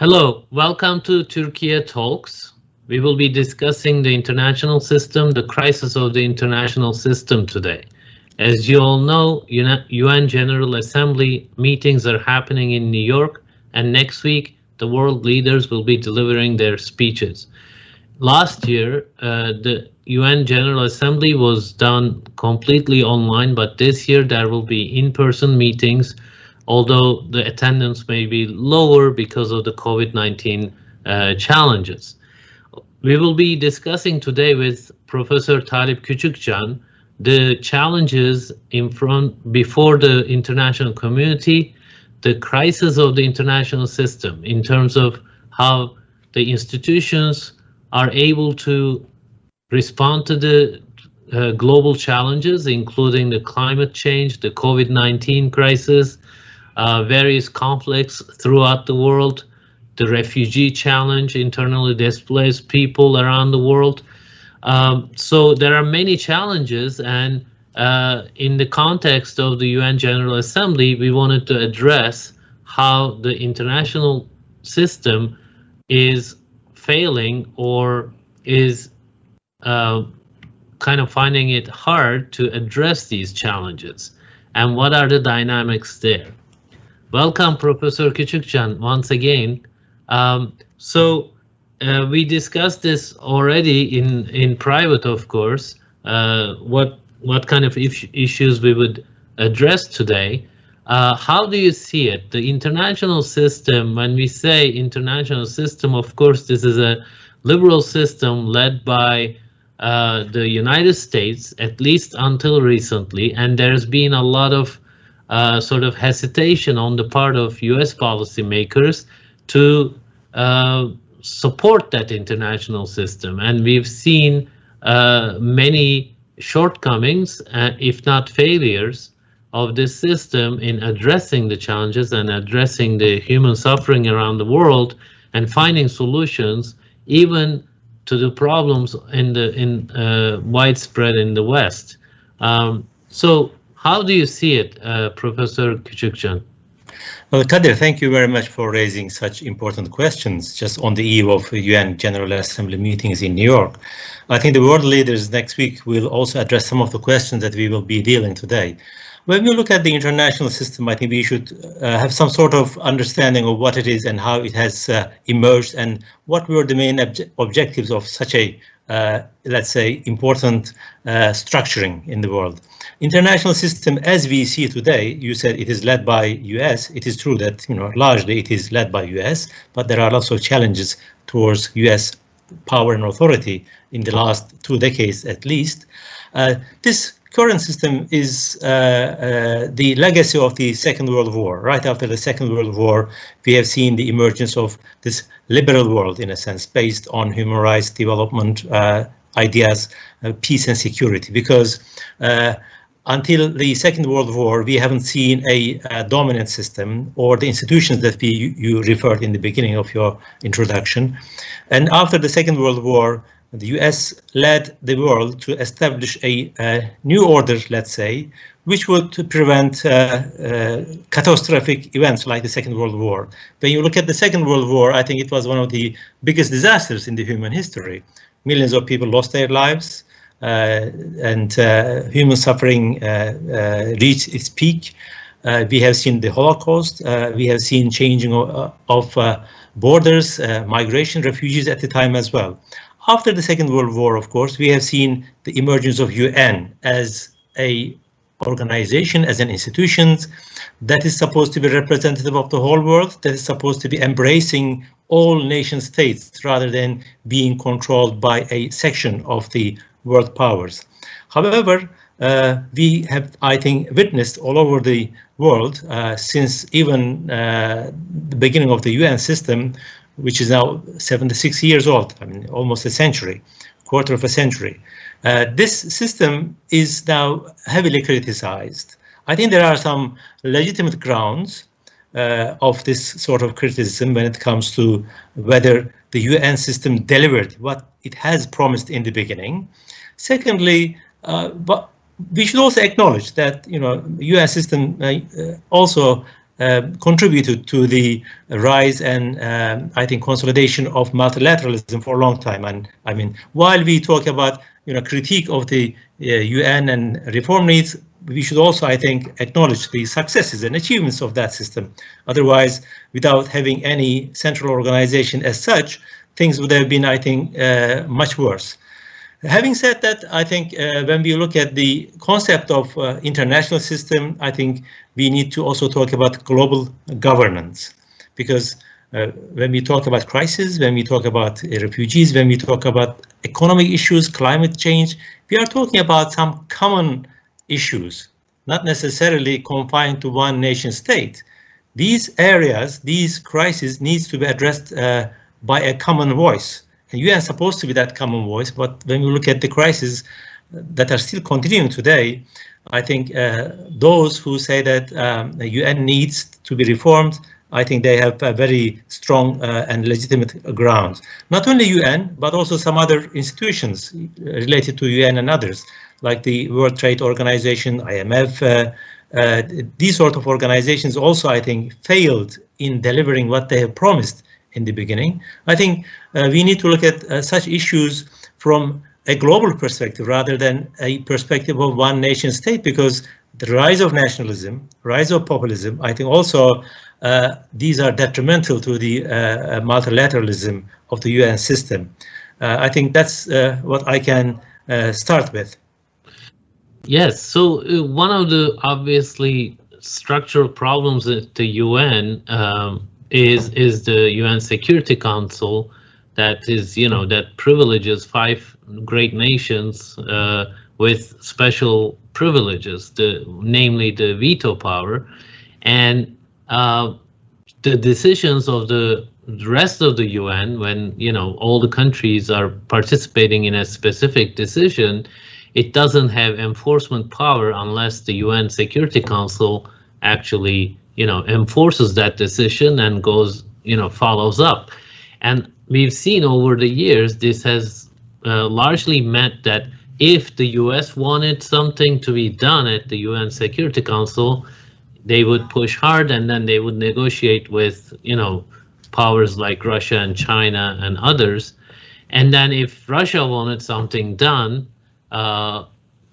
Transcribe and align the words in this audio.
Hello, 0.00 0.46
welcome 0.50 1.02
to 1.02 1.24
Turkey 1.24 1.78
Talks. 1.82 2.54
We 2.86 3.00
will 3.00 3.18
be 3.18 3.28
discussing 3.28 4.00
the 4.00 4.14
international 4.14 4.80
system, 4.80 5.32
the 5.32 5.42
crisis 5.42 5.94
of 5.94 6.14
the 6.14 6.24
international 6.24 6.94
system 6.94 7.46
today. 7.46 7.84
As 8.38 8.66
you 8.66 8.78
all 8.78 9.00
know, 9.00 9.44
UN 9.50 10.26
General 10.26 10.76
Assembly 10.76 11.50
meetings 11.58 12.06
are 12.06 12.18
happening 12.18 12.70
in 12.72 12.90
New 12.90 13.04
York, 13.16 13.44
and 13.74 13.92
next 13.92 14.22
week 14.22 14.56
the 14.78 14.88
world 14.88 15.26
leaders 15.26 15.68
will 15.68 15.84
be 15.84 15.98
delivering 15.98 16.56
their 16.56 16.78
speeches. 16.78 17.48
Last 18.20 18.66
year, 18.66 19.06
uh, 19.20 19.52
the 19.52 19.90
UN 20.06 20.46
General 20.46 20.84
Assembly 20.84 21.34
was 21.34 21.74
done 21.74 22.22
completely 22.36 23.02
online, 23.02 23.54
but 23.54 23.76
this 23.76 24.08
year 24.08 24.24
there 24.24 24.48
will 24.48 24.62
be 24.62 24.98
in-person 24.98 25.58
meetings 25.58 26.16
although 26.70 27.22
the 27.30 27.44
attendance 27.44 28.06
may 28.06 28.26
be 28.26 28.46
lower 28.46 29.10
because 29.10 29.50
of 29.50 29.64
the 29.64 29.72
COVID-19 29.72 30.72
uh, 31.04 31.34
challenges. 31.34 32.14
We 33.02 33.16
will 33.16 33.34
be 33.34 33.56
discussing 33.56 34.20
today 34.20 34.54
with 34.54 34.92
Professor 35.08 35.60
Talip 35.60 36.02
Küçükcan 36.02 36.78
the 37.18 37.56
challenges 37.56 38.52
in 38.70 38.88
front 38.88 39.52
before 39.52 39.98
the 39.98 40.24
international 40.26 40.92
community, 40.92 41.74
the 42.22 42.36
crisis 42.36 42.98
of 42.98 43.16
the 43.16 43.24
international 43.24 43.88
system 43.88 44.44
in 44.44 44.62
terms 44.62 44.96
of 44.96 45.18
how 45.50 45.96
the 46.34 46.52
institutions 46.52 47.54
are 47.92 48.10
able 48.12 48.54
to 48.54 49.04
respond 49.72 50.24
to 50.26 50.36
the 50.36 50.80
uh, 51.32 51.50
global 51.52 51.96
challenges, 51.96 52.68
including 52.68 53.28
the 53.28 53.40
climate 53.40 53.92
change, 53.92 54.38
the 54.40 54.50
COVID-19 54.50 55.52
crisis, 55.52 56.16
uh, 56.76 57.04
various 57.04 57.48
conflicts 57.48 58.22
throughout 58.40 58.86
the 58.86 58.94
world, 58.94 59.44
the 59.96 60.08
refugee 60.08 60.70
challenge, 60.70 61.36
internally 61.36 61.94
displaced 61.94 62.68
people 62.68 63.20
around 63.20 63.50
the 63.50 63.58
world. 63.58 64.02
Um, 64.62 65.10
so 65.16 65.54
there 65.54 65.74
are 65.74 65.84
many 65.84 66.16
challenges 66.16 67.00
and 67.00 67.44
uh, 67.74 68.24
in 68.34 68.56
the 68.56 68.66
context 68.66 69.38
of 69.38 69.58
the 69.58 69.68
UN 69.68 69.98
General 69.98 70.34
Assembly, 70.34 70.96
we 70.96 71.10
wanted 71.10 71.46
to 71.46 71.58
address 71.58 72.32
how 72.64 73.12
the 73.22 73.36
international 73.36 74.28
system 74.62 75.38
is 75.88 76.36
failing 76.74 77.52
or 77.56 78.12
is 78.44 78.90
uh, 79.62 80.02
kind 80.78 81.00
of 81.00 81.10
finding 81.10 81.50
it 81.50 81.68
hard 81.68 82.32
to 82.32 82.48
address 82.52 83.08
these 83.08 83.32
challenges 83.32 84.12
and 84.54 84.74
what 84.76 84.92
are 84.92 85.08
the 85.08 85.20
dynamics 85.20 85.98
there. 86.00 86.32
Welcome, 87.12 87.56
Professor 87.56 88.12
Küçükcan, 88.12 88.78
once 88.78 89.10
again. 89.10 89.66
Um, 90.08 90.52
so 90.78 91.30
uh, 91.80 92.06
we 92.08 92.24
discussed 92.24 92.82
this 92.82 93.16
already 93.16 93.98
in 93.98 94.28
in 94.28 94.56
private, 94.56 95.04
of 95.04 95.26
course. 95.26 95.74
Uh, 96.04 96.54
what 96.62 97.00
what 97.20 97.48
kind 97.48 97.64
of 97.64 97.76
issues 97.76 98.60
we 98.60 98.74
would 98.74 99.04
address 99.38 99.88
today? 99.88 100.46
Uh, 100.86 101.16
how 101.16 101.46
do 101.46 101.58
you 101.58 101.72
see 101.72 102.08
it? 102.08 102.30
The 102.30 102.48
international 102.48 103.22
system. 103.22 103.96
When 103.96 104.14
we 104.14 104.28
say 104.28 104.68
international 104.68 105.46
system, 105.46 105.96
of 105.96 106.14
course, 106.14 106.46
this 106.46 106.62
is 106.62 106.78
a 106.78 107.04
liberal 107.42 107.82
system 107.82 108.46
led 108.46 108.84
by 108.84 109.36
uh, 109.80 110.30
the 110.30 110.48
United 110.48 110.94
States, 110.94 111.54
at 111.58 111.80
least 111.80 112.14
until 112.16 112.60
recently, 112.60 113.34
and 113.34 113.58
there's 113.58 113.84
been 113.84 114.12
a 114.12 114.22
lot 114.22 114.52
of 114.52 114.78
uh, 115.30 115.60
sort 115.60 115.84
of 115.84 115.94
hesitation 115.94 116.76
on 116.76 116.96
the 116.96 117.04
part 117.04 117.36
of 117.36 117.62
US 117.62 117.94
policymakers 117.94 119.06
to 119.46 119.94
uh, 120.34 120.88
support 121.22 121.90
that 121.92 122.10
international 122.10 122.86
system. 122.86 123.38
And 123.38 123.62
we've 123.64 123.86
seen 123.86 124.50
uh, 124.82 125.36
many 125.38 126.16
shortcomings, 126.38 127.40
uh, 127.52 127.70
if 127.78 128.04
not 128.06 128.28
failures, 128.28 129.10
of 129.52 129.76
this 129.76 129.94
system 129.94 130.58
in 130.58 130.82
addressing 130.82 131.48
the 131.48 131.56
challenges 131.56 132.12
and 132.12 132.30
addressing 132.30 132.98
the 132.98 133.20
human 133.20 133.56
suffering 133.56 134.06
around 134.08 134.38
the 134.38 134.44
world 134.44 134.96
and 135.32 135.50
finding 135.50 135.88
solutions 135.88 136.74
even 137.06 137.66
to 138.06 138.16
the 138.16 138.30
problems 138.30 138.96
in 139.12 139.32
the 139.32 139.52
in 139.54 139.90
uh, 139.92 140.40
widespread 140.44 141.14
in 141.16 141.34
the 141.34 141.42
West. 141.42 141.98
Um, 142.40 142.88
so 143.08 143.52
how 143.82 144.02
do 144.02 144.12
you 144.12 144.26
see 144.26 144.58
it, 144.58 144.78
uh, 144.82 145.08
Professor 145.10 145.78
Küçükcan? 145.78 146.42
Well, 147.30 147.44
Kadir, 147.44 147.74
thank 147.74 148.02
you 148.02 148.10
very 148.10 148.28
much 148.28 148.48
for 148.48 148.70
raising 148.70 149.08
such 149.08 149.42
important 149.42 149.90
questions 149.90 150.54
just 150.54 150.78
on 150.80 150.94
the 150.94 151.02
eve 151.02 151.28
of 151.28 151.50
UN 151.52 151.96
General 151.96 152.32
Assembly 152.32 152.76
meetings 152.76 153.22
in 153.22 153.34
New 153.34 153.50
York. 153.50 153.78
I 154.28 154.38
think 154.38 154.52
the 154.54 154.60
world 154.60 154.84
leaders 154.84 155.30
next 155.30 155.56
week 155.56 155.86
will 155.86 156.08
also 156.08 156.40
address 156.40 156.66
some 156.66 156.82
of 156.82 156.90
the 156.90 156.98
questions 156.98 157.42
that 157.42 157.54
we 157.54 157.68
will 157.68 157.82
be 157.82 158.02
dealing 158.02 158.34
today. 158.34 158.76
When 159.24 159.44
we 159.44 159.54
look 159.54 159.70
at 159.70 159.82
the 159.82 159.94
international 159.94 160.50
system, 160.50 160.88
I 160.88 160.94
think 160.94 161.10
we 161.10 161.22
should 161.22 161.52
uh, 161.80 161.98
have 161.98 162.12
some 162.12 162.28
sort 162.28 162.52
of 162.52 162.76
understanding 162.78 163.46
of 163.46 163.58
what 163.58 163.78
it 163.78 163.86
is 163.86 164.04
and 164.04 164.20
how 164.20 164.40
it 164.42 164.52
has 164.52 164.90
uh, 164.90 165.10
emerged 165.26 165.74
and 165.74 166.04
what 166.26 166.48
were 166.48 166.66
the 166.66 166.74
main 166.74 166.98
obje 166.98 167.30
objectives 167.38 167.90
of 167.90 168.06
such 168.06 168.34
a, 168.34 168.60
let's 169.44 169.70
say, 169.70 170.02
important 170.06 170.72
uh, 171.06 171.32
structuring 171.32 172.06
in 172.08 172.20
the 172.20 172.30
world. 172.30 172.60
International 173.00 173.54
system 173.54 173.98
as 173.98 174.28
we 174.28 174.44
see 174.44 174.68
today, 174.68 175.14
you 175.14 175.34
said 175.34 175.58
it 175.58 175.68
is 175.68 175.84
led 175.84 176.04
by 176.04 176.24
US. 176.58 176.90
It 176.90 177.06
is 177.06 177.16
true 177.16 177.38
that, 177.38 177.68
you 177.68 177.74
know, 177.74 177.92
largely 177.94 178.38
it 178.38 178.50
is 178.50 178.72
led 178.72 178.90
by 178.90 179.04
US, 179.04 179.48
but 179.72 179.88
there 179.88 180.00
are 180.00 180.10
lots 180.10 180.30
of 180.30 180.42
challenges 180.42 180.96
towards 181.26 181.70
US 181.74 182.12
power 182.66 182.94
and 182.94 183.04
authority 183.04 183.64
in 183.92 184.02
the 184.02 184.14
last 184.14 184.60
two 184.62 184.78
decades 184.78 185.24
at 185.24 185.44
least. 185.44 185.86
Uh, 186.34 186.56
this 186.82 187.19
current 187.32 187.60
system 187.60 188.06
is 188.10 188.58
uh, 188.62 188.66
uh, 188.66 189.70
the 189.72 189.94
legacy 189.94 190.38
of 190.38 190.56
the 190.56 190.74
Second 190.74 191.08
World 191.08 191.34
War. 191.34 191.60
Right 191.60 191.86
after 191.86 192.06
the 192.06 192.16
Second 192.16 192.52
World 192.52 192.76
War, 192.76 193.10
we 193.46 193.54
have 193.54 193.66
seen 193.66 193.96
the 193.96 194.08
emergence 194.08 194.56
of 194.56 194.78
this 195.02 195.22
liberal 195.48 195.94
world, 195.94 196.20
in 196.20 196.30
a 196.30 196.36
sense, 196.36 196.66
based 196.66 197.06
on 197.12 197.32
human 197.32 197.58
rights 197.58 197.90
development 197.90 198.64
uh, 198.70 199.04
ideas, 199.36 199.88
uh, 200.24 200.32
peace 200.40 200.66
and 200.66 200.76
security, 200.76 201.32
because 201.32 201.78
uh, 202.20 202.54
until 203.06 203.48
the 203.48 203.74
Second 203.74 204.06
World 204.06 204.34
War, 204.34 204.62
we 204.62 204.74
haven't 204.74 205.00
seen 205.00 205.42
a, 205.48 205.80
a, 205.90 206.04
dominant 206.04 206.48
system 206.48 207.12
or 207.16 207.36
the 207.36 207.48
institutions 207.48 208.02
that 208.02 208.20
we 208.20 208.54
you 208.56 208.82
referred 208.82 209.22
in 209.22 209.32
the 209.32 209.38
beginning 209.38 209.76
of 209.76 209.92
your 209.94 210.18
introduction. 210.44 211.16
And 211.70 211.88
after 211.90 212.18
the 212.18 212.28
Second 212.28 212.58
World 212.58 212.82
War, 212.84 213.24
the 213.52 213.66
US 213.78 214.14
led 214.34 214.76
the 214.82 214.96
world 214.96 215.40
to 215.42 215.58
establish 215.58 216.16
a, 216.22 216.52
a 216.58 216.90
new 217.04 217.26
order, 217.26 217.58
let's 217.68 217.92
say, 217.92 218.28
which 218.64 218.86
would 218.88 219.12
prevent 219.30 219.84
uh, 219.84 219.88
uh, 219.88 220.84
catastrophic 221.10 221.94
events 221.96 222.26
like 222.26 222.42
the 222.42 222.48
Second 222.48 222.76
World 222.76 222.96
War. 222.98 223.28
When 223.60 223.72
you 223.72 223.82
look 223.82 223.96
at 223.96 224.06
the 224.06 224.14
Second 224.14 224.46
World 224.46 224.68
War, 224.68 224.92
I 224.92 225.02
think 225.02 225.20
it 225.20 225.30
was 225.30 225.48
one 225.48 225.58
of 225.58 225.70
the 225.70 225.96
biggest 226.22 226.50
disasters 226.50 227.08
in 227.08 227.16
the 227.16 227.24
human 227.24 227.52
history. 227.52 228.04
Millions 228.44 228.72
of 228.72 228.86
people 228.86 229.08
lost 229.08 229.32
their 229.32 229.48
lives. 229.48 230.04
Uh, 230.42 230.90
and 231.22 231.58
uh, 231.58 232.04
human 232.04 232.36
suffering 232.36 233.02
uh, 233.04 233.94
reached 234.00 234.34
its 234.34 234.48
peak. 234.48 234.94
we 235.70 235.80
have 235.80 235.96
seen 235.96 236.20
the 236.20 236.28
Holocaust. 236.28 237.02
we 237.34 237.46
have 237.46 237.60
seen 237.60 237.90
changing 237.90 238.32
of, 238.32 238.72
of 238.88 239.36
borders, 239.76 240.38
migration, 240.66 241.22
refugees 241.22 241.68
at 241.68 241.80
the 241.80 241.88
time 241.88 242.16
as 242.16 242.32
well. 242.32 242.58
After 243.08 243.32
the 243.32 243.42
Second 243.42 243.70
World 243.70 243.94
War, 243.94 244.16
of 244.16 244.28
course, 244.28 244.58
we 244.58 244.68
have 244.68 244.82
seen 244.82 245.26
the 245.44 245.56
emergence 245.56 246.00
of 246.00 246.12
UN 246.12 246.74
as 246.82 247.30
a 247.58 247.96
organization, 248.46 249.24
as 249.24 249.40
an 249.40 249.50
institution 249.50 250.16
that 250.82 251.04
is 251.04 251.16
supposed 251.16 251.52
to 251.54 251.60
be 251.60 251.68
representative 251.68 252.36
of 252.36 252.50
the 252.50 252.60
whole 252.60 252.80
world, 252.80 253.16
that 253.22 253.34
is 253.34 253.44
supposed 253.44 253.80
to 253.82 253.88
be 253.88 254.00
embracing 254.00 254.86
all 255.08 255.42
nation 255.42 255.80
states 255.80 256.44
rather 256.44 256.70
than 256.70 257.02
being 257.26 257.58
controlled 257.58 258.20
by 258.20 258.46
a 258.50 258.70
section 258.70 259.22
of 259.24 259.50
the 259.50 259.78
world 260.04 260.34
powers. 260.34 260.84
However, 261.28 261.88
uh, 262.20 262.60
we 262.74 263.02
have, 263.08 263.36
I 263.40 263.56
think, 263.56 263.90
witnessed 263.92 264.38
all 264.38 264.58
over 264.58 264.80
the 264.80 265.10
world 265.38 265.82
uh, 265.88 266.16
since 266.16 266.66
even 266.72 267.30
uh, 267.30 267.90
the 268.28 268.36
beginning 268.36 268.70
of 268.70 268.82
the 268.82 268.92
UN 268.92 269.18
system, 269.18 269.74
which 270.16 270.40
is 270.40 270.50
now 270.50 270.82
76 270.98 271.62
years 271.62 271.86
old, 271.86 272.14
I 272.20 272.26
mean, 272.26 272.48
almost 272.50 272.84
a 272.84 272.90
century, 272.90 273.42
quarter 273.84 274.14
of 274.14 274.24
a 274.24 274.28
century. 274.28 274.80
Uh, 275.24 275.46
this 275.54 275.80
system 275.94 276.56
is 276.70 277.06
now 277.06 277.46
heavily 277.66 278.02
criticized. 278.02 278.96
I 279.26 279.36
think 279.36 279.50
there 279.50 279.64
are 279.64 279.76
some 279.76 280.16
legitimate 280.42 280.98
grounds 280.98 281.64
uh, 282.14 282.56
of 282.60 282.82
this 282.84 283.22
sort 283.22 283.42
of 283.42 283.54
criticism 283.54 284.14
when 284.14 284.26
it 284.26 284.40
comes 284.40 284.74
to 284.74 285.04
whether 285.34 285.94
the 286.10 286.20
UN 286.20 286.56
system 286.56 287.02
delivered 287.02 287.52
what 287.54 287.88
it 288.02 288.14
has 288.14 288.46
promised 288.46 288.90
in 288.90 289.02
the 289.02 289.10
beginning. 289.10 289.68
Secondly, 290.16 290.96
uh, 291.24 291.50
but 291.50 291.90
we 292.32 292.44
should 292.44 292.60
also 292.60 292.80
acknowledge 292.80 293.34
that 293.34 293.66
you 293.68 293.78
know 293.78 294.04
UN 294.18 294.48
system 294.48 294.98
uh, 295.00 295.20
also 295.70 296.24
contributed 297.00 297.66
to 297.68 297.86
the 297.86 298.22
rise 298.50 299.00
and 299.00 299.40
um, 299.40 299.90
I 299.96 300.06
think 300.06 300.22
consolidation 300.22 300.86
of 300.88 301.10
multilateralism 301.12 302.02
for 302.04 302.16
a 302.16 302.18
long 302.18 302.38
time. 302.38 302.64
And 302.64 302.88
I 303.06 303.14
mean, 303.14 303.36
while 303.54 303.82
we 303.82 303.98
talk 304.00 304.26
about 304.26 304.60
you 304.84 304.94
know 304.94 305.02
critique 305.02 305.48
of 305.48 305.66
the 305.68 305.94
uh, 306.20 306.26
UN 306.26 306.88
and 306.88 307.20
reform 307.34 307.66
needs, 307.66 307.96
we 308.26 308.42
should 308.42 308.58
also, 308.58 308.86
I 308.86 308.96
think, 308.96 309.32
acknowledge 309.40 309.90
the 309.90 310.04
successes 310.04 310.62
and 310.62 310.76
achievements 310.76 311.22
of 311.22 311.34
that 311.34 311.52
system. 311.52 311.94
Otherwise, 312.26 312.82
without 313.12 313.48
having 313.48 313.84
any 313.84 314.30
central 314.34 314.70
organization 314.70 315.44
as 315.44 315.62
such, 315.62 316.00
things 316.36 316.60
would 316.60 316.70
have 316.70 316.88
been, 316.88 317.04
I 317.04 317.18
think, 317.18 317.58
uh, 317.58 318.04
much 318.06 318.38
worse. 318.38 318.76
Having 319.42 319.74
said 319.74 320.02
that, 320.02 320.24
I 320.30 320.44
think 320.44 320.78
uh, 320.78 321.04
when 321.04 321.22
we 321.22 321.34
look 321.34 321.56
at 321.56 321.74
the 321.74 322.10
concept 322.18 322.70
of 322.70 322.96
uh, 322.98 323.18
international 323.22 323.80
system, 323.80 324.36
I 324.38 324.50
think 324.50 324.84
we 325.16 325.30
need 325.30 325.50
to 325.52 325.64
also 325.64 325.88
talk 325.88 326.12
about 326.12 326.44
global 326.44 326.88
governance, 327.18 327.94
because 328.34 328.76
uh, 329.14 329.28
when 329.54 329.72
we 329.72 329.80
talk 329.80 330.06
about 330.06 330.26
crisis, 330.26 330.78
when 330.78 330.94
we 330.94 331.02
talk 331.02 331.24
about 331.24 331.64
uh, 331.64 331.68
refugees, 331.80 332.34
when 332.34 332.48
we 332.48 332.58
talk 332.58 332.84
about 332.84 333.26
economic 333.44 333.88
issues, 333.88 334.28
climate 334.28 334.76
change, 334.76 335.16
we 335.48 335.56
are 335.56 335.66
talking 335.66 336.00
about 336.00 336.34
some 336.34 336.66
common 336.68 337.26
issues, 337.68 338.28
not 338.66 338.84
necessarily 338.84 339.58
confined 339.60 340.20
to 340.20 340.28
one 340.28 340.60
nation 340.60 340.92
state. 340.92 341.42
These 341.96 342.30
areas, 342.38 343.00
these 343.00 343.38
crises 343.38 344.02
needs 344.02 344.28
to 344.28 344.38
be 344.38 344.44
addressed 344.44 344.92
uh, 344.92 345.30
by 345.62 345.80
a 345.80 345.94
common 345.94 346.34
voice. 346.34 346.82
UN 347.18 347.38
is 347.38 347.46
supposed 347.46 347.80
to 347.80 347.86
be 347.86 347.92
that 347.94 348.14
common 348.14 348.46
voice, 348.46 348.70
but 348.70 349.04
when 349.06 349.20
we 349.22 349.28
look 349.28 349.48
at 349.48 349.60
the 349.60 349.68
crises 349.68 350.24
that 350.72 351.10
are 351.10 351.18
still 351.18 351.40
continuing 351.40 351.88
today, 351.88 352.42
I 352.88 353.02
think 353.02 353.34
uh, 353.34 353.70
those 353.90 354.38
who 354.38 354.58
say 354.58 354.82
that 354.82 355.12
um, 355.16 355.52
the 355.54 355.68
UN 355.68 356.04
needs 356.04 356.44
to 356.64 356.74
be 356.74 356.84
reformed, 356.84 357.38
I 357.72 357.84
think 357.84 358.02
they 358.02 358.16
have 358.16 358.42
a 358.42 358.52
very 358.52 359.00
strong 359.08 359.62
uh, 359.62 359.86
and 359.88 360.08
legitimate 360.08 360.74
ground. 360.74 361.20
Not 361.50 361.68
only 361.68 361.84
UN, 361.84 362.34
but 362.38 362.54
also 362.54 362.76
some 362.76 362.98
other 362.98 363.30
institutions 363.32 364.12
related 364.38 364.98
to 364.98 365.06
UN 365.06 365.38
and 365.38 365.48
others, 365.48 365.84
like 366.22 366.42
the 366.42 366.68
World 366.68 366.98
Trade 366.98 367.22
Organization, 367.22 368.00
IMF. 368.00 368.62
Uh, 368.62 368.92
uh, 369.32 369.62
these 369.98 370.16
sort 370.16 370.34
of 370.34 370.48
organizations 370.48 371.16
also, 371.16 371.48
I 371.48 371.60
think, 371.60 371.94
failed 372.04 372.58
in 372.80 373.00
delivering 373.00 373.48
what 373.48 373.68
they 373.68 373.78
have 373.80 373.94
promised 373.94 374.42
in 374.72 374.84
the 374.84 374.92
beginning. 374.92 375.42
I 375.66 375.76
think 375.76 376.06
uh, 376.34 376.48
we 376.50 376.62
need 376.64 376.78
to 376.80 376.88
look 376.88 377.02
at 377.02 377.24
uh, 377.24 377.42
such 377.42 377.68
issues 377.68 378.26
from 378.58 379.02
a 379.26 379.34
global 379.34 379.74
perspective 379.74 380.26
rather 380.26 380.56
than 380.56 380.88
a 381.00 381.18
perspective 381.20 381.78
of 381.80 381.96
one 381.96 382.20
nation 382.20 382.50
state 382.52 382.82
because 382.82 383.22
the 383.58 383.72
rise 383.74 384.00
of 384.00 384.12
nationalism, 384.12 384.88
rise 385.02 385.30
of 385.30 385.44
populism, 385.44 386.00
I 386.02 386.12
think 386.12 386.28
also 386.28 386.82
uh, 387.22 387.56
these 387.74 388.00
are 388.00 388.12
detrimental 388.12 388.80
to 388.80 388.98
the 388.98 389.26
uh, 389.26 389.80
multilateralism 389.80 390.84
of 391.10 391.20
the 391.20 391.30
UN 391.32 391.58
system. 391.58 392.14
Uh, 392.60 392.76
I 392.80 392.88
think 392.88 393.12
that's 393.12 393.48
uh, 393.48 393.78
what 393.82 394.06
I 394.08 394.18
can 394.18 394.60
start 395.12 395.52
with. 395.52 395.76
Yes, 397.04 397.40
so 397.40 398.04
one 398.06 398.32
of 398.32 398.50
the 398.50 398.76
obviously 398.82 399.78
structural 400.00 400.68
problems 400.68 401.28
at 401.28 401.54
the 401.54 401.66
UN 401.66 402.42
um, 402.48 403.08
is 403.30 403.70
is 403.70 404.04
the 404.04 404.30
UN 404.32 404.60
Security 404.60 405.16
Council 405.16 405.90
that 406.34 406.68
is 406.68 406.96
you 406.96 407.08
know 407.08 407.26
that 407.26 407.56
privileges 407.56 408.24
five 408.24 408.76
great 409.04 409.34
nations 409.34 410.18
uh, 410.18 410.64
with 410.98 411.42
special 411.42 412.18
privileges, 412.32 413.10
the 413.10 413.44
namely 413.62 414.10
the 414.10 414.34
veto 414.34 414.74
power, 414.74 415.26
and 415.82 416.36
uh, 416.68 417.14
the 417.82 417.96
decisions 417.96 418.68
of 418.68 418.88
the 418.88 419.26
rest 419.66 420.00
of 420.02 420.16
the 420.16 420.26
UN 420.26 420.78
when 420.78 421.14
you 421.16 421.32
know 421.32 421.54
all 421.54 421.80
the 421.80 421.88
countries 421.88 422.50
are 422.50 422.68
participating 422.88 423.64
in 423.64 423.74
a 423.74 423.84
specific 423.84 424.56
decision, 424.56 425.26
it 425.74 425.92
doesn't 425.92 426.28
have 426.28 426.58
enforcement 426.58 427.30
power 427.30 427.70
unless 427.70 428.20
the 428.20 428.34
UN 428.34 428.68
Security 428.68 429.20
Council 429.20 429.88
actually 430.22 430.99
you 431.16 431.26
know 431.26 431.44
enforces 431.46 432.14
that 432.14 432.36
decision 432.36 432.98
and 432.98 433.22
goes 433.22 433.64
you 433.82 433.96
know 433.96 434.08
follows 434.08 434.60
up. 434.60 434.90
And 435.42 435.72
we've 435.88 436.12
seen 436.12 436.44
over 436.44 436.76
the 436.76 436.88
years 436.88 437.36
this 437.38 437.62
has 437.62 438.08
uh, 438.44 438.68
largely 438.68 439.20
meant 439.20 439.64
that 439.64 439.86
if 440.18 440.56
the 440.56 440.66
US 440.82 441.16
wanted 441.16 441.62
something 441.62 442.20
to 442.20 442.32
be 442.32 442.48
done 442.48 442.86
at 442.86 443.08
the 443.08 443.18
UN 443.18 443.50
Security 443.50 444.02
Council 444.02 444.66
they 445.24 445.44
would 445.44 445.68
push 445.68 445.96
hard 445.96 446.30
and 446.30 446.48
then 446.48 446.64
they 446.66 446.80
would 446.80 446.96
negotiate 446.96 447.70
with 447.70 448.12
you 448.22 448.36
know 448.36 448.64
powers 449.12 449.58
like 449.58 449.84
Russia 449.84 450.18
and 450.18 450.36
China 450.36 450.98
and 451.00 451.18
others. 451.18 451.74
And 452.30 452.54
then 452.54 452.72
if 452.72 453.08
Russia 453.08 453.46
wanted 453.46 453.82
something 453.82 454.36
done 454.36 454.88
uh, 455.32 455.84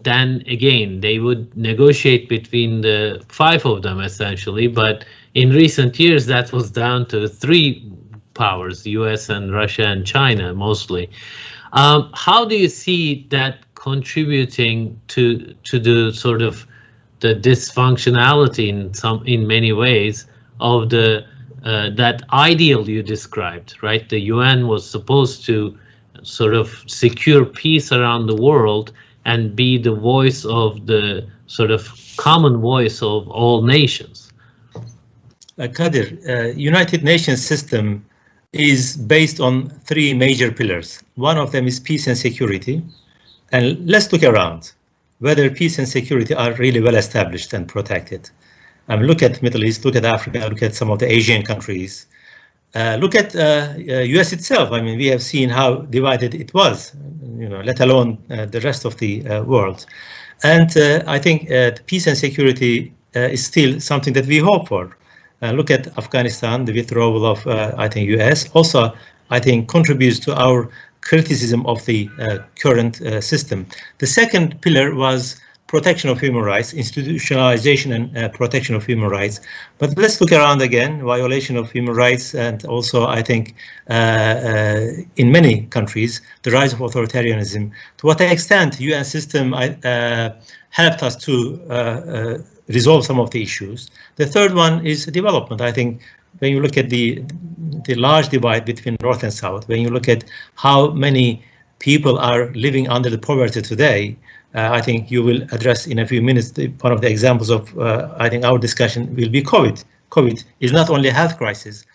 then 0.07 0.41
again, 0.47 1.01
they 1.01 1.19
would 1.19 1.55
negotiate 1.57 2.29
between 2.29 2.79
the 2.79 3.21
five 3.27 3.65
of 3.65 3.81
them 3.81 3.99
essentially. 3.99 4.67
But 4.67 5.03
in 5.33 5.49
recent 5.49 5.99
years, 5.99 6.25
that 6.27 6.53
was 6.53 6.71
down 6.71 7.07
to 7.07 7.27
three 7.27 7.91
powers, 8.33 8.87
US 8.87 9.27
and 9.27 9.53
Russia 9.53 9.85
and 9.93 10.05
China 10.05 10.53
mostly. 10.53 11.09
Um, 11.73 12.09
how 12.13 12.45
do 12.45 12.55
you 12.55 12.69
see 12.69 13.27
that 13.31 13.55
contributing 13.75 14.77
to 15.09 15.53
to 15.69 15.77
the 15.77 16.13
sort 16.13 16.41
of 16.41 16.65
the 17.19 17.35
dysfunctionality 17.35 18.69
in 18.69 18.93
some 18.93 19.19
in 19.25 19.45
many 19.45 19.73
ways 19.73 20.25
of 20.61 20.89
the 20.89 21.25
uh, 21.65 21.89
that 22.01 22.21
ideal 22.31 22.89
you 22.89 23.03
described, 23.03 23.75
right? 23.83 24.07
The 24.07 24.21
UN 24.35 24.67
was 24.67 24.89
supposed 24.89 25.45
to 25.47 25.77
sort 26.23 26.53
of 26.53 26.67
secure 26.87 27.43
peace 27.43 27.91
around 27.91 28.27
the 28.27 28.41
world 28.49 28.93
and 29.27 29.55
be 29.55 29.77
the 29.77 29.93
voice 29.93 30.45
of 30.45 30.87
the 30.87 31.27
sort 31.47 31.69
of 31.69 31.81
common 32.15 32.57
voice 32.57 33.01
of 33.01 33.27
all 33.27 33.61
nations. 33.61 34.31
Uh, 35.59 35.67
Kadir, 35.67 36.17
uh, 36.29 36.47
United 36.55 37.03
Nations 37.03 37.45
system 37.45 38.05
is 38.53 38.95
based 38.95 39.39
on 39.41 39.69
three 39.89 40.13
major 40.13 40.49
pillars. 40.51 41.03
One 41.15 41.37
of 41.37 41.51
them 41.51 41.67
is 41.67 41.79
peace 41.79 42.07
and 42.07 42.17
security. 42.17 42.81
And 43.51 43.85
let's 43.89 44.11
look 44.13 44.23
around 44.23 44.71
whether 45.19 45.49
peace 45.49 45.77
and 45.77 45.87
security 45.87 46.33
are 46.33 46.53
really 46.53 46.79
well 46.79 46.95
established 46.95 47.51
and 47.53 47.67
protected. 47.67 48.29
Um, 48.87 49.01
look 49.01 49.21
at 49.21 49.41
Middle 49.41 49.65
East, 49.65 49.83
look 49.83 49.97
at 49.97 50.05
Africa, 50.05 50.47
look 50.49 50.63
at 50.63 50.73
some 50.73 50.89
of 50.89 50.99
the 50.99 51.11
Asian 51.11 51.43
countries. 51.43 52.05
Uh, 52.75 52.97
look 52.99 53.15
at 53.15 53.35
uh, 53.35 53.73
US 53.77 54.31
uh, 54.31 54.35
itself. 54.35 54.71
I 54.71 54.81
mean, 54.81 54.97
we 54.97 55.07
have 55.07 55.21
seen 55.21 55.49
how 55.49 55.77
divided 55.89 56.35
it 56.35 56.53
was, 56.53 56.93
you 57.37 57.47
know, 57.47 57.61
let 57.61 57.79
alone 57.79 58.17
uh, 58.29 58.45
the 58.45 58.59
rest 58.61 58.85
of 58.85 58.97
the 58.97 59.27
uh, 59.27 59.43
world. 59.43 59.85
And 60.43 60.75
uh, 60.77 61.03
I 61.07 61.17
think 61.17 61.49
peace 61.87 62.05
and 62.05 62.17
security 62.17 62.93
is 63.13 63.43
still 63.43 63.79
something 63.79 64.13
that 64.13 64.27
we 64.27 64.37
hope 64.37 64.67
for. 64.67 64.95
look 65.41 65.71
at 65.71 65.87
Afghanistan, 65.97 66.65
the 66.65 66.73
withdrawal 66.73 67.25
of, 67.25 67.47
I 67.47 67.87
think, 67.87 68.09
US 68.19 68.47
also, 68.51 68.93
I 69.31 69.39
think, 69.39 69.69
contributes 69.69 70.19
to 70.19 70.35
our 70.35 70.69
criticism 71.01 71.65
of 71.65 71.83
the 71.85 72.07
current 72.61 72.97
system. 73.23 73.65
The 73.97 74.05
second 74.05 74.61
pillar 74.61 74.93
was 74.93 75.41
protection 75.67 76.09
of 76.09 76.19
human 76.19 76.41
rights, 76.43 76.73
institutionalization 76.73 77.93
and 77.93 78.17
uh, 78.17 78.29
protection 78.29 78.73
of 78.73 78.85
human 78.85 79.09
rights. 79.09 79.41
But 79.77 79.97
let's 79.97 80.19
look 80.21 80.31
around 80.31 80.61
again, 80.61 81.03
violation 81.03 81.57
of 81.57 81.69
human 81.71 81.93
rights, 81.93 82.33
and 82.33 82.63
also 82.65 83.05
I 83.05 83.21
think 83.21 83.55
uh, 83.89 83.93
uh, 83.93 84.87
in 85.17 85.31
many 85.31 85.65
countries, 85.67 86.21
the 86.43 86.51
rise 86.51 86.73
of 86.73 86.79
authoritarianism. 86.79 87.71
To 87.97 88.05
what 88.05 88.21
extent 88.21 88.77
the 88.77 88.85
UN 88.85 89.03
system 89.03 89.53
uh, 89.53 90.29
helped 90.69 91.03
us 91.03 91.15
to 91.25 91.61
uh, 91.69 91.73
uh, 91.73 92.37
resolve 92.67 93.05
some 93.05 93.19
of 93.19 93.31
the 93.31 93.41
issues. 93.41 93.89
The 94.15 94.25
third 94.25 94.53
one 94.53 94.85
is 94.85 95.05
development. 95.05 95.61
I 95.61 95.71
think 95.71 96.01
when 96.39 96.51
you 96.51 96.61
look 96.61 96.77
at 96.77 96.89
the 96.89 97.23
the 97.85 97.95
large 97.95 98.29
divide 98.29 98.63
between 98.65 98.95
North 99.01 99.23
and 99.23 99.33
South, 99.33 99.67
when 99.67 99.81
you 99.81 99.89
look 99.89 100.07
at 100.07 100.23
how 100.55 100.91
many 100.91 101.43
people 101.79 102.17
are 102.17 102.51
living 102.53 102.87
under 102.89 103.09
the 103.09 103.17
poverty 103.17 103.61
today, 103.61 104.17
uh, 104.55 104.69
I 104.71 104.81
think 104.81 105.11
you 105.11 105.23
will 105.23 105.41
address 105.51 105.87
in 105.87 105.99
a 105.99 106.07
few 106.07 106.21
minutes 106.21 106.51
the, 106.51 106.67
one 106.81 106.93
of 106.93 107.01
the 107.01 107.09
examples 107.09 107.49
of, 107.49 107.77
uh, 107.77 108.13
I 108.17 108.29
think 108.29 108.43
our 108.45 108.57
discussion 108.57 109.15
will 109.15 109.29
be 109.29 109.41
COVID. 109.41 109.83
COVID 110.11 110.43
is 110.61 110.71
not 110.71 110.89
only 110.89 111.09
a 111.09 111.13
health 111.13 111.37
crisis. 111.37 111.85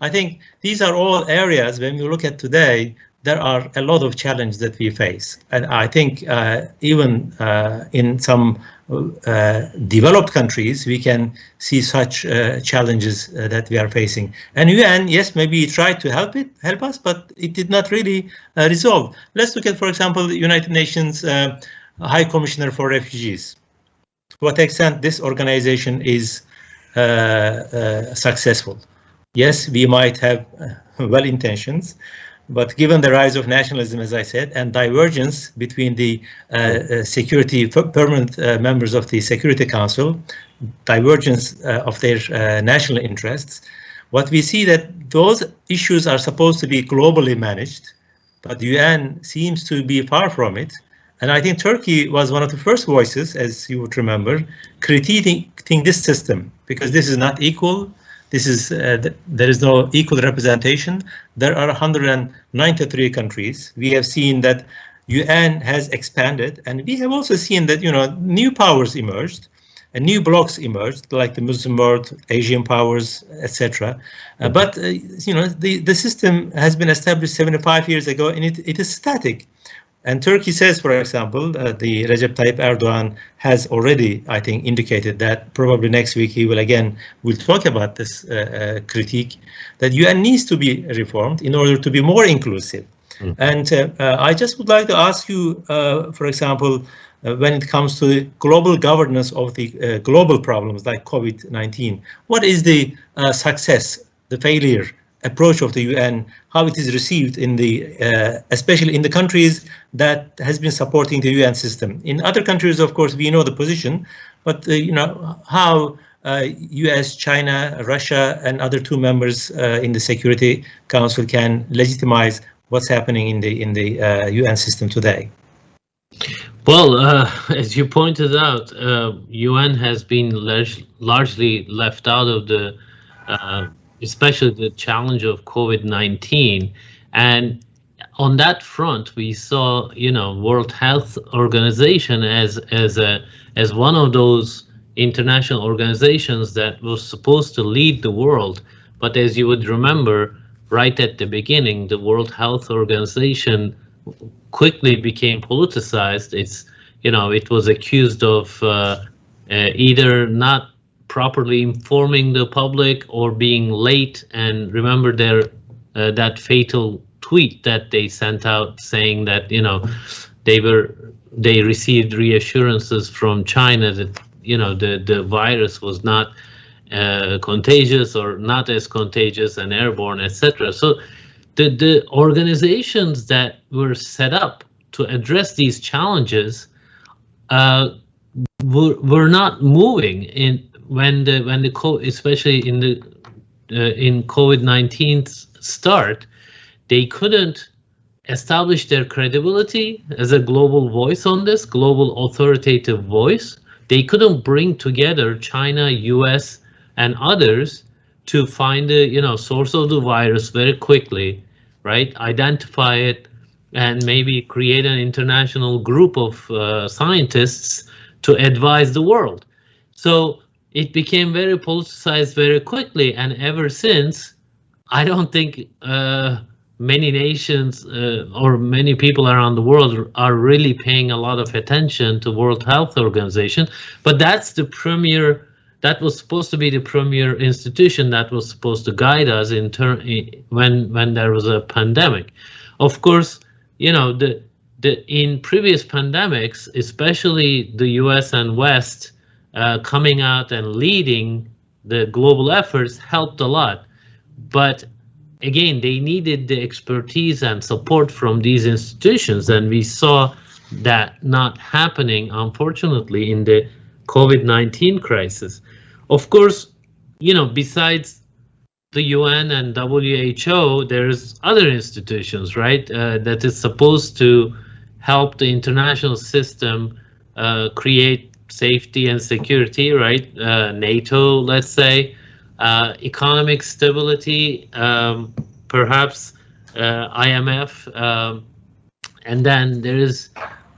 I 0.00 0.08
think 0.08 0.40
these 0.60 0.82
are 0.82 0.94
all 0.94 1.28
areas 1.28 1.78
when 1.78 1.96
you 1.96 2.10
look 2.10 2.24
at 2.24 2.38
today, 2.38 2.96
there 3.22 3.38
are 3.38 3.70
a 3.76 3.82
lot 3.82 4.02
of 4.02 4.16
challenges 4.16 4.58
that 4.60 4.78
we 4.78 4.90
face. 4.90 5.38
And 5.50 5.66
I 5.66 5.86
think 5.86 6.26
uh, 6.26 6.62
even 6.80 7.32
uh, 7.34 7.84
in 7.92 8.18
some 8.18 8.58
uh, 9.26 9.66
developed 9.86 10.32
countries, 10.32 10.86
we 10.86 10.98
can 10.98 11.32
see 11.58 11.82
such 11.82 12.24
uh, 12.24 12.60
challenges 12.60 13.26
that 13.28 13.68
we 13.68 13.78
are 13.78 13.90
facing. 13.90 14.32
And 14.56 14.70
UN, 14.70 15.06
yes, 15.06 15.36
maybe 15.36 15.66
tried 15.66 16.00
to 16.00 16.10
help 16.10 16.34
it, 16.34 16.48
help 16.62 16.82
us, 16.82 16.96
but 16.96 17.30
it 17.36 17.52
did 17.52 17.68
not 17.68 17.90
really 17.90 18.28
resolve. 18.56 19.14
Let's 19.34 19.54
look 19.54 19.66
at, 19.66 19.76
for 19.76 19.88
example, 19.88 20.26
the 20.26 20.38
United 20.38 20.70
Nations 20.70 21.22
High 22.00 22.24
Commissioner 22.24 22.70
for 22.70 22.88
Refugees. 22.88 23.56
To 24.30 24.36
what 24.40 24.58
extent 24.58 25.02
this 25.02 25.20
organization 25.20 26.02
is 26.02 26.42
uh, 26.96 27.00
uh, 27.00 28.14
successful. 28.14 28.78
Yes, 29.34 29.68
we 29.68 29.86
might 29.86 30.18
have 30.18 30.46
well 30.98 31.24
intentions, 31.24 31.94
but 32.48 32.76
given 32.76 33.00
the 33.00 33.12
rise 33.12 33.36
of 33.36 33.46
nationalism, 33.46 34.00
as 34.00 34.12
I 34.12 34.22
said, 34.22 34.50
and 34.56 34.72
divergence 34.72 35.50
between 35.50 35.94
the 35.94 36.20
uh, 36.52 36.56
uh, 36.56 37.04
security 37.04 37.68
permanent 37.68 38.38
uh, 38.38 38.58
members 38.58 38.92
of 38.92 39.08
the 39.08 39.20
Security 39.20 39.64
Council, 39.64 40.20
divergence 40.84 41.64
uh, 41.64 41.84
of 41.86 42.00
their 42.00 42.18
uh, 42.32 42.60
national 42.60 42.98
interests, 42.98 43.62
what 44.10 44.30
we 44.30 44.42
see 44.42 44.64
that 44.64 45.10
those 45.10 45.44
issues 45.68 46.08
are 46.08 46.18
supposed 46.18 46.58
to 46.58 46.66
be 46.66 46.82
globally 46.82 47.38
managed, 47.38 47.92
but 48.42 48.58
the 48.58 48.66
UN 48.78 49.22
seems 49.22 49.62
to 49.68 49.84
be 49.84 50.02
far 50.02 50.28
from 50.28 50.56
it. 50.56 50.72
And 51.20 51.30
I 51.30 51.40
think 51.40 51.58
Turkey 51.58 52.08
was 52.08 52.32
one 52.32 52.42
of 52.42 52.50
the 52.50 52.56
first 52.56 52.86
voices, 52.86 53.36
as 53.36 53.68
you 53.68 53.80
would 53.82 53.96
remember, 53.96 54.42
critiquing 54.80 55.84
this 55.84 56.02
system 56.02 56.50
because 56.66 56.92
this 56.92 57.08
is 57.08 57.16
not 57.16 57.42
equal, 57.42 57.92
this 58.30 58.46
is 58.46 58.70
uh, 58.72 58.98
th 59.02 59.12
there 59.38 59.50
is 59.50 59.60
no 59.60 59.90
equal 59.92 60.20
representation. 60.28 61.02
There 61.36 61.54
are 61.60 61.66
193 61.66 63.10
countries. 63.10 63.72
We 63.76 63.90
have 63.96 64.06
seen 64.06 64.40
that 64.42 64.64
UN 65.08 65.60
has 65.60 65.88
expanded, 65.88 66.60
and 66.66 66.86
we 66.86 66.96
have 67.02 67.12
also 67.12 67.34
seen 67.34 67.66
that 67.66 67.82
you 67.82 67.92
know 67.92 68.04
new 68.38 68.50
powers 68.52 68.94
emerged, 68.94 69.48
and 69.94 70.04
new 70.04 70.20
blocs 70.22 70.58
emerged, 70.58 71.12
like 71.12 71.34
the 71.34 71.42
Muslim 71.50 71.76
world, 71.76 72.06
Asian 72.28 72.62
powers, 72.62 73.24
etc. 73.42 73.98
Uh, 74.38 74.48
but 74.48 74.78
uh, 74.78 74.86
you 75.26 75.34
know 75.34 75.46
the 75.64 75.72
the 75.88 75.94
system 75.94 76.52
has 76.52 76.76
been 76.76 76.90
established 76.96 77.34
75 77.34 77.88
years 77.88 78.06
ago, 78.06 78.28
and 78.28 78.44
it, 78.44 78.56
it 78.64 78.78
is 78.78 78.88
static. 78.94 79.46
And 80.04 80.22
Turkey 80.22 80.52
says, 80.52 80.80
for 80.80 80.98
example, 80.98 81.56
uh, 81.58 81.72
the 81.72 82.04
Recep 82.04 82.34
Tayyip 82.34 82.56
Erdogan 82.56 83.16
has 83.36 83.66
already, 83.66 84.24
I 84.28 84.40
think, 84.40 84.64
indicated 84.64 85.18
that 85.18 85.52
probably 85.52 85.90
next 85.90 86.16
week 86.16 86.30
he 86.30 86.46
will 86.46 86.58
again 86.58 86.96
will 87.22 87.36
talk 87.36 87.66
about 87.66 87.96
this 87.96 88.24
uh, 88.24 88.34
uh, 88.34 88.80
critique 88.86 89.36
that 89.78 89.92
UN 89.92 90.22
needs 90.22 90.46
to 90.46 90.56
be 90.56 90.86
reformed 90.98 91.42
in 91.42 91.54
order 91.54 91.76
to 91.76 91.90
be 91.90 92.00
more 92.00 92.24
inclusive. 92.24 92.86
Mm. 93.18 93.34
And 93.38 93.72
uh, 93.72 93.88
uh, 94.02 94.16
I 94.18 94.32
just 94.32 94.56
would 94.58 94.70
like 94.70 94.86
to 94.86 94.96
ask 94.96 95.28
you, 95.28 95.62
uh, 95.68 96.12
for 96.12 96.26
example, 96.26 96.82
when 97.20 97.52
it 97.52 97.68
comes 97.68 97.98
to 97.98 98.06
the 98.06 98.20
global 98.38 98.78
governance 98.78 99.30
of 99.32 99.52
the 99.52 99.98
global 99.98 100.40
problems 100.40 100.86
like 100.86 101.04
COVID-19, 101.04 102.00
what 102.28 102.42
is 102.44 102.62
the 102.62 102.96
success, 103.32 103.98
the 104.30 104.38
failure 104.38 104.86
approach 105.24 105.60
of 105.62 105.72
the 105.72 105.82
UN, 105.82 106.26
how 106.48 106.66
it 106.66 106.78
is 106.78 106.92
received 106.92 107.36
in 107.38 107.56
the, 107.56 107.96
uh, 108.00 108.40
especially 108.50 108.94
in 108.94 109.02
the 109.02 109.08
countries 109.08 109.68
that 109.94 110.32
has 110.38 110.58
been 110.58 110.70
supporting 110.70 111.20
the 111.20 111.30
UN 111.32 111.54
system. 111.54 112.00
In 112.04 112.20
other 112.22 112.42
countries, 112.42 112.80
of 112.80 112.94
course, 112.94 113.14
we 113.14 113.30
know 113.30 113.42
the 113.42 113.52
position, 113.52 114.06
but 114.44 114.66
uh, 114.68 114.72
you 114.72 114.92
know 114.92 115.36
how 115.46 115.98
uh, 116.24 116.44
US, 116.70 117.16
China, 117.16 117.82
Russia, 117.86 118.40
and 118.44 118.60
other 118.60 118.78
two 118.78 118.96
members 118.96 119.50
uh, 119.52 119.80
in 119.82 119.92
the 119.92 120.00
Security 120.00 120.64
Council 120.88 121.24
can 121.24 121.66
legitimize 121.70 122.40
what's 122.68 122.88
happening 122.88 123.28
in 123.28 123.40
the 123.40 123.62
in 123.62 123.72
the 123.72 124.30
UN 124.32 124.52
uh, 124.52 124.56
system 124.56 124.88
today. 124.88 125.30
Well, 126.66 126.98
uh, 126.98 127.30
as 127.56 127.76
you 127.76 127.86
pointed 127.86 128.36
out, 128.36 128.72
UN 129.28 129.74
has 129.74 130.04
been 130.04 130.30
largely 130.98 131.64
left 131.66 132.06
out 132.06 132.28
of 132.28 132.48
the 132.48 132.76
especially 134.02 134.50
the 134.50 134.70
challenge 134.70 135.24
of 135.24 135.44
COVID-19. 135.44 136.72
And 137.12 137.64
on 138.18 138.36
that 138.36 138.62
front, 138.62 139.16
we 139.16 139.32
saw, 139.32 139.90
you 139.92 140.12
know, 140.12 140.38
World 140.38 140.72
Health 140.72 141.18
Organization 141.32 142.22
as 142.22 142.58
as 142.70 142.98
a 142.98 143.24
as 143.56 143.72
one 143.74 143.96
of 143.96 144.12
those 144.12 144.64
international 144.96 145.62
organizations 145.62 146.54
that 146.54 146.82
was 146.82 147.06
supposed 147.06 147.54
to 147.54 147.62
lead 147.62 148.02
the 148.02 148.10
world. 148.10 148.60
But 148.98 149.16
as 149.16 149.38
you 149.38 149.46
would 149.46 149.66
remember, 149.66 150.36
right 150.68 150.98
at 151.00 151.18
the 151.18 151.26
beginning, 151.26 151.88
the 151.88 151.98
World 151.98 152.32
Health 152.32 152.70
Organization 152.70 153.74
quickly 154.50 154.96
became 154.96 155.40
politicized. 155.40 156.34
It's, 156.38 156.64
you 157.02 157.10
know, 157.10 157.30
it 157.30 157.50
was 157.50 157.68
accused 157.68 158.22
of 158.22 158.62
uh, 158.62 159.04
uh, 159.50 159.70
either 159.74 160.26
not 160.26 160.69
properly 161.10 161.62
informing 161.62 162.32
the 162.32 162.46
public 162.46 163.04
or 163.08 163.32
being 163.32 163.68
late 163.68 164.24
and 164.30 164.72
remember 164.72 165.10
their 165.14 165.42
uh, 165.96 166.12
that 166.12 166.38
fatal 166.38 167.02
tweet 167.20 167.64
that 167.64 167.90
they 167.90 168.06
sent 168.06 168.46
out 168.46 168.80
saying 168.80 169.24
that 169.24 169.50
you 169.50 169.60
know 169.60 169.84
they 170.44 170.60
were 170.60 170.94
they 171.36 171.62
received 171.62 172.14
reassurances 172.14 173.10
from 173.10 173.42
China 173.42 173.92
that 173.92 174.20
you 174.42 174.56
know 174.56 174.72
the 174.72 175.02
the 175.04 175.24
virus 175.24 175.82
was 175.82 176.04
not 176.04 176.28
uh, 176.92 177.38
contagious 177.42 178.14
or 178.14 178.38
not 178.38 178.68
as 178.68 178.86
contagious 178.86 179.58
and 179.58 179.72
airborne 179.72 180.20
etc 180.20 180.72
so 180.72 180.94
the 181.56 181.74
the 181.84 182.06
organizations 182.10 183.26
that 183.26 183.56
were 183.72 183.96
set 183.96 184.32
up 184.32 184.62
to 184.92 185.02
address 185.16 185.56
these 185.56 185.80
challenges 185.80 186.68
uh, 187.48 187.88
were, 188.64 188.94
were 189.00 189.28
not 189.28 189.60
moving 189.60 190.22
in 190.22 190.69
when 190.90 191.22
the 191.22 191.40
when 191.42 191.62
the 191.62 191.70
co 191.70 191.98
especially 191.98 192.66
in 192.68 192.80
the 192.80 193.00
uh, 193.70 193.94
in 194.06 194.24
COVID-19 194.24 195.28
start, 195.62 196.26
they 196.88 197.06
couldn't 197.06 197.70
establish 198.28 198.88
their 198.88 199.04
credibility 199.04 200.04
as 200.18 200.32
a 200.32 200.40
global 200.40 200.90
voice 200.90 201.26
on 201.26 201.44
this, 201.44 201.64
global 201.64 202.24
authoritative 202.24 203.04
voice. 203.04 203.56
They 203.86 204.02
couldn't 204.02 204.42
bring 204.42 204.76
together 204.76 205.38
China, 205.38 205.88
US, 205.90 206.58
and 206.96 207.14
others 207.20 207.84
to 208.26 208.44
find 208.44 208.90
the 208.90 209.06
you 209.08 209.20
know 209.20 209.36
source 209.36 209.74
of 209.74 209.90
the 209.90 210.00
virus 210.00 210.50
very 210.50 210.76
quickly, 210.76 211.44
right? 211.84 212.16
Identify 212.16 212.96
it 212.96 213.28
and 213.74 214.04
maybe 214.04 214.42
create 214.42 214.86
an 214.86 214.98
international 214.98 215.78
group 215.78 216.16
of 216.16 216.50
uh, 216.50 216.88
scientists 216.88 217.88
to 218.22 218.34
advise 218.34 218.92
the 218.92 219.02
world. 219.02 219.46
So 219.94 220.42
it 220.72 220.92
became 220.92 221.32
very 221.32 221.58
politicized 221.58 222.34
very 222.34 222.60
quickly, 222.60 223.14
and 223.14 223.32
ever 223.34 223.68
since, 223.68 224.34
I 224.90 225.04
don't 225.04 225.32
think 225.32 225.68
uh, 225.82 226.40
many 226.78 227.10
nations 227.10 227.84
uh, 227.84 228.28
or 228.34 228.56
many 228.56 228.94
people 228.94 229.28
around 229.28 229.54
the 229.54 229.62
world 229.62 230.10
are 230.14 230.34
really 230.34 230.74
paying 230.74 231.10
a 231.10 231.16
lot 231.16 231.38
of 231.38 231.54
attention 231.54 232.20
to 232.20 232.30
World 232.30 232.64
Health 232.64 232.96
Organization. 232.96 233.68
But 234.02 234.18
that's 234.18 234.52
the 234.52 234.64
premier. 234.64 235.46
That 235.82 236.00
was 236.02 236.18
supposed 236.18 236.50
to 236.50 236.58
be 236.58 236.70
the 236.70 236.80
premier 236.80 237.38
institution 237.38 238.10
that 238.10 238.30
was 238.30 238.48
supposed 238.48 238.84
to 238.84 238.92
guide 238.92 239.28
us 239.28 239.50
in 239.50 239.70
turn 239.70 239.98
when 240.50 240.92
when 240.92 241.14
there 241.14 241.32
was 241.32 241.46
a 241.46 241.60
pandemic. 241.60 242.32
Of 242.78 243.02
course, 243.02 243.40
you 243.78 243.92
know 243.92 244.12
the 244.12 244.42
the 244.78 245.04
in 245.08 245.40
previous 245.40 245.82
pandemics, 245.82 246.68
especially 246.74 247.72
the 247.74 247.88
U.S. 248.02 248.32
and 248.32 248.56
West 248.56 249.12
uh, 249.54 249.78
coming 249.80 250.20
out 250.20 250.52
and 250.52 250.76
leading 250.76 251.48
the 251.84 252.06
global 252.06 252.52
efforts 252.52 252.98
helped 252.98 253.40
a 253.40 253.46
lot. 253.46 253.84
But 254.50 254.84
again, 255.42 255.80
they 255.80 255.98
needed 255.98 256.48
the 256.48 256.62
expertise 256.62 257.42
and 257.42 257.62
support 257.62 258.10
from 258.10 258.40
these 258.40 258.66
institutions, 258.66 259.48
and 259.48 259.68
we 259.68 259.82
saw 259.82 260.34
that 260.72 261.22
not 261.24 261.58
happening, 261.58 262.30
unfortunately, 262.30 263.32
in 263.32 263.44
the 263.44 263.68
COVID 264.06 264.44
19 264.44 265.00
crisis. 265.00 265.60
Of 266.10 266.30
course, 266.30 266.68
you 267.18 267.34
know, 267.34 267.46
besides 267.46 268.20
the 268.92 269.02
UN 269.02 269.50
and 269.52 269.76
WHO, 269.76 270.84
there's 270.86 271.38
other 271.44 271.68
institutions, 271.68 272.56
right, 272.56 272.90
uh, 272.90 273.18
that 273.18 273.44
is 273.44 273.58
supposed 273.58 274.16
to 274.18 274.52
help 274.98 275.38
the 275.38 275.50
international 275.50 276.16
system 276.16 276.98
uh, 277.36 277.68
create 277.76 278.29
safety 278.50 279.08
and 279.08 279.20
security, 279.20 279.92
right? 279.92 280.36
Uh, 280.38 280.72
NATO, 280.72 281.38
let's 281.40 281.68
say, 281.68 282.16
uh, 282.58 282.94
economic 283.02 283.62
stability, 283.62 284.68
um, 284.74 285.34
perhaps 285.68 286.34
uh, 286.76 287.08
IMF, 287.22 287.96
um, 287.96 288.44
and 289.24 289.44
then 289.44 289.80
there 289.80 289.98
is 289.98 290.30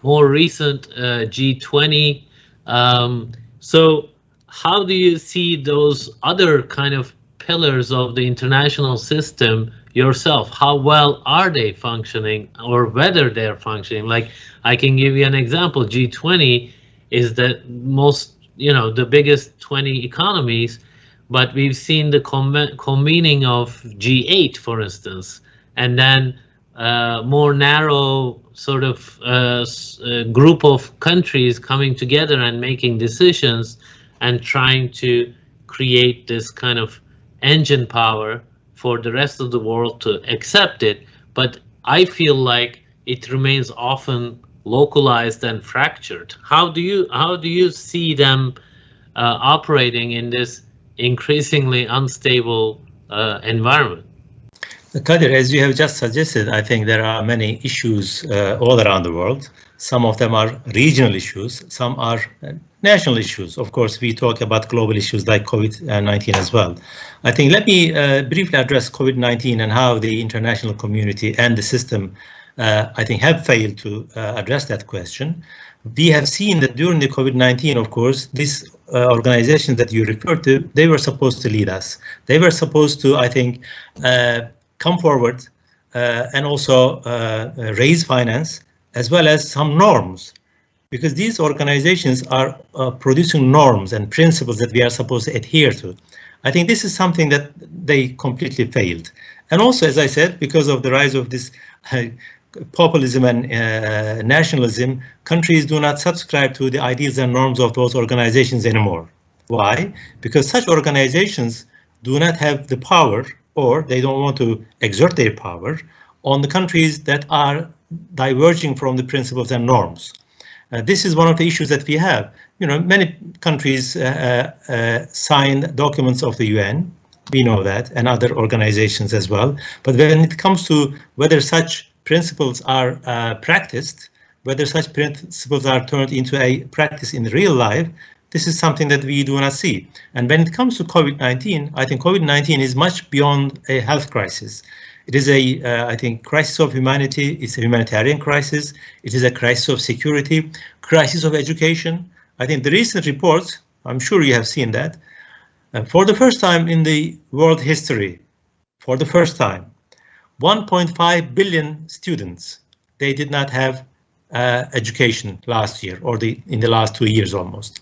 more 0.03 0.29
recent 0.29 0.89
uh, 0.93 1.27
G20. 1.27 2.25
Um, 2.67 3.33
so, 3.61 4.11
how 4.47 4.85
do 4.85 4.95
you 4.95 5.19
see 5.19 5.63
those 5.63 6.11
other 6.23 6.63
kind 6.63 6.95
of 6.95 7.15
pillars 7.39 7.91
of 7.91 8.15
the 8.15 8.27
international 8.27 8.97
system 8.97 9.73
yourself? 9.95 10.51
How 10.51 10.77
well 10.77 11.23
are 11.27 11.51
they 11.51 11.73
functioning, 11.73 12.49
or 12.63 12.87
whether 12.87 13.31
they're 13.31 13.57
functioning? 13.57 14.07
Like, 14.07 14.31
I 14.65 14.77
can 14.77 14.97
give 14.97 15.17
you 15.17 15.25
an 15.25 15.35
example. 15.35 15.85
G20 15.85 16.73
is 17.13 17.35
that 17.35 17.69
most, 17.69 18.33
you 18.57 18.73
know, 18.73 18.91
the 18.91 19.05
biggest 19.05 19.61
20 19.61 20.05
economies, 20.05 20.81
but 21.29 21.55
we've 21.55 21.77
seen 21.77 22.11
the 22.11 22.21
convening 22.21 23.45
of 23.45 23.83
G8, 23.83 24.57
for 24.57 24.81
instance, 24.81 25.43
and 25.77 25.99
then 25.99 26.41
uh, 26.75 27.23
more 27.23 27.53
narrow 27.53 28.41
sort 28.55 28.83
of 28.83 29.21
uh, 29.23 29.65
uh, 30.05 30.23
group 30.33 30.65
of 30.65 30.99
countries 31.01 31.59
coming 31.59 31.95
together 31.95 32.41
and 32.41 32.61
making 32.61 32.97
decisions 32.99 33.77
and 34.23 34.43
trying 34.43 34.91
to 34.93 35.33
create 35.67 36.27
this 36.27 36.51
kind 36.51 36.79
of 36.79 36.99
engine 37.43 37.87
power 37.87 38.43
for 38.75 39.01
the 39.01 39.13
rest 39.13 39.41
of 39.41 39.51
the 39.51 39.61
world 39.61 40.01
to 40.01 40.23
accept 40.33 40.83
it. 40.83 41.07
But 41.35 41.59
I 41.85 42.07
feel 42.07 42.37
like 42.37 42.83
it 43.05 43.31
remains 43.31 43.71
often 43.77 44.41
localized 44.65 45.45
and 45.45 45.65
fractured. 45.65 46.35
How 46.43 46.71
do 46.71 46.81
you 46.81 47.09
how 47.13 47.37
do 47.37 47.49
you 47.49 47.71
see 47.71 48.15
them 48.15 48.55
uh, 49.17 49.39
operating 49.41 50.13
in 50.13 50.31
this 50.31 50.63
increasingly 50.99 51.87
unstable 51.87 52.81
uh, 53.11 53.41
environment? 53.43 54.07
Kadir, 55.01 55.35
as 55.35 55.53
you 55.53 55.61
have 55.63 55.75
just 55.75 55.97
suggested, 55.97 56.51
I 56.51 56.61
think 56.61 56.87
there 56.87 57.03
are 57.03 57.23
many 57.23 57.61
issues 57.63 58.27
uh, 58.31 58.59
all 58.61 58.79
around 58.79 59.05
the 59.05 59.13
world. 59.13 59.49
Some 59.79 60.05
of 60.05 60.19
them 60.19 60.35
are 60.35 60.61
regional 60.75 61.15
issues, 61.15 61.65
some 61.69 61.99
are 61.99 62.21
uh, 62.43 62.53
national 62.83 63.17
issues. 63.17 63.57
Of 63.57 63.73
course, 63.73 64.01
we 64.01 64.13
talk 64.13 64.43
about 64.43 64.69
global 64.69 64.95
issues 64.95 65.27
like 65.27 65.45
COVID-19 65.45 66.37
as 66.37 66.53
well. 66.53 66.77
I 67.25 67.33
think 67.33 67.53
let 67.53 67.67
me 67.67 67.95
uh, 67.95 68.23
briefly 68.25 68.59
address 68.59 68.91
COVID-19 68.91 69.61
and 69.61 69.73
how 69.73 69.99
the 69.99 70.21
international 70.21 70.75
community 70.75 71.35
and 71.39 71.57
the 71.57 71.63
system, 71.63 72.15
I 72.59 73.05
think, 73.05 73.23
have 73.23 73.47
failed 73.47 73.79
to 73.79 74.09
uh, 74.17 74.35
address 74.37 74.67
that 74.67 74.87
question. 74.87 75.43
We 75.97 76.09
have 76.09 76.29
seen 76.29 76.61
that 76.61 76.77
during 76.77 77.01
the 77.01 77.09
COVID-19, 77.09 77.77
of 77.77 77.91
course, 77.91 78.27
these 78.27 78.71
uh, 78.93 79.09
organizations 79.11 79.79
that 79.79 79.93
you 79.93 80.05
referred 80.05 80.45
to, 80.45 80.61
they 80.75 80.87
were 80.87 80.99
supposed 80.99 81.43
to 81.43 81.49
lead 81.49 81.69
us. 81.69 81.99
They 82.27 82.39
were 82.39 82.51
supposed 82.51 83.01
to, 83.01 83.17
I 83.17 83.29
think, 83.29 83.65
uh, 84.05 84.43
come 84.79 84.99
forward 84.99 85.47
and 85.95 86.47
also 86.47 87.03
raise 87.75 88.03
finance 88.05 88.63
as 88.95 89.11
well 89.11 89.29
as 89.29 89.51
some 89.51 89.77
norms 89.77 90.33
because 90.93 91.15
these 91.15 91.41
organizations 91.41 92.23
are 92.27 92.61
uh, 92.75 92.91
producing 92.91 93.51
norms 93.51 93.95
and 93.95 94.11
principles 94.11 94.59
that 94.59 94.71
we 94.73 94.83
are 94.83 94.91
supposed 94.91 95.25
to 95.27 95.35
adhere 95.35 95.73
to. 95.73 95.97
I 96.45 96.51
think 96.51 96.69
this 96.69 96.85
is 96.85 96.95
something 96.95 97.31
that 97.31 97.51
they 97.87 98.09
completely 98.09 98.71
failed. 98.71 99.11
And 99.51 99.63
also, 99.63 99.87
as 99.87 99.97
I 99.97 100.07
said, 100.07 100.39
because 100.39 100.69
of 100.69 100.83
the 100.83 100.91
rise 100.91 101.15
of 101.15 101.31
this 101.31 101.51
uh, 101.93 102.05
populism 102.73 103.25
and 103.25 103.53
uh, 103.53 104.23
nationalism, 104.23 105.01
countries 105.25 105.67
do 105.67 105.81
not 105.81 106.01
subscribe 106.01 106.55
to 106.55 106.71
the 106.71 106.79
ideals 106.79 107.19
and 107.19 107.33
norms 107.33 107.61
of 107.61 107.73
those 107.75 107.95
organizations 107.95 108.67
anymore. 108.67 109.09
Why? 109.49 109.93
Because 110.21 110.49
such 110.49 110.69
organizations 110.69 111.67
do 112.03 112.19
not 112.19 112.37
have 112.37 112.69
the 112.69 112.77
power 112.77 113.25
or 113.55 113.83
they 113.83 114.01
don't 114.01 114.21
want 114.21 114.37
to 114.39 114.65
exert 114.81 115.17
their 115.17 115.35
power 115.35 115.79
on 116.25 116.41
the 116.41 116.49
countries 116.49 117.05
that 117.05 117.27
are 117.29 117.69
diverging 118.15 118.75
from 118.75 118.97
the 118.97 119.05
principles 119.05 119.51
and 119.51 119.67
norms. 119.67 120.13
Uh, 120.71 120.81
this 120.81 121.05
is 121.05 121.15
one 121.15 121.29
of 121.29 121.37
the 121.37 121.47
issues 121.47 121.69
that 121.69 121.87
we 121.87 121.97
have. 121.97 122.33
You 122.59 122.67
know, 122.67 122.81
many 122.81 123.17
countries 123.41 123.97
uh, 123.97 124.53
uh, 124.69 125.07
sign 125.07 125.75
documents 125.75 126.23
of 126.23 126.39
the 126.39 126.47
UN, 126.47 126.91
we 127.33 127.43
know 127.43 127.63
that, 127.63 127.91
and 127.95 128.09
other 128.09 128.35
organizations 128.35 129.13
as 129.13 129.29
well. 129.29 129.57
But 129.83 129.97
when 129.97 130.21
it 130.21 130.39
comes 130.39 130.67
to 130.69 130.95
whether 131.17 131.41
such 131.41 131.92
principles 132.13 132.61
are 132.79 133.01
uh, 133.07 133.35
practiced, 133.37 134.11
whether 134.43 134.67
such 134.67 134.93
principles 134.93 135.65
are 135.65 135.83
turned 135.93 136.13
into 136.13 136.35
a 136.49 136.51
practice 136.79 137.15
in 137.15 137.23
real 137.41 137.55
life, 137.55 137.89
this 138.33 138.47
is 138.47 138.59
something 138.59 138.89
that 138.89 139.03
we 139.03 139.25
do 139.25 139.41
not 139.41 139.55
see. 139.55 139.89
And 140.17 140.29
when 140.29 140.41
it 140.43 140.53
comes 140.53 140.77
to 140.77 140.85
COVID-19, 140.85 141.71
I 141.75 141.85
think 141.87 142.03
COVID-19 142.03 142.59
is 142.59 142.77
much 142.77 143.09
beyond 143.09 143.61
a 143.71 143.81
health 143.81 144.11
crisis. 144.11 144.63
It 145.07 145.15
is 145.15 145.27
a, 145.39 145.41
uh, 145.63 145.87
I 145.93 145.97
think, 145.97 146.23
crisis 146.33 146.59
of 146.61 146.75
humanity. 146.75 147.29
It's 147.45 147.57
a 147.57 147.63
humanitarian 147.63 148.19
crisis. 148.19 148.75
It 149.03 149.15
is 149.15 149.25
a 149.25 149.31
crisis 149.31 149.69
of 149.71 149.81
security, 149.81 150.39
crisis 150.83 151.25
of 151.25 151.35
education. 151.35 152.11
I 152.39 152.45
think 152.47 152.63
the 152.63 152.73
recent 152.81 153.07
reports, 153.07 153.59
I'm 153.87 153.99
sure 153.99 154.21
you 154.23 154.35
have 154.35 154.49
seen 154.57 154.73
that, 154.73 154.99
uh, 155.73 155.85
for 155.85 156.05
the 156.05 156.17
first 156.23 156.41
time 156.41 156.69
in 156.69 156.83
the 156.83 157.17
world 157.31 157.61
history, 157.63 158.21
for 158.81 158.99
the 158.99 159.07
first 159.07 159.39
time, 159.39 159.72
1.5 160.41 161.35
billion 161.35 161.89
students, 161.89 162.61
they 162.99 163.13
did 163.13 163.31
not 163.31 163.51
have 163.51 163.85
uh, 164.33 164.65
education 164.73 165.39
last 165.47 165.83
year 165.83 165.99
or 166.03 166.17
the 166.17 166.41
in 166.47 166.61
the 166.61 166.69
last 166.69 166.95
two 166.95 167.07
years 167.07 167.35
almost. 167.35 167.81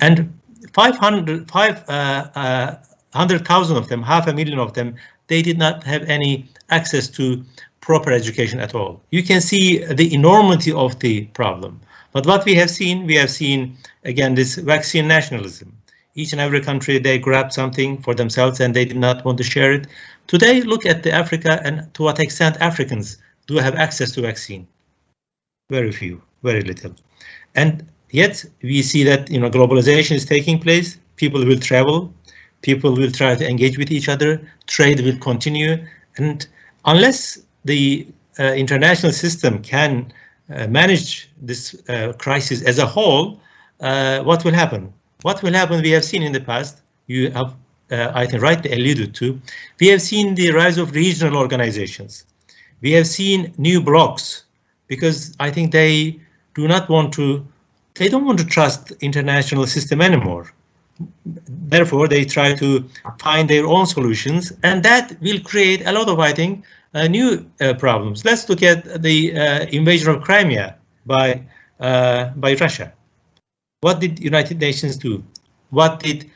And 0.00 0.32
500, 0.72 1.50
500,000 1.50 1.88
uh, 1.88 2.30
uh, 2.34 3.78
of 3.78 3.88
them, 3.88 4.02
half 4.02 4.26
a 4.26 4.32
million 4.32 4.58
of 4.58 4.74
them, 4.74 4.94
they 5.26 5.42
did 5.42 5.58
not 5.58 5.84
have 5.84 6.02
any 6.04 6.48
access 6.70 7.08
to 7.08 7.44
proper 7.80 8.12
education 8.12 8.60
at 8.60 8.74
all. 8.74 9.00
You 9.10 9.22
can 9.22 9.40
see 9.40 9.84
the 9.84 10.12
enormity 10.14 10.72
of 10.72 10.98
the 11.00 11.24
problem. 11.26 11.80
But 12.12 12.26
what 12.26 12.44
we 12.44 12.54
have 12.54 12.70
seen, 12.70 13.06
we 13.06 13.14
have 13.14 13.30
seen, 13.30 13.76
again, 14.04 14.34
this 14.34 14.56
vaccine 14.56 15.08
nationalism. 15.08 15.72
Each 16.14 16.32
and 16.32 16.40
every 16.40 16.60
country, 16.60 16.98
they 16.98 17.18
grab 17.18 17.52
something 17.52 18.02
for 18.02 18.14
themselves 18.14 18.60
and 18.60 18.74
they 18.74 18.84
did 18.84 18.96
not 18.96 19.24
want 19.24 19.38
to 19.38 19.44
share 19.44 19.72
it. 19.72 19.86
Today, 20.28 20.60
look 20.60 20.86
at 20.86 21.02
the 21.02 21.10
Africa 21.10 21.60
and 21.64 21.92
to 21.94 22.02
what 22.04 22.20
extent 22.20 22.56
Africans 22.60 23.18
do 23.46 23.56
have 23.56 23.74
access 23.74 24.12
to 24.12 24.20
vaccine. 24.20 24.68
Very 25.70 25.90
few, 25.90 26.22
very 26.42 26.62
little. 26.62 26.94
And 27.54 27.86
yet 28.10 28.44
we 28.62 28.82
see 28.82 29.02
that 29.04 29.30
you 29.30 29.40
know 29.40 29.50
globalization 29.50 30.12
is 30.12 30.24
taking 30.24 30.60
place. 30.60 30.98
People 31.16 31.44
will 31.44 31.58
travel, 31.58 32.12
people 32.62 32.94
will 32.94 33.10
try 33.10 33.34
to 33.34 33.48
engage 33.48 33.78
with 33.78 33.90
each 33.90 34.08
other, 34.08 34.40
trade 34.66 35.00
will 35.00 35.18
continue, 35.18 35.84
and 36.16 36.46
unless 36.84 37.40
the 37.64 38.06
uh, 38.38 38.52
international 38.52 39.12
system 39.12 39.62
can 39.62 40.12
uh, 40.54 40.66
manage 40.68 41.28
this 41.42 41.74
uh, 41.88 42.12
crisis 42.18 42.62
as 42.62 42.78
a 42.78 42.86
whole, 42.86 43.40
uh, 43.80 44.22
what 44.22 44.44
will 44.44 44.52
happen? 44.52 44.92
What 45.22 45.42
will 45.42 45.52
happen? 45.52 45.82
We 45.82 45.90
have 45.90 46.04
seen 46.04 46.22
in 46.22 46.32
the 46.32 46.40
past. 46.40 46.82
You 47.06 47.30
have, 47.32 47.54
uh, 47.90 48.12
I 48.14 48.26
think, 48.26 48.42
rightly 48.42 48.72
alluded 48.72 49.14
to. 49.16 49.40
We 49.80 49.88
have 49.88 50.02
seen 50.02 50.34
the 50.34 50.50
rise 50.52 50.78
of 50.78 50.92
regional 50.92 51.36
organizations. 51.36 52.24
We 52.80 52.92
have 52.92 53.06
seen 53.06 53.52
new 53.58 53.80
blocs 53.80 54.44
because 54.86 55.34
I 55.40 55.50
think 55.50 55.72
they 55.72 56.20
do 56.54 56.68
not 56.68 56.88
want 56.88 57.12
to. 57.14 57.46
They 57.94 58.08
don't 58.08 58.24
want 58.24 58.38
to 58.38 58.46
trust 58.46 58.92
international 59.00 59.66
system 59.66 60.00
anymore 60.00 60.52
therefore 61.36 62.08
they 62.08 62.24
try 62.24 62.54
to 62.54 62.84
find 63.20 63.48
their 63.48 63.66
own 63.66 63.86
solutions 63.86 64.52
and 64.62 64.82
that 64.82 65.16
will 65.20 65.40
create 65.40 65.86
a 65.86 65.92
lot 65.92 66.08
of 66.08 66.18
i 66.18 66.32
think 66.32 66.64
uh, 66.94 67.06
new 67.06 67.48
uh, 67.60 67.74
problems 67.74 68.24
let's 68.24 68.48
look 68.48 68.62
at 68.62 69.02
the 69.02 69.36
uh, 69.36 69.66
invasion 69.70 70.08
of 70.14 70.22
crimea 70.22 70.76
by 71.06 71.40
uh, 71.80 72.26
by 72.36 72.54
russia 72.54 72.92
what 73.80 74.00
did 74.00 74.18
united 74.18 74.58
nations 74.60 74.96
do 74.96 75.22
what 75.70 76.00
did 76.00 76.30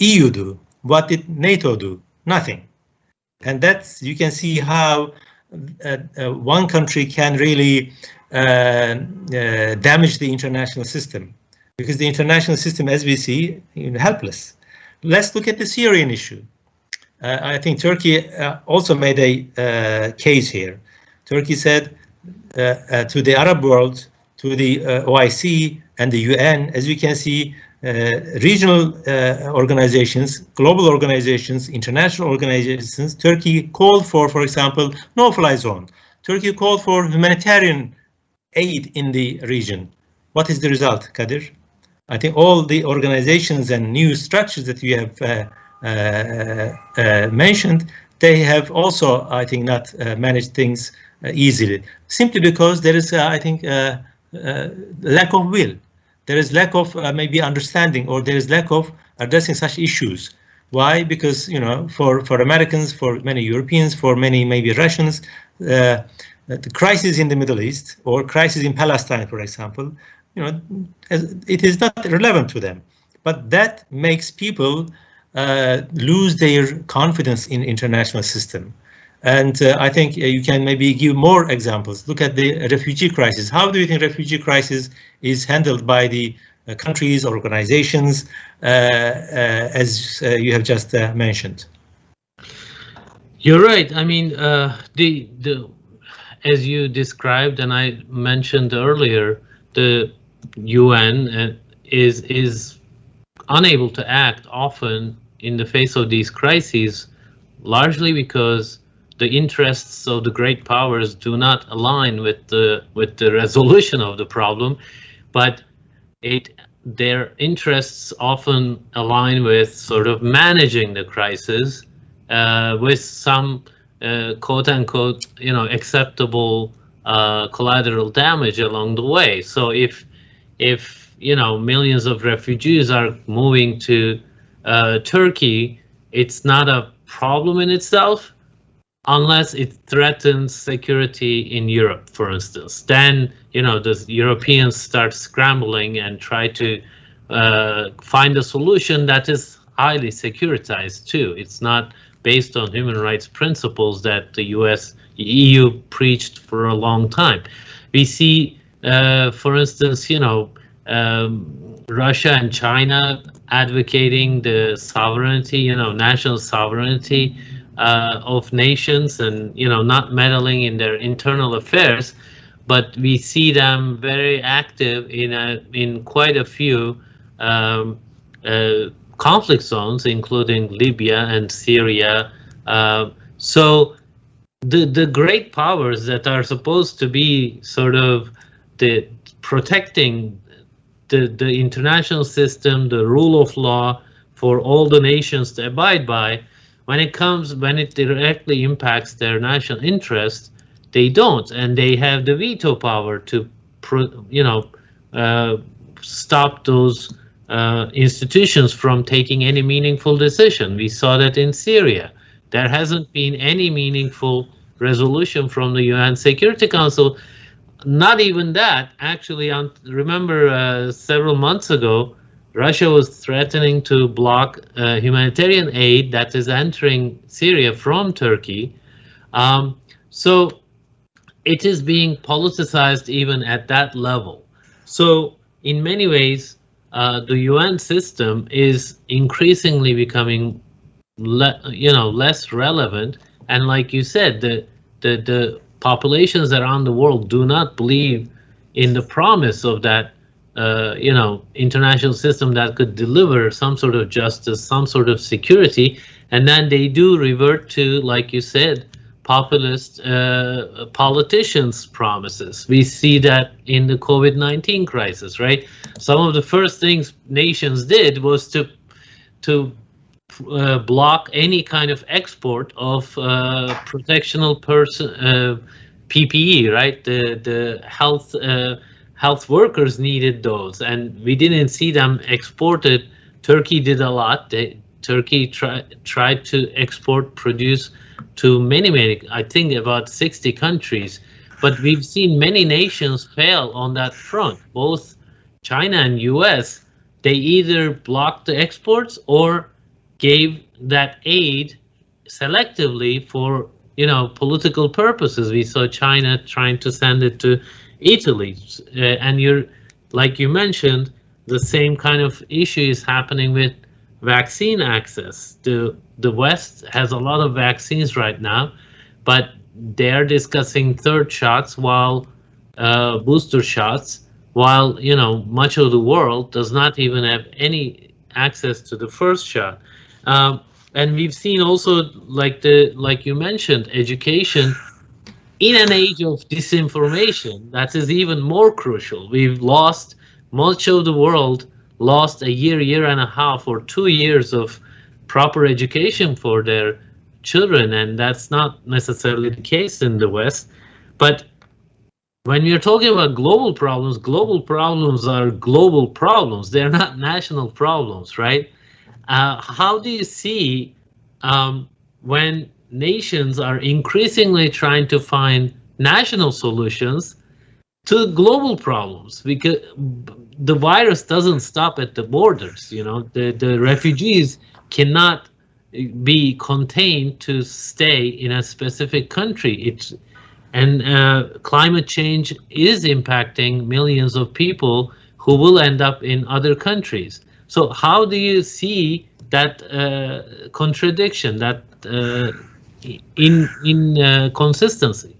eu 0.00 0.30
do 0.30 0.58
what 0.82 1.08
did 1.08 1.28
nato 1.28 1.76
do 1.76 2.00
nothing 2.26 2.62
and 3.44 3.60
that's 3.60 4.02
you 4.02 4.16
can 4.16 4.30
see 4.30 4.58
how 4.58 5.12
one 6.54 6.66
country 6.66 7.04
can 7.04 7.36
really 7.36 7.92
damage 8.30 10.18
the 10.18 10.32
international 10.32 10.84
system 10.84 11.34
because 11.76 11.96
the 11.96 12.06
international 12.06 12.56
system, 12.56 12.88
as 12.88 13.04
we 13.04 13.16
see, 13.16 13.60
is 13.74 14.00
helpless. 14.00 14.56
Let's 15.02 15.34
look 15.34 15.48
at 15.48 15.58
the 15.58 15.66
Syrian 15.66 16.10
issue. 16.10 16.42
Uh, 17.22 17.38
I 17.42 17.58
think 17.58 17.80
Turkey 17.80 18.28
uh, 18.30 18.58
also 18.66 18.94
made 18.94 19.18
a 19.18 19.46
uh, 19.56 20.12
case 20.16 20.50
here. 20.50 20.80
Turkey 21.24 21.54
said 21.54 21.96
uh, 22.56 22.60
uh, 22.60 23.04
to 23.04 23.22
the 23.22 23.34
Arab 23.34 23.62
world, 23.62 24.06
to 24.38 24.56
the 24.56 24.84
uh, 24.84 25.04
OIC 25.04 25.80
and 25.98 26.10
the 26.10 26.18
UN, 26.18 26.70
as 26.70 26.88
you 26.88 26.96
can 26.96 27.14
see, 27.14 27.54
Uh, 27.84 28.20
regional 28.42 28.96
uh, 29.08 29.50
organizations, 29.52 30.38
global 30.54 30.88
organizations, 30.88 31.68
international 31.68 32.28
organizations, 32.28 33.12
Turkey 33.16 33.64
called 33.68 34.06
for, 34.06 34.28
for 34.28 34.42
example, 34.42 34.94
no-fly 35.16 35.56
zone. 35.56 35.88
Turkey 36.22 36.52
called 36.52 36.80
for 36.84 37.08
humanitarian 37.08 37.92
aid 38.52 38.92
in 38.94 39.10
the 39.10 39.40
region. 39.48 39.90
What 40.32 40.48
is 40.48 40.60
the 40.60 40.68
result, 40.68 41.10
Kadir? 41.12 41.42
I 42.08 42.18
think 42.18 42.36
all 42.36 42.62
the 42.62 42.84
organizations 42.84 43.70
and 43.70 43.92
new 43.92 44.14
structures 44.14 44.64
that 44.66 44.80
you 44.80 44.98
have 44.98 45.20
uh, 45.20 45.46
uh, 45.84 46.76
uh, 46.96 47.28
mentioned, 47.32 47.90
they 48.20 48.38
have 48.38 48.70
also, 48.70 49.26
I 49.28 49.44
think, 49.44 49.64
not 49.64 49.92
uh, 49.98 50.14
managed 50.14 50.54
things 50.54 50.92
easily, 51.32 51.82
simply 52.06 52.40
because 52.40 52.80
there 52.80 52.94
is, 52.94 53.12
I 53.12 53.38
think, 53.38 53.64
a 53.64 54.04
lack 55.00 55.34
of 55.34 55.46
will. 55.50 55.74
There 56.26 56.36
is 56.36 56.52
lack 56.52 56.74
of 56.74 56.94
maybe 57.14 57.40
understanding, 57.40 58.08
or 58.08 58.22
there 58.22 58.36
is 58.36 58.48
lack 58.48 58.70
of 58.70 58.92
addressing 59.18 59.54
such 59.54 59.78
issues. 59.78 60.30
Why? 60.70 61.04
Because 61.04 61.48
you 61.48 61.60
know, 61.60 61.88
for 61.88 62.24
for 62.24 62.40
Americans, 62.40 62.92
for 62.92 63.20
many 63.20 63.42
Europeans, 63.42 63.94
for 63.94 64.16
many 64.16 64.44
maybe 64.44 64.72
Russians, 64.72 65.20
uh, 65.60 66.02
the 66.46 66.70
crisis 66.72 67.18
in 67.18 67.28
the 67.28 67.36
Middle 67.36 67.60
East 67.60 67.96
or 68.04 68.24
crisis 68.24 68.62
in 68.64 68.72
Palestine, 68.72 69.26
for 69.26 69.40
example, 69.40 69.92
you 70.34 70.42
know, 70.42 70.60
it 71.10 71.62
is 71.62 71.80
not 71.80 72.04
relevant 72.06 72.48
to 72.50 72.60
them. 72.60 72.82
But 73.22 73.50
that 73.50 73.84
makes 73.90 74.30
people 74.30 74.88
uh, 75.34 75.82
lose 75.92 76.36
their 76.36 76.78
confidence 76.80 77.46
in 77.46 77.62
international 77.62 78.22
system. 78.22 78.74
And 79.22 79.60
uh, 79.62 79.76
I 79.78 79.88
think 79.88 80.18
uh, 80.18 80.26
you 80.26 80.42
can 80.42 80.64
maybe 80.64 80.92
give 80.94 81.14
more 81.14 81.50
examples. 81.50 82.08
Look 82.08 82.20
at 82.20 82.34
the 82.34 82.68
refugee 82.68 83.08
crisis. 83.08 83.48
How 83.48 83.70
do 83.70 83.78
you 83.78 83.86
think 83.86 84.02
refugee 84.02 84.38
crisis 84.38 84.90
is 85.20 85.44
handled 85.44 85.86
by 85.86 86.08
the 86.08 86.34
uh, 86.68 86.76
countries, 86.76 87.26
organizations, 87.26 88.26
uh, 88.62 88.66
uh, 88.66 89.68
as 89.74 90.22
uh, 90.24 90.28
you 90.28 90.52
have 90.52 90.62
just 90.62 90.92
mentioned. 90.92 91.64
You're 93.40 93.64
right. 93.64 93.92
I 93.92 94.04
mean, 94.04 94.28
the 94.28 95.28
the 95.40 95.68
as 96.44 96.64
you 96.64 96.86
described 96.86 97.58
and 97.58 97.72
I 97.72 97.98
mentioned 98.06 98.74
earlier, 98.74 99.42
the 99.74 100.12
UN 100.54 101.58
is 101.84 102.20
is 102.20 102.78
unable 103.48 103.90
to 103.90 104.08
act 104.08 104.46
often 104.48 105.16
in 105.40 105.56
the 105.56 105.66
face 105.66 105.96
of 105.96 106.10
these 106.10 106.30
crises, 106.30 107.08
largely 107.60 108.12
because 108.12 108.78
the 109.18 109.26
interests 109.26 110.06
of 110.06 110.24
the 110.24 110.30
great 110.30 110.64
powers 110.64 111.14
do 111.14 111.36
not 111.36 111.66
align 111.68 112.20
with 112.20 112.46
the 112.48 112.84
with 112.94 113.16
the 113.16 113.32
resolution 113.32 114.00
of 114.00 114.18
the 114.18 114.26
problem, 114.26 114.78
but 115.32 115.62
it 116.22 116.50
their 116.84 117.32
interests 117.38 118.12
often 118.18 118.84
align 118.94 119.44
with 119.44 119.72
sort 119.74 120.06
of 120.06 120.22
managing 120.22 120.94
the 120.94 121.04
crisis 121.04 121.82
uh, 122.30 122.76
with 122.80 123.00
some 123.00 123.64
uh, 124.00 124.34
quote 124.40 124.68
unquote 124.68 125.24
you 125.38 125.52
know 125.52 125.66
acceptable 125.66 126.72
uh, 127.04 127.48
collateral 127.48 128.10
damage 128.10 128.58
along 128.58 128.94
the 128.94 129.02
way. 129.04 129.42
So 129.42 129.70
if 129.70 130.04
if 130.58 131.14
you 131.18 131.36
know 131.36 131.58
millions 131.58 132.06
of 132.06 132.24
refugees 132.24 132.90
are 132.90 133.16
moving 133.26 133.78
to 133.80 134.20
uh, 134.64 134.98
Turkey, 135.00 135.80
it's 136.12 136.44
not 136.44 136.68
a 136.68 136.92
problem 137.06 137.60
in 137.60 137.70
itself 137.70 138.32
unless 139.06 139.54
it 139.54 139.72
threatens 139.86 140.54
security 140.54 141.40
in 141.40 141.68
Europe, 141.68 142.08
for 142.10 142.30
instance. 142.30 142.82
Then 142.82 143.32
you 143.52 143.62
know 143.62 143.78
the 143.78 144.04
Europeans 144.08 144.76
start 144.76 145.14
scrambling 145.14 145.98
and 145.98 146.20
try 146.20 146.48
to 146.48 146.82
uh, 147.30 147.90
find 148.00 148.36
a 148.36 148.42
solution 148.42 149.06
that 149.06 149.28
is 149.28 149.58
highly 149.78 150.08
securitized 150.08 151.06
too. 151.06 151.34
It's 151.36 151.60
not 151.60 151.94
based 152.22 152.56
on 152.56 152.70
human 152.72 152.98
rights 152.98 153.26
principles 153.26 154.02
that 154.02 154.34
the 154.34 154.44
US 154.58 154.94
EU 155.16 155.70
preached 155.90 156.38
for 156.38 156.66
a 156.66 156.74
long 156.74 157.08
time. 157.08 157.42
We 157.92 158.04
see, 158.04 158.60
uh, 158.84 159.30
for 159.32 159.56
instance, 159.56 160.08
you 160.08 160.20
know, 160.20 160.50
um, 160.86 161.82
Russia 161.88 162.32
and 162.32 162.52
China 162.52 163.22
advocating 163.50 164.42
the 164.42 164.76
sovereignty, 164.76 165.58
you 165.58 165.76
know, 165.76 165.92
national 165.92 166.38
sovereignty 166.38 167.36
uh, 167.78 168.20
of 168.24 168.52
nations 168.52 169.20
and, 169.20 169.56
you 169.56 169.68
know, 169.68 169.82
not 169.82 170.12
meddling 170.12 170.62
in 170.62 170.76
their 170.76 170.96
internal 170.96 171.54
affairs. 171.54 172.14
But 172.66 172.96
we 172.96 173.18
see 173.18 173.52
them 173.52 173.98
very 173.98 174.40
active 174.40 175.10
in 175.10 175.32
a, 175.32 175.62
in 175.72 176.04
quite 176.04 176.36
a 176.36 176.44
few 176.44 177.00
um, 177.38 177.98
uh, 178.44 178.90
conflict 179.18 179.62
zones, 179.62 180.06
including 180.06 180.68
Libya 180.68 181.26
and 181.26 181.50
Syria. 181.50 182.32
Uh, 182.66 183.10
so 183.38 183.96
the 184.60 184.86
the 184.86 185.06
great 185.06 185.52
powers 185.52 186.06
that 186.06 186.26
are 186.26 186.42
supposed 186.42 186.98
to 187.00 187.08
be 187.08 187.60
sort 187.62 187.96
of 187.96 188.30
the 188.78 189.08
protecting 189.40 190.40
the 191.08 191.26
the 191.26 191.60
international 191.60 192.24
system, 192.24 192.88
the 192.88 193.04
rule 193.06 193.40
of 193.42 193.56
law 193.56 194.00
for 194.34 194.60
all 194.60 194.88
the 194.88 195.00
nations 195.00 195.52
to 195.52 195.66
abide 195.66 196.06
by, 196.06 196.42
when 196.86 197.00
it 197.00 197.12
comes 197.12 197.54
when 197.54 197.78
it 197.78 197.94
directly 197.94 198.64
impacts 198.64 199.14
their 199.14 199.38
national 199.38 199.82
interest, 199.84 200.52
they 200.92 201.08
don't, 201.08 201.50
and 201.50 201.76
they 201.76 201.96
have 201.96 202.24
the 202.24 202.36
veto 202.36 202.74
power 202.74 203.18
to, 203.18 203.48
you 204.30 204.42
know, 204.42 204.70
uh, 205.12 205.56
stop 206.00 206.64
those 206.64 207.14
uh, 207.48 207.90
institutions 207.94 208.72
from 208.72 209.04
taking 209.04 209.44
any 209.44 209.62
meaningful 209.62 210.16
decision. 210.16 210.76
We 210.76 210.88
saw 210.88 211.16
that 211.18 211.38
in 211.38 211.52
Syria. 211.52 212.12
There 212.50 212.68
hasn't 212.68 213.12
been 213.12 213.34
any 213.36 213.70
meaningful 213.70 214.48
resolution 214.78 215.48
from 215.48 215.74
the 215.74 215.82
UN 215.84 216.16
Security 216.16 216.68
Council. 216.68 217.16
Not 217.84 218.20
even 218.20 218.52
that. 218.54 218.90
Actually, 219.00 219.50
on, 219.50 219.72
remember 219.84 220.48
uh, 220.48 220.92
several 220.92 221.36
months 221.36 221.70
ago, 221.70 222.16
Russia 222.54 222.90
was 222.90 223.08
threatening 223.18 223.82
to 223.82 224.08
block 224.08 224.58
uh, 224.76 225.00
humanitarian 225.00 225.70
aid 225.74 226.12
that 226.12 226.34
is 226.34 226.48
entering 226.48 227.18
Syria 227.26 227.72
from 227.74 228.12
Turkey. 228.12 228.74
Um, 229.32 229.80
so 230.10 230.60
it 231.44 231.64
is 231.64 231.82
being 231.82 232.16
politicized 232.16 233.08
even 233.08 233.42
at 233.42 233.68
that 233.68 233.94
level. 233.94 234.44
So 234.84 235.36
in 235.62 235.82
many 235.82 236.06
ways, 236.06 236.56
uh, 236.92 237.20
the 237.20 237.38
UN 237.38 237.78
system 237.78 238.46
is 238.50 238.98
increasingly 239.08 239.94
becoming 239.94 240.60
you 241.16 241.92
know 241.92 242.08
less 242.08 242.52
relevant 242.52 243.18
and 243.48 243.66
like 243.66 243.92
you 243.92 244.02
said 244.02 244.40
the 244.40 244.66
the 245.02 245.16
the 245.18 245.60
populations 245.80 246.52
around 246.52 246.84
the 246.84 246.92
world 246.92 247.28
do 247.28 247.44
not 247.44 247.76
believe 247.76 248.30
in 248.74 248.94
the 248.94 249.02
promise 249.02 249.64
of 249.64 249.82
that 249.82 250.12
uh, 250.56 250.94
you 250.98 251.12
know 251.12 251.44
international 251.54 252.12
system 252.12 252.52
that 252.52 252.76
could 252.76 252.94
deliver 252.94 253.50
some 253.50 253.76
sort 253.76 253.94
of 253.94 254.08
justice 254.08 254.62
some 254.62 254.86
sort 254.86 255.08
of 255.08 255.20
security 255.20 255.98
and 256.30 256.46
then 256.46 256.68
they 256.68 256.88
do 256.88 257.18
revert 257.18 257.70
to 257.70 258.00
like 258.02 258.32
you 258.32 258.40
said 258.40 258.86
populist 259.22 260.00
uh, 260.00 260.86
politicians 260.92 261.86
promises 261.86 262.66
we 262.68 262.82
see 262.82 263.18
that 263.18 263.52
in 263.66 263.86
the 263.86 263.96
covid-19 263.96 264.86
crisis 264.86 265.40
right 265.40 265.66
some 265.98 266.20
of 266.20 266.34
the 266.34 266.42
first 266.42 266.80
things 266.80 267.14
nations 267.28 267.84
did 267.84 268.18
was 268.18 268.48
to 268.48 268.68
to 269.40 269.72
uh, 270.50 270.78
block 270.78 271.28
any 271.32 271.62
kind 271.62 271.90
of 271.90 272.04
export 272.08 272.72
of 272.76 273.16
uh, 273.18 273.74
protectional 273.86 274.60
person 274.60 275.10
uh, 275.14 275.56
PPE, 276.08 276.72
right? 276.72 277.02
The 277.04 277.40
the 277.42 277.86
health 277.86 278.34
uh, 278.34 278.76
health 279.22 279.48
workers 279.48 280.00
needed 280.00 280.42
those, 280.42 280.82
and 280.82 281.00
we 281.22 281.36
didn't 281.36 281.68
see 281.68 281.92
them 281.92 282.20
exported. 282.26 283.08
Turkey 283.42 283.78
did 283.78 284.00
a 284.00 284.10
lot. 284.10 284.50
They, 284.50 284.82
Turkey 285.00 285.46
tried 285.46 286.04
tried 286.04 286.44
to 286.46 286.58
export 286.74 287.36
produce 287.36 287.90
to 288.42 288.60
many 288.60 288.90
many. 288.90 289.22
I 289.30 289.44
think 289.44 289.74
about 289.74 290.08
60 290.08 290.52
countries, 290.64 291.20
but 291.60 291.78
we've 291.78 292.04
seen 292.04 292.36
many 292.36 292.64
nations 292.64 293.28
fail 293.36 293.70
on 293.74 293.94
that 293.94 294.12
front. 294.12 294.58
Both 294.72 295.14
China 295.62 295.98
and 295.98 296.20
U.S. 296.34 296.84
They 297.22 297.36
either 297.56 297.94
blocked 297.94 298.46
the 298.46 298.56
exports 298.56 299.20
or 299.28 299.70
gave 300.18 300.64
that 300.80 301.18
aid 301.24 301.78
selectively 302.28 303.14
for 303.30 303.70
you 303.96 304.08
know 304.08 304.32
political 304.34 304.88
purposes. 304.88 305.52
We 305.52 305.62
saw 305.62 305.86
China 305.86 306.42
trying 306.44 306.78
to 306.80 306.90
send 306.90 307.22
it 307.22 307.38
to 307.44 307.60
Italy, 308.02 308.56
uh, 308.96 309.00
and 309.00 309.40
you're 309.40 309.64
like 310.12 310.38
you 310.38 310.48
mentioned, 310.48 311.12
the 311.46 311.58
same 311.58 311.96
kind 311.96 312.22
of 312.22 312.42
issue 312.48 312.88
is 312.90 313.02
happening 313.02 313.52
with 313.52 313.72
vaccine 314.20 314.80
access. 314.80 315.58
The 315.62 315.96
the 316.18 316.30
West 316.30 316.84
has 316.92 317.12
a 317.12 317.18
lot 317.18 317.40
of 317.40 317.54
vaccines 317.54 318.16
right 318.16 318.40
now, 318.40 318.72
but 319.24 319.50
they're 319.74 320.24
discussing 320.24 320.94
third 320.94 321.32
shots 321.32 321.78
while 321.78 322.26
uh, 322.78 323.18
booster 323.18 323.62
shots, 323.62 324.20
while 324.52 325.00
you 325.00 325.16
know 325.16 325.42
much 325.44 325.78
of 325.78 325.90
the 325.90 326.00
world 326.00 326.52
does 326.52 326.72
not 326.72 326.98
even 326.98 327.24
have 327.24 327.46
any 327.56 328.14
access 328.34 328.80
to 328.82 328.96
the 328.96 329.08
first 329.08 329.46
shot. 329.46 329.80
Um, 330.24 330.60
and 330.94 331.14
we've 331.14 331.34
seen 331.34 331.60
also, 331.62 332.10
like 332.26 332.60
the 332.60 332.92
like 332.94 333.24
you 333.26 333.34
mentioned, 333.34 333.88
education 333.92 334.74
in 335.62 335.76
an 335.76 335.92
age 335.92 336.20
of 336.22 336.40
disinformation 336.48 337.70
that 337.70 337.94
is 337.94 338.10
even 338.10 338.40
more 338.40 338.72
crucial. 338.72 339.30
We've 339.30 339.62
lost 339.62 340.16
much 340.50 340.88
of 340.88 341.04
the 341.04 341.12
world 341.12 341.70
lost 342.00 342.42
a 342.42 342.50
year, 342.50 342.80
year 342.80 343.04
and 343.04 343.20
a 343.20 343.26
half, 343.26 343.68
or 343.68 343.80
two 343.82 344.08
years 344.08 344.52
of 344.52 344.80
proper 345.28 345.64
education 345.64 346.34
for 346.34 346.64
their 346.64 346.98
children, 347.44 347.92
and 347.92 348.18
that's 348.18 348.50
not 348.50 348.84
necessarily 348.88 349.50
the 349.50 349.60
case 349.60 350.02
in 350.02 350.18
the 350.18 350.28
West. 350.28 350.68
But 351.16 351.44
when 352.42 352.66
you're 352.66 352.80
talking 352.80 353.12
about 353.12 353.36
global 353.36 353.72
problems, 353.72 354.18
global 354.18 354.62
problems 354.62 355.28
are 355.28 355.48
global 355.52 356.08
problems. 356.08 356.72
They're 356.72 356.90
not 356.90 357.18
national 357.18 357.70
problems, 357.70 358.36
right? 358.36 358.68
Uh, 359.28 359.62
how 359.62 360.00
do 360.00 360.10
you 360.10 360.24
see 360.24 360.96
um, 361.42 361.88
when 362.22 362.68
nations 362.92 363.58
are 363.58 363.78
increasingly 363.78 364.68
trying 364.68 365.08
to 365.08 365.18
find 365.18 365.74
national 365.98 366.52
solutions 366.52 367.36
to 368.06 368.32
global 368.32 368.76
problems? 368.76 369.42
Because 369.42 369.78
the 370.58 370.74
virus 370.74 371.22
doesn't 371.22 371.60
stop 371.60 371.98
at 371.98 372.14
the 372.14 372.22
borders. 372.22 372.92
You 372.92 373.04
know, 373.04 373.22
the, 373.22 373.52
the 373.52 373.80
refugees 373.80 374.58
cannot 374.90 375.48
be 376.22 376.54
contained 376.54 377.40
to 377.40 377.62
stay 377.62 378.26
in 378.26 378.52
a 378.52 378.62
specific 378.62 379.30
country. 379.30 379.74
It's 379.82 380.14
and 380.74 381.02
uh, 381.02 381.58
climate 381.62 382.06
change 382.06 382.54
is 382.70 383.04
impacting 383.04 383.86
millions 383.86 384.36
of 384.36 384.54
people 384.54 385.12
who 385.36 385.56
will 385.56 385.78
end 385.78 386.00
up 386.00 386.22
in 386.22 386.46
other 386.48 386.74
countries. 386.74 387.44
So 387.66 387.90
how 387.90 388.24
do 388.24 388.36
you 388.36 388.62
see 388.62 389.28
that 389.50 389.82
uh, 389.82 390.68
contradiction, 390.70 391.58
that 391.58 391.84
uh, 392.06 392.52
in 393.36 393.68
in 393.84 394.18
uh, 394.18 394.50
consistency? 394.54 395.36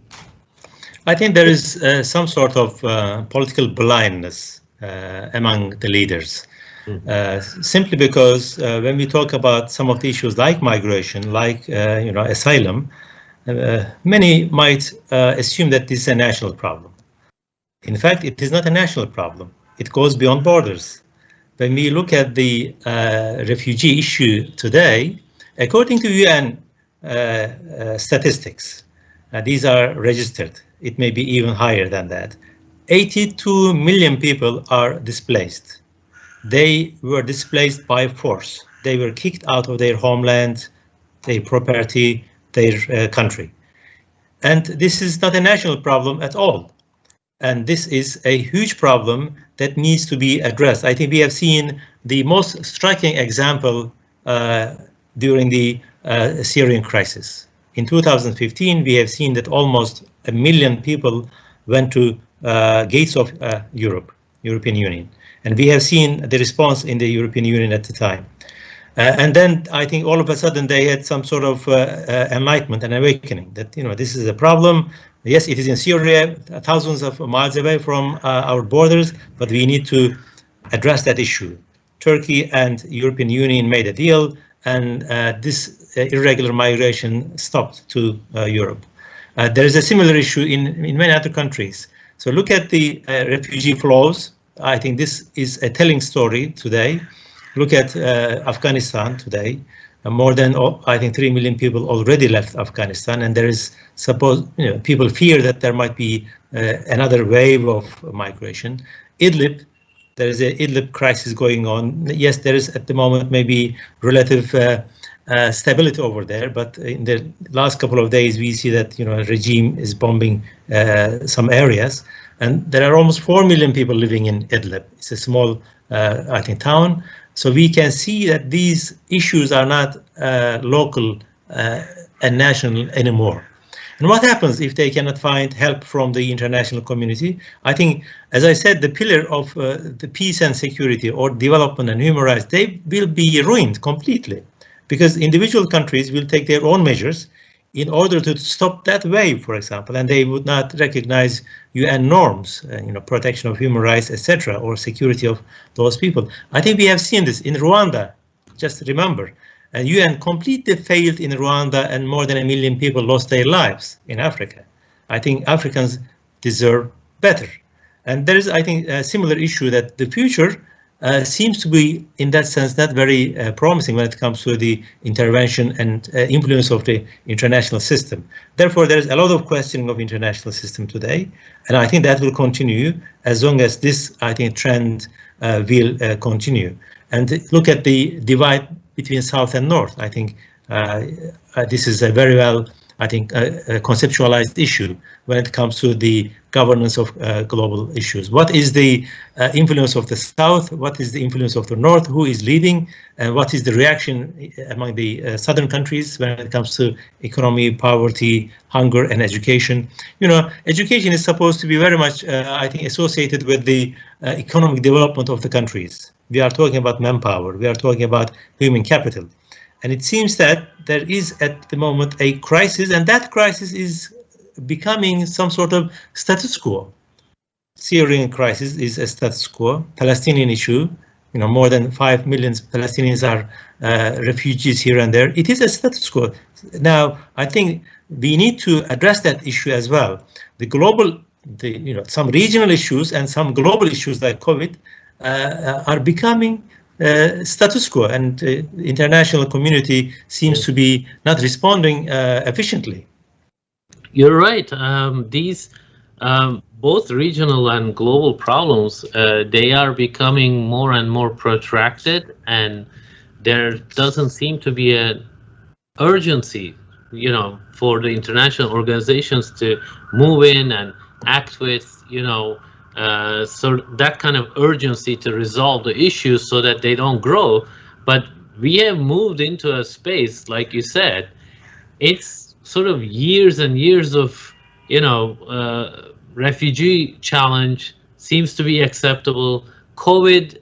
I 1.06 1.14
think 1.14 1.34
there 1.34 1.48
is 1.48 1.82
uh, 1.82 2.02
some 2.02 2.28
sort 2.28 2.56
of 2.56 2.84
uh, 2.84 3.22
political 3.22 3.68
blindness 3.68 4.60
uh, 4.82 5.28
among 5.34 5.70
the 5.80 5.88
leaders. 5.88 6.46
Uh, 7.06 7.40
simply 7.40 7.96
because 7.96 8.58
uh, 8.58 8.80
when 8.82 8.96
we 8.96 9.06
talk 9.06 9.32
about 9.32 9.70
some 9.70 9.88
of 9.88 10.00
the 10.00 10.10
issues 10.10 10.36
like 10.36 10.60
migration, 10.60 11.32
like 11.32 11.68
uh, 11.70 12.00
you 12.04 12.10
know 12.10 12.22
asylum, 12.22 12.90
uh, 13.46 13.84
many 14.02 14.48
might 14.48 14.92
uh, 15.12 15.34
assume 15.38 15.70
that 15.70 15.86
this 15.86 16.00
is 16.00 16.08
a 16.08 16.14
national 16.14 16.52
problem. 16.52 16.92
In 17.84 17.96
fact, 17.96 18.24
it 18.24 18.42
is 18.42 18.50
not 18.50 18.66
a 18.66 18.70
national 18.70 19.06
problem. 19.06 19.54
It 19.78 19.90
goes 19.90 20.16
beyond 20.16 20.42
borders. 20.42 21.02
When 21.58 21.74
we 21.74 21.90
look 21.90 22.12
at 22.12 22.34
the 22.34 22.74
uh, 22.84 23.44
refugee 23.48 23.98
issue 23.98 24.48
today, 24.56 25.20
according 25.58 26.00
to 26.00 26.08
UN 26.08 26.62
statistics, 27.98 28.84
uh, 29.32 29.40
these 29.40 29.64
are 29.64 29.94
registered. 29.94 30.60
It 30.80 30.98
may 30.98 31.10
be 31.10 31.22
even 31.36 31.54
higher 31.54 31.88
than 31.88 32.08
that. 32.08 32.36
82 32.88 33.74
million 33.74 34.16
people 34.16 34.64
are 34.70 34.98
displaced 34.98 35.82
they 36.44 36.94
were 37.02 37.22
displaced 37.22 37.86
by 37.86 38.08
force. 38.08 38.64
They 38.84 38.96
were 38.96 39.12
kicked 39.12 39.44
out 39.48 39.68
of 39.68 39.78
their 39.78 39.96
homeland, 39.96 40.68
their 41.22 41.40
property, 41.40 42.24
their 42.52 42.74
uh, 42.92 43.08
country. 43.08 43.52
And 44.42 44.66
this 44.66 45.00
is 45.00 45.22
not 45.22 45.36
a 45.36 45.40
national 45.40 45.76
problem 45.76 46.22
at 46.22 46.34
all. 46.34 46.72
And 47.40 47.66
this 47.66 47.86
is 47.88 48.20
a 48.24 48.38
huge 48.38 48.78
problem 48.78 49.36
that 49.56 49.76
needs 49.76 50.06
to 50.06 50.16
be 50.16 50.40
addressed. 50.40 50.84
I 50.84 50.94
think 50.94 51.12
we 51.12 51.18
have 51.20 51.32
seen 51.32 51.80
the 52.04 52.22
most 52.24 52.64
striking 52.64 53.16
example 53.16 53.92
uh, 54.26 54.74
during 55.18 55.48
the 55.48 55.80
uh, 56.04 56.42
Syrian 56.42 56.82
crisis. 56.82 57.46
In 57.74 57.86
2015, 57.86 58.84
we 58.84 58.94
have 58.94 59.08
seen 59.08 59.32
that 59.34 59.48
almost 59.48 60.04
a 60.26 60.32
million 60.32 60.82
people 60.82 61.28
went 61.66 61.92
to 61.92 62.18
uh, 62.44 62.84
gates 62.84 63.16
of 63.16 63.32
uh, 63.42 63.62
Europe, 63.72 64.12
European 64.42 64.76
Union. 64.76 65.08
And 65.44 65.56
we 65.56 65.66
have 65.68 65.82
seen 65.82 66.28
the 66.28 66.38
response 66.38 66.84
in 66.84 66.98
the 66.98 67.08
European 67.08 67.44
Union 67.44 67.72
at 67.72 67.84
the 67.84 67.92
time. 67.92 68.26
Uh, 68.96 69.16
and 69.18 69.34
then 69.34 69.64
I 69.72 69.86
think 69.86 70.04
all 70.04 70.20
of 70.20 70.28
a 70.28 70.36
sudden 70.36 70.66
they 70.66 70.84
had 70.84 71.06
some 71.06 71.24
sort 71.24 71.44
of 71.44 71.66
uh, 71.66 71.72
uh, 71.72 72.28
enlightenment 72.30 72.82
and 72.82 72.92
awakening 72.92 73.50
that, 73.54 73.74
you 73.74 73.82
know, 73.82 73.94
this 73.94 74.14
is 74.14 74.26
a 74.26 74.34
problem. 74.34 74.90
Yes, 75.24 75.48
it 75.48 75.58
is 75.58 75.66
in 75.66 75.76
Syria, 75.76 76.34
thousands 76.60 77.02
of 77.02 77.18
miles 77.20 77.56
away 77.56 77.78
from 77.78 78.16
uh, 78.16 78.42
our 78.44 78.60
borders, 78.60 79.14
but 79.38 79.50
we 79.50 79.64
need 79.64 79.86
to 79.86 80.14
address 80.72 81.04
that 81.04 81.18
issue. 81.18 81.56
Turkey 82.00 82.50
and 82.52 82.84
European 82.88 83.30
Union 83.30 83.68
made 83.70 83.86
a 83.86 83.92
deal 83.92 84.36
and 84.64 85.04
uh, 85.04 85.34
this 85.40 85.92
uh, 85.96 86.02
irregular 86.12 86.52
migration 86.52 87.36
stopped 87.36 87.88
to 87.88 88.18
Europe. 88.46 88.84
there 89.36 89.64
is 89.64 89.76
a 89.76 89.82
similar 89.82 90.14
issue 90.14 90.42
in, 90.42 90.84
in 90.84 90.96
many 90.96 91.12
other 91.12 91.30
countries. 91.30 91.88
So 92.18 92.30
look 92.30 92.50
at 92.50 92.70
the 92.70 93.02
refugee 93.08 93.74
flows 93.74 94.32
I 94.60 94.78
think 94.78 94.98
this 94.98 95.28
is 95.34 95.62
a 95.62 95.70
telling 95.70 96.00
story 96.00 96.50
today. 96.50 97.00
Look 97.56 97.72
at 97.72 97.96
uh, 97.96 98.42
Afghanistan 98.46 99.16
today. 99.16 99.60
Uh, 100.04 100.10
more 100.10 100.34
than 100.34 100.54
oh, 100.56 100.82
I 100.86 100.98
think 100.98 101.14
three 101.14 101.30
million 101.30 101.56
people 101.56 101.88
already 101.88 102.28
left 102.28 102.56
Afghanistan, 102.56 103.22
and 103.22 103.34
there 103.34 103.46
is 103.46 103.74
suppose 103.94 104.46
you 104.56 104.70
know 104.70 104.78
people 104.80 105.08
fear 105.08 105.40
that 105.42 105.60
there 105.60 105.72
might 105.72 105.96
be 105.96 106.26
uh, 106.54 106.74
another 106.88 107.24
wave 107.24 107.68
of 107.68 108.02
migration. 108.12 108.80
Idlib, 109.20 109.64
there 110.16 110.28
is 110.28 110.40
a 110.40 110.54
Idlib 110.56 110.92
crisis 110.92 111.32
going 111.32 111.66
on. 111.66 112.06
Yes, 112.06 112.38
there 112.38 112.54
is 112.54 112.68
at 112.70 112.86
the 112.86 112.94
moment 112.94 113.30
maybe 113.30 113.76
relative 114.02 114.54
uh, 114.54 114.82
uh, 115.28 115.52
stability 115.52 116.00
over 116.00 116.24
there, 116.24 116.50
but 116.50 116.78
in 116.78 117.04
the 117.04 117.24
last 117.50 117.78
couple 117.78 117.98
of 117.98 118.10
days 118.10 118.38
we 118.38 118.52
see 118.52 118.70
that 118.70 118.98
you 118.98 119.04
know 119.04 119.18
a 119.20 119.24
regime 119.24 119.78
is 119.78 119.94
bombing 119.94 120.42
uh, 120.72 121.26
some 121.26 121.50
areas. 121.50 122.04
And 122.40 122.68
there 122.70 122.90
are 122.90 122.96
almost 122.96 123.20
4 123.20 123.44
million 123.44 123.72
people 123.72 123.94
living 123.94 124.26
in 124.26 124.48
Idlib. 124.48 124.84
It's 124.94 125.12
a 125.12 125.16
small, 125.16 125.62
uh, 125.92 126.24
I 126.28 126.40
think, 126.40 126.58
town. 126.58 127.04
So 127.34 127.52
we 127.52 127.68
can 127.68 127.92
see 127.92 128.26
that 128.26 128.50
these 128.50 128.98
issues 129.10 129.52
are 129.52 129.64
not 129.64 129.96
uh, 130.20 130.58
local 130.62 131.18
uh, 131.50 131.84
and 132.20 132.38
national 132.38 132.90
anymore. 132.90 133.46
And 134.02 134.08
what 134.08 134.24
happens 134.24 134.60
if 134.60 134.74
they 134.74 134.90
cannot 134.90 135.16
find 135.16 135.54
help 135.54 135.84
from 135.84 136.12
the 136.12 136.32
international 136.32 136.80
community? 136.80 137.38
I 137.62 137.72
think, 137.72 138.02
as 138.32 138.44
I 138.44 138.52
said, 138.52 138.80
the 138.80 138.88
pillar 138.88 139.30
of 139.30 139.56
uh, 139.56 139.78
the 139.96 140.10
peace 140.12 140.40
and 140.40 140.56
security 140.56 141.08
or 141.08 141.30
development 141.30 141.88
and 141.88 142.02
human 142.02 142.24
rights, 142.24 142.46
they 142.46 142.80
will 142.86 143.06
be 143.06 143.40
ruined 143.42 143.80
completely 143.80 144.42
because 144.88 145.16
individual 145.16 145.68
countries 145.68 146.10
will 146.10 146.26
take 146.26 146.48
their 146.48 146.64
own 146.64 146.82
measures 146.82 147.28
in 147.74 147.88
order 147.88 148.18
to 148.22 148.36
stop 148.36 148.84
that 148.86 149.04
wave, 149.04 149.44
for 149.44 149.54
example, 149.54 149.94
and 149.94 150.08
they 150.08 150.24
would 150.24 150.46
not 150.46 150.74
recognize 150.80 151.42
UN 151.74 152.08
norms, 152.08 152.66
uh, 152.72 152.82
you 152.84 152.90
know, 152.90 153.00
protection 153.00 153.50
of 153.50 153.56
human 153.56 153.82
rights, 153.82 154.10
etc., 154.10 154.56
or 154.56 154.76
security 154.76 155.28
of 155.28 155.40
those 155.76 155.96
people. 155.96 156.28
I 156.50 156.60
think 156.60 156.76
we 156.76 156.86
have 156.86 157.00
seen 157.00 157.24
this 157.24 157.40
in 157.42 157.54
Rwanda. 157.54 158.14
Just 158.56 158.82
remember, 158.88 159.32
and 159.72 159.88
UN 159.88 160.20
completely 160.20 160.76
failed 160.76 161.20
in 161.20 161.30
Rwanda, 161.32 161.86
and 161.88 162.08
more 162.08 162.26
than 162.26 162.36
a 162.36 162.44
million 162.44 162.78
people 162.78 163.02
lost 163.02 163.30
their 163.30 163.44
lives 163.44 163.98
in 164.08 164.18
Africa. 164.20 164.64
I 165.08 165.18
think 165.18 165.44
Africans 165.46 165.98
deserve 166.40 166.90
better. 167.20 167.48
And 168.04 168.26
there 168.26 168.36
is, 168.36 168.48
I 168.48 168.62
think, 168.62 168.88
a 168.88 169.02
similar 169.04 169.36
issue 169.36 169.70
that 169.70 169.96
the 169.98 170.06
future 170.06 170.60
uh, 171.02 171.24
seems 171.24 171.60
to 171.62 171.68
be, 171.68 172.06
in 172.18 172.30
that 172.30 172.46
sense, 172.46 172.76
not 172.76 172.92
very 172.92 173.36
uh, 173.36 173.52
promising 173.52 173.96
when 173.96 174.06
it 174.06 174.16
comes 174.18 174.42
to 174.42 174.56
the 174.56 174.82
intervention 175.02 175.74
and 175.78 176.08
uh, 176.14 176.18
influence 176.18 176.70
of 176.70 176.84
the 176.84 177.04
international 177.26 177.80
system. 177.80 178.28
Therefore, 178.56 178.86
there 178.86 178.98
is 178.98 179.06
a 179.06 179.16
lot 179.16 179.32
of 179.32 179.46
questioning 179.46 179.90
of 179.90 179.98
international 180.00 180.52
system 180.52 180.86
today, 180.86 181.28
and 181.68 181.76
I 181.76 181.88
think 181.88 182.04
that 182.04 182.20
will 182.20 182.34
continue 182.34 182.92
as 183.24 183.42
long 183.42 183.60
as 183.60 183.78
this, 183.78 184.16
I 184.20 184.32
think, 184.32 184.56
trend 184.56 185.08
uh, 185.40 185.64
will 185.68 186.00
uh, 186.02 186.16
continue. 186.16 186.76
And 187.10 187.30
look 187.52 187.68
at 187.68 187.84
the 187.84 188.20
divide 188.20 188.68
between 188.94 189.22
South 189.22 189.54
and 189.54 189.68
North. 189.68 189.98
I 189.98 190.08
think 190.08 190.36
uh, 190.68 191.06
this 191.68 191.86
is 191.86 192.02
a 192.02 192.10
very 192.10 192.36
well 192.36 192.66
I 193.02 193.08
think, 193.08 193.32
a, 193.32 193.44
a, 193.76 193.80
conceptualized 193.80 194.56
issue 194.66 194.96
when 195.26 195.38
it 195.38 195.52
comes 195.52 195.80
to 195.80 195.88
the 195.92 196.30
governance 196.52 196.96
of 197.02 197.08
uh, 197.20 197.42
global 197.54 197.80
issues. 197.96 198.30
What 198.30 198.54
is 198.54 198.66
the 198.80 199.04
uh, 199.36 199.48
influence 199.54 199.96
of 199.96 200.06
the 200.06 200.14
South? 200.14 200.70
What 200.70 201.00
is 201.00 201.10
the 201.10 201.22
influence 201.26 201.56
of 201.56 201.66
the 201.66 201.74
North? 201.74 202.06
Who 202.06 202.24
is 202.26 202.44
leading? 202.44 202.76
And 203.18 203.34
what 203.34 203.54
is 203.54 203.64
the 203.64 203.72
reaction 203.72 204.16
among 204.70 204.94
the 204.94 205.10
uh, 205.24 205.36
Southern 205.36 205.66
countries 205.66 206.16
when 206.20 206.38
it 206.38 206.52
comes 206.52 206.76
to 206.76 206.94
economy, 207.22 207.72
poverty, 207.72 208.52
hunger, 208.68 209.02
and 209.10 209.20
education? 209.20 209.88
You 210.20 210.28
know, 210.28 210.50
education 210.66 211.12
is 211.12 211.24
supposed 211.24 211.58
to 211.62 211.66
be 211.66 211.78
very 211.78 211.98
much, 211.98 212.24
uh, 212.24 212.56
I 212.64 212.68
think, 212.68 212.84
associated 212.84 213.42
with 213.50 213.64
the 213.64 213.92
uh, 214.22 214.34
economic 214.44 214.82
development 214.82 215.28
of 215.28 215.40
the 215.42 215.48
countries. 215.48 216.12
We 216.30 216.40
are 216.40 216.50
talking 216.50 216.76
about 216.76 217.00
manpower. 217.00 217.56
We 217.56 217.66
are 217.66 217.74
talking 217.74 218.04
about 218.04 218.30
human 218.60 218.84
capital. 218.84 219.28
And 219.82 219.92
it 219.92 220.02
seems 220.02 220.36
that 220.36 220.68
there 220.86 221.04
is 221.08 221.34
at 221.40 221.68
the 221.68 221.76
moment 221.76 222.14
a 222.20 222.38
crisis, 222.38 222.90
and 222.90 223.06
that 223.06 223.30
crisis 223.30 223.72
is 223.72 224.14
becoming 224.66 225.26
some 225.26 225.50
sort 225.50 225.72
of 225.72 225.92
status 226.14 226.56
quo. 226.56 226.92
Syrian 227.76 228.30
crisis 228.30 228.76
is 228.76 228.98
a 228.98 229.06
status 229.06 229.46
quo. 229.46 229.84
Palestinian 229.96 230.50
issue, 230.50 230.88
you 231.32 231.40
know, 231.40 231.48
more 231.48 231.68
than 231.68 231.90
5 231.90 232.26
million 232.26 232.52
Palestinians 232.52 233.26
are 233.26 233.48
uh, 233.82 234.20
refugees 234.26 234.80
here 234.80 234.98
and 234.98 235.12
there. 235.12 235.32
It 235.34 235.48
is 235.48 235.60
a 235.60 235.68
status 235.68 236.08
quo. 236.10 236.32
Now, 236.80 237.18
I 237.36 237.46
think 237.46 237.82
we 238.20 238.36
need 238.36 238.58
to 238.60 238.84
address 238.92 239.20
that 239.22 239.44
issue 239.46 239.70
as 239.70 239.88
well. 239.88 240.24
The 240.58 240.66
global, 240.66 241.18
the, 241.44 241.70
you 241.70 241.94
know, 241.94 242.04
some 242.04 242.28
regional 242.28 242.70
issues 242.70 243.12
and 243.12 243.28
some 243.28 243.54
global 243.54 243.86
issues 243.86 244.22
like 244.22 244.40
COVID 244.40 244.76
uh, 245.20 245.82
are 245.86 245.98
becoming 246.00 246.58
uh, 246.58 246.81
status 247.44 247.88
quo 247.88 248.04
and 248.04 248.42
uh, 248.42 248.62
international 248.78 249.46
community 249.46 250.12
seems 250.28 250.64
to 250.64 250.72
be 250.72 251.06
not 251.24 251.40
responding 251.40 252.10
uh, 252.10 252.42
efficiently. 252.46 253.06
You're 254.12 254.38
right. 254.38 254.70
Um, 254.72 255.28
these 255.30 255.70
um, 256.20 256.62
both 256.80 257.10
regional 257.10 257.70
and 257.70 257.94
global 257.94 258.34
problems, 258.34 259.04
uh, 259.14 259.44
they 259.50 259.72
are 259.72 259.92
becoming 259.92 260.66
more 260.66 260.92
and 260.92 261.10
more 261.10 261.30
protracted 261.30 262.36
and 262.46 262.86
there 263.40 263.72
doesn't 263.72 264.30
seem 264.30 264.58
to 264.60 264.70
be 264.70 264.96
an 264.96 265.24
urgency, 266.00 266.74
you 267.12 267.30
know, 267.30 267.58
for 267.72 268.00
the 268.00 268.08
international 268.08 268.70
organizations 268.70 269.50
to 269.58 269.80
move 270.12 270.44
in 270.44 270.72
and 270.72 270.94
act 271.26 271.60
with, 271.60 272.04
you 272.08 272.22
know, 272.22 272.58
uh, 272.96 273.46
so 273.46 273.76
that 273.96 274.18
kind 274.18 274.36
of 274.36 274.46
urgency 274.56 275.16
to 275.16 275.32
resolve 275.32 275.84
the 275.84 275.96
issues 275.96 276.48
so 276.48 276.60
that 276.62 276.82
they 276.82 276.94
don't 276.94 277.20
grow. 277.20 277.66
But 278.04 278.24
we 278.60 278.76
have 278.78 278.98
moved 278.98 279.40
into 279.40 279.78
a 279.78 279.84
space, 279.84 280.48
like 280.48 280.72
you 280.72 280.82
said, 280.82 281.30
it's 282.00 282.54
sort 282.62 282.86
of 282.86 283.02
years 283.02 283.58
and 283.58 283.78
years 283.78 284.14
of, 284.14 284.54
you 284.88 285.00
know, 285.00 285.34
uh, 285.44 286.12
refugee 286.34 287.16
challenge 287.20 287.94
seems 288.16 288.54
to 288.54 288.62
be 288.62 288.80
acceptable. 288.80 289.66
COVID 289.96 290.58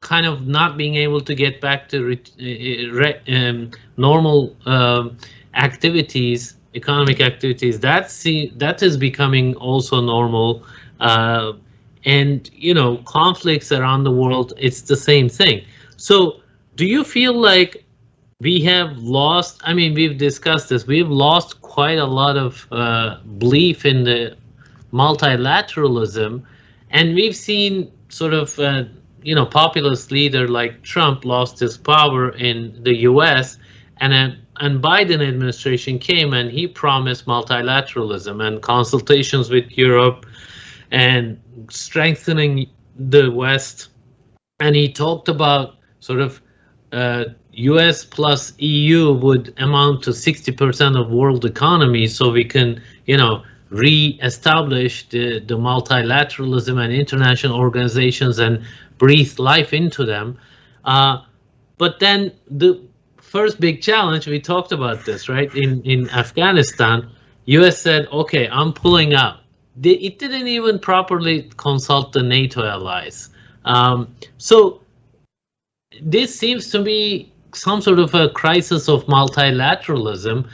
kind 0.00 0.26
of 0.26 0.46
not 0.46 0.76
being 0.76 0.96
able 0.96 1.20
to 1.20 1.34
get 1.34 1.60
back 1.60 1.88
to 1.88 2.04
re, 2.04 3.14
um, 3.28 3.70
normal 3.96 4.56
um, 4.66 5.16
activities, 5.54 6.56
economic 6.74 7.20
activities, 7.20 7.78
that's 7.80 8.22
that 8.56 8.82
is 8.82 8.96
becoming 8.96 9.54
also 9.56 10.00
normal. 10.00 10.64
Uh, 11.00 11.52
and 12.04 12.50
you 12.54 12.74
know, 12.74 12.98
conflicts 13.04 13.72
around 13.72 14.04
the 14.04 14.10
world, 14.10 14.52
it's 14.56 14.82
the 14.82 14.96
same 14.96 15.28
thing. 15.28 15.64
So, 15.96 16.40
do 16.76 16.86
you 16.86 17.04
feel 17.04 17.34
like 17.34 17.84
we 18.40 18.60
have 18.62 18.98
lost? 18.98 19.60
I 19.64 19.74
mean, 19.74 19.94
we've 19.94 20.18
discussed 20.18 20.68
this. 20.68 20.86
We've 20.86 21.08
lost 21.08 21.60
quite 21.62 21.98
a 21.98 22.06
lot 22.06 22.36
of 22.36 22.66
uh, 22.72 23.18
belief 23.38 23.84
in 23.84 24.04
the 24.04 24.36
multilateralism, 24.92 26.42
and 26.90 27.14
we've 27.14 27.36
seen 27.36 27.92
sort 28.08 28.34
of 28.34 28.58
uh, 28.58 28.84
you 29.22 29.34
know 29.34 29.46
populist 29.46 30.10
leader 30.10 30.48
like 30.48 30.82
Trump 30.82 31.24
lost 31.24 31.60
his 31.60 31.78
power 31.78 32.30
in 32.30 32.82
the 32.82 32.96
U.S. 33.10 33.58
and 33.98 34.12
then 34.12 34.38
and 34.56 34.82
Biden 34.82 35.26
administration 35.26 35.98
came 35.98 36.32
and 36.34 36.50
he 36.50 36.66
promised 36.66 37.26
multilateralism 37.26 38.46
and 38.46 38.62
consultations 38.62 39.50
with 39.50 39.70
Europe 39.76 40.26
and 40.92 41.40
strengthening 41.70 42.70
the 42.96 43.30
West. 43.30 43.88
And 44.60 44.76
he 44.76 44.92
talked 44.92 45.28
about 45.28 45.76
sort 46.00 46.20
of 46.20 46.40
uh, 46.92 47.24
US 47.52 48.04
plus 48.04 48.52
EU 48.58 49.14
would 49.14 49.54
amount 49.58 50.04
to 50.04 50.10
60% 50.10 51.00
of 51.00 51.10
world 51.10 51.44
economy, 51.44 52.06
so 52.06 52.30
we 52.30 52.44
can, 52.44 52.82
you 53.06 53.16
know, 53.16 53.42
re-establish 53.70 55.08
the, 55.08 55.40
the 55.40 55.56
multilateralism 55.56 56.78
and 56.82 56.92
international 56.92 57.58
organizations 57.58 58.38
and 58.38 58.62
breathe 58.98 59.38
life 59.38 59.72
into 59.72 60.04
them. 60.04 60.38
Uh, 60.84 61.22
but 61.78 61.98
then 61.98 62.32
the 62.50 62.86
first 63.16 63.58
big 63.58 63.80
challenge, 63.80 64.26
we 64.26 64.38
talked 64.38 64.72
about 64.72 65.06
this, 65.06 65.30
right? 65.30 65.52
In, 65.54 65.82
in 65.84 66.10
Afghanistan, 66.10 67.10
US 67.46 67.80
said, 67.80 68.08
okay, 68.12 68.46
I'm 68.48 68.74
pulling 68.74 69.14
out. 69.14 69.41
They, 69.76 69.92
it 69.92 70.18
didn't 70.18 70.48
even 70.48 70.78
properly 70.78 71.50
consult 71.56 72.12
the 72.12 72.22
NATO 72.22 72.64
allies. 72.64 73.30
Um, 73.64 74.14
so 74.38 74.80
this 76.00 76.34
seems 76.34 76.70
to 76.70 76.82
be 76.82 77.32
some 77.54 77.80
sort 77.80 77.98
of 77.98 78.14
a 78.14 78.30
crisis 78.30 78.88
of 78.88 79.04
multilateralism. 79.06 80.48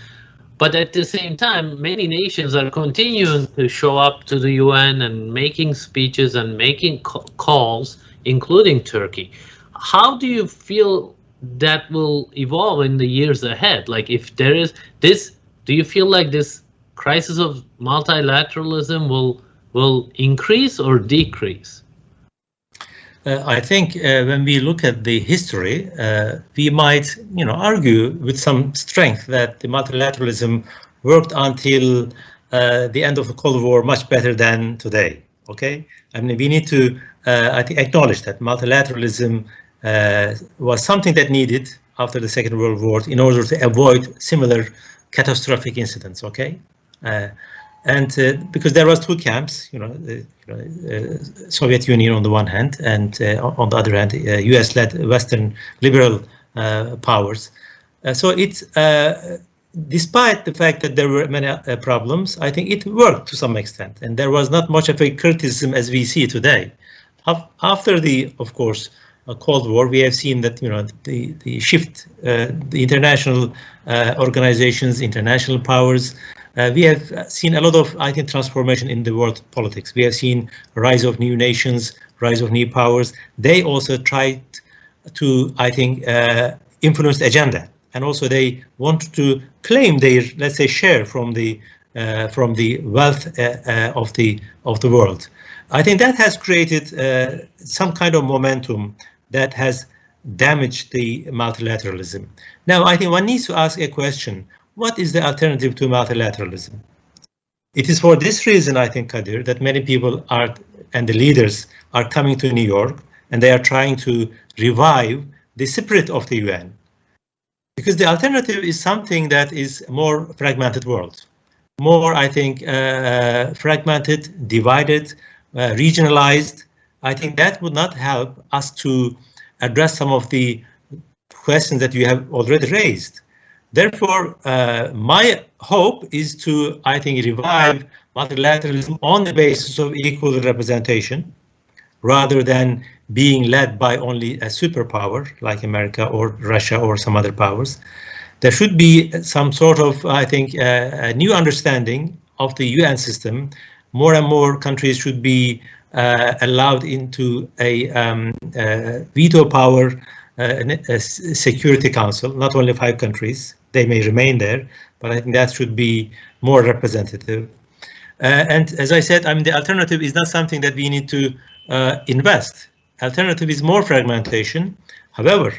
But 0.59 0.75
at 0.75 0.93
the 0.93 1.05
same 1.05 1.37
time, 1.37 1.81
many 1.81 2.09
nations 2.09 2.57
are 2.57 2.69
continuing 2.71 3.47
to 3.55 3.69
show 3.69 3.97
up 3.97 4.25
to 4.25 4.41
the 4.41 4.53
UN 4.55 5.03
and 5.03 5.33
making 5.33 5.75
speeches 5.75 6.35
and 6.35 6.59
making 6.59 7.01
calls, 7.03 7.99
including 8.25 8.83
Turkey. 8.83 9.31
How 9.77 10.19
do 10.19 10.27
you 10.27 10.49
feel 10.49 11.15
that 11.59 11.89
will 11.93 12.29
evolve 12.37 12.85
in 12.85 12.97
the 12.97 13.07
years 13.07 13.45
ahead? 13.45 13.89
Like, 13.89 14.11
if 14.11 14.35
there 14.35 14.55
is 14.57 14.75
this, 14.99 15.37
do 15.65 15.75
you 15.75 15.85
feel 15.85 16.07
like 16.07 16.33
this 16.33 16.63
crisis 16.99 17.39
of 17.39 17.65
multilateralism 17.81 19.09
will 19.09 19.41
will 19.73 20.11
increase 20.17 20.81
or 20.81 20.99
decrease? 20.99 21.83
Uh, 23.27 23.43
I 23.57 23.61
think 23.61 23.97
uh, 23.97 24.25
when 24.31 24.45
we 24.45 24.61
look 24.61 24.85
at 24.85 25.05
the 25.05 25.19
history, 25.21 25.77
uh, 25.99 26.39
we 26.57 26.71
might, 26.71 27.07
you 27.35 27.45
know, 27.45 27.57
argue 27.71 28.13
with 28.27 28.39
some 28.39 28.75
strength 28.75 29.27
that 29.27 29.61
the 29.61 29.69
multilateralism 29.69 30.65
worked 31.03 31.33
until 31.37 32.09
uh, 32.53 32.89
the 32.95 33.03
end 33.05 33.19
of 33.19 33.27
the 33.29 33.35
Cold 33.35 33.63
War 33.63 33.83
much 33.83 34.09
better 34.09 34.35
than 34.35 34.79
today. 34.79 35.23
Okay, 35.49 35.87
I 36.15 36.21
mean, 36.21 36.37
we 36.37 36.49
need 36.49 36.67
to, 36.69 36.81
uh, 37.27 37.51
I 37.53 37.63
think, 37.63 37.79
acknowledge 37.79 38.23
that 38.23 38.41
multilateralism 38.41 39.45
uh, 39.85 40.35
was 40.59 40.85
something 40.85 41.15
that 41.15 41.31
needed 41.31 41.65
after 41.99 42.19
the 42.21 42.29
Second 42.29 42.57
World 42.59 42.81
War 42.81 43.03
in 43.15 43.19
order 43.21 43.43
to 43.51 43.57
avoid 43.65 44.03
similar 44.23 44.61
catastrophic 45.11 45.77
incidents. 45.77 46.23
Okay 46.25 46.59
and 47.89 48.19
uh, 48.19 48.35
because 48.51 48.73
there 48.73 48.87
was 48.87 49.05
two 49.05 49.17
camps, 49.17 49.69
you 49.73 49.79
know, 49.79 49.89
the 49.89 50.25
you 50.47 50.55
know, 50.55 50.61
uh, 50.95 51.51
Soviet 51.51 51.89
Union 51.89 52.13
on 52.13 52.23
the 52.23 52.31
one 52.31 52.47
hand, 52.47 52.77
and 52.85 53.21
uh, 53.23 53.55
on 53.57 53.71
the 53.71 53.77
other 53.77 53.95
hand, 53.95 54.13
U.S.-led 54.13 55.09
Western 55.09 55.55
liberal 55.81 56.23
powers. 57.03 57.51
so 58.13 58.31
it's 58.31 58.65
despite 59.89 60.45
the 60.45 60.55
fact 60.55 60.81
that 60.83 60.97
there 60.97 61.09
were 61.09 61.29
many 61.29 61.47
uh, 61.47 61.77
problems, 61.77 62.39
I 62.39 62.51
think 62.51 62.71
it 62.71 62.85
worked 62.87 63.29
to 63.29 63.37
some 63.37 63.57
extent, 63.57 63.99
and 64.03 64.17
there 64.17 64.31
was 64.31 64.51
not 64.51 64.69
much 64.69 64.89
of 64.89 65.01
a 65.01 65.11
criticism 65.11 65.75
as 65.75 65.91
we 65.91 66.05
see 66.05 66.27
today. 66.27 66.73
After 67.63 68.01
the, 68.01 68.33
of 68.39 68.55
course, 68.55 68.89
uh, 69.29 69.35
Cold 69.35 69.71
War, 69.71 69.87
we 69.87 70.01
have 70.01 70.15
seen 70.15 70.41
that 70.41 70.63
you 70.63 70.69
know 70.69 70.87
the 71.05 71.33
the 71.45 71.61
shift, 71.61 72.07
uh, 72.25 72.49
the 72.71 72.83
international 72.83 73.53
organizations, 74.19 75.01
international 75.01 75.61
powers 75.61 76.15
uh, 76.59 76.73
we 76.75 76.83
have 76.83 77.31
seen 77.31 77.55
a 77.55 77.61
lot 77.61 77.77
of, 77.77 77.97
I 77.99 78.13
think, 78.13 78.29
transformation 78.29 78.91
in 78.91 79.05
the 79.05 79.15
world 79.15 79.41
politics. 79.53 79.95
We 79.95 80.03
have 80.05 80.15
seen 80.15 80.51
rise 80.75 81.05
of 81.05 81.19
new 81.21 81.37
nations, 81.37 81.99
rise 82.21 82.41
of 82.41 82.51
new 82.51 82.69
powers. 82.69 83.13
They 83.39 83.63
also 83.63 83.97
tried 83.97 84.43
to, 85.15 85.55
I 85.57 85.71
think, 85.71 86.07
uh, 86.09 86.57
influence 86.83 87.21
the 87.21 87.27
agenda, 87.27 87.69
and 87.95 88.05
also 88.05 88.27
they 88.29 88.65
want 88.79 89.13
to 89.15 89.41
claim 89.63 89.99
their, 89.99 90.23
let's 90.37 90.57
say, 90.57 90.67
share 90.67 91.05
from 91.05 91.33
the 91.33 91.61
uh, 91.97 92.29
from 92.29 92.55
the 92.55 92.79
wealth 92.81 93.39
uh, 93.39 93.57
uh, 93.67 93.93
of 93.95 94.13
the 94.15 94.41
of 94.65 94.81
the 94.81 94.91
world. 94.91 95.29
I 95.71 95.83
think 95.83 96.01
that 96.01 96.17
has 96.17 96.37
created 96.37 96.99
uh, 96.99 97.45
some 97.57 97.93
kind 97.93 98.15
of 98.15 98.25
momentum 98.25 98.97
that 99.31 99.55
has 99.55 99.87
damaged 100.37 100.93
the 100.93 101.25
multilateralism. 101.25 102.27
Now, 102.67 102.85
I 102.85 102.97
think 102.97 103.11
one 103.11 103.27
needs 103.27 103.47
to 103.47 103.57
ask 103.57 103.79
a 103.81 103.89
question 103.89 104.47
what 104.79 104.97
is 104.97 105.13
the 105.13 105.21
alternative 105.21 105.75
to 105.75 105.89
multilateralism? 105.89 106.75
It 107.75 107.89
is 107.89 107.99
for 107.99 108.15
this 108.15 108.47
reason, 108.47 108.77
I 108.77 108.89
think, 108.89 109.11
Kadir, 109.11 109.43
that 109.43 109.61
many 109.61 109.81
people 109.81 110.25
are 110.29 110.55
and 110.95 111.09
the 111.09 111.19
leaders 111.25 111.67
are 111.95 112.09
coming 112.09 112.37
to 112.39 112.53
New 112.53 112.69
York 112.77 113.03
and 113.31 113.43
they 113.43 113.51
are 113.51 113.59
trying 113.73 113.97
to 113.97 114.33
revive 114.57 115.25
the 115.57 115.67
spirit 115.67 116.09
of 116.09 116.29
the 116.29 116.37
UN. 116.45 116.73
Because 117.77 117.97
the 117.97 118.07
alternative 118.07 118.63
is 118.63 118.79
something 118.81 119.29
that 119.31 119.53
is 119.53 119.85
more 119.89 120.27
fragmented 120.35 120.85
world, 120.85 121.27
more, 121.81 122.15
I 122.15 122.29
think, 122.29 122.67
uh, 122.67 123.55
fragmented, 123.55 124.49
divided, 124.49 125.15
uh, 125.55 125.75
regionalized. 125.85 126.65
I 127.03 127.15
think 127.15 127.37
that 127.37 127.61
would 127.63 127.75
not 127.75 127.95
help 127.95 128.45
us 128.53 128.71
to 128.83 129.17
address 129.61 129.99
some 129.99 130.13
of 130.13 130.31
the 130.31 130.65
questions 131.35 131.81
that 131.81 131.95
you 131.95 132.07
have 132.07 132.33
already 132.33 132.71
raised. 132.71 133.21
Therefore, 133.73 134.37
uh, 134.45 134.91
my 134.95 135.45
hope 135.61 136.07
is 136.13 136.35
to, 136.45 136.81
I 136.85 136.99
think, 136.99 137.25
revive 137.25 137.85
multilateralism 138.17 138.99
on 139.03 139.25
the 139.25 139.35
basis 139.35 139.79
of 139.79 139.95
equal 139.95 140.41
representation, 140.41 141.33
rather 142.03 142.43
than 142.43 142.85
being 143.13 143.51
led 143.51 143.79
by 143.79 143.97
only 143.97 144.35
a 144.35 144.47
superpower 144.47 145.29
like 145.41 145.63
America 145.63 146.07
or 146.07 146.31
Russia 146.41 146.79
or 146.79 146.97
some 146.97 147.17
other 147.17 147.33
powers. 147.33 147.79
There 148.41 148.51
should 148.51 148.79
be 148.79 149.11
some 149.23 149.53
sort 149.53 149.81
of, 149.81 150.05
I 150.07 150.25
think, 150.25 150.55
uh, 150.59 150.91
a 150.93 151.13
new 151.13 151.33
understanding 151.33 152.17
of 152.39 152.55
the 152.55 152.67
UN 152.67 152.97
system. 152.97 153.51
More 153.93 154.15
and 154.15 154.27
more 154.27 154.59
countries 154.59 154.97
should 154.99 155.23
be 155.23 155.61
uh, 155.93 156.35
allowed 156.41 156.85
into 156.85 157.51
a 157.59 157.91
um, 157.91 158.35
uh, 158.57 159.01
veto 159.15 159.45
power 159.45 159.91
uh, 160.39 160.63
a 160.89 161.01
Security 161.01 161.91
Council, 161.91 162.33
not 162.33 162.55
only 162.55 162.73
five 162.73 162.99
countries, 162.99 163.57
they 163.73 163.87
may 163.87 164.05
remain 164.07 164.39
there, 164.39 164.69
but 165.01 165.13
I 165.13 165.21
think 165.21 165.35
that 165.35 165.53
should 165.53 165.77
be 165.77 166.11
more 166.41 166.63
representative. 166.63 167.49
Uh, 168.21 168.45
and 168.49 168.73
as 168.75 168.91
I 168.91 169.01
said, 169.01 169.27
I 169.27 169.35
mean, 169.35 169.45
the 169.45 169.55
alternative 169.55 170.03
is 170.03 170.15
not 170.15 170.27
something 170.27 170.61
that 170.63 170.75
we 170.75 170.89
need 170.89 171.09
to 171.11 171.33
uh, 171.69 171.99
invest. 172.07 172.69
Alternative 173.01 173.49
is 173.49 173.63
more 173.63 173.83
fragmentation. 173.83 174.77
However, 175.13 175.55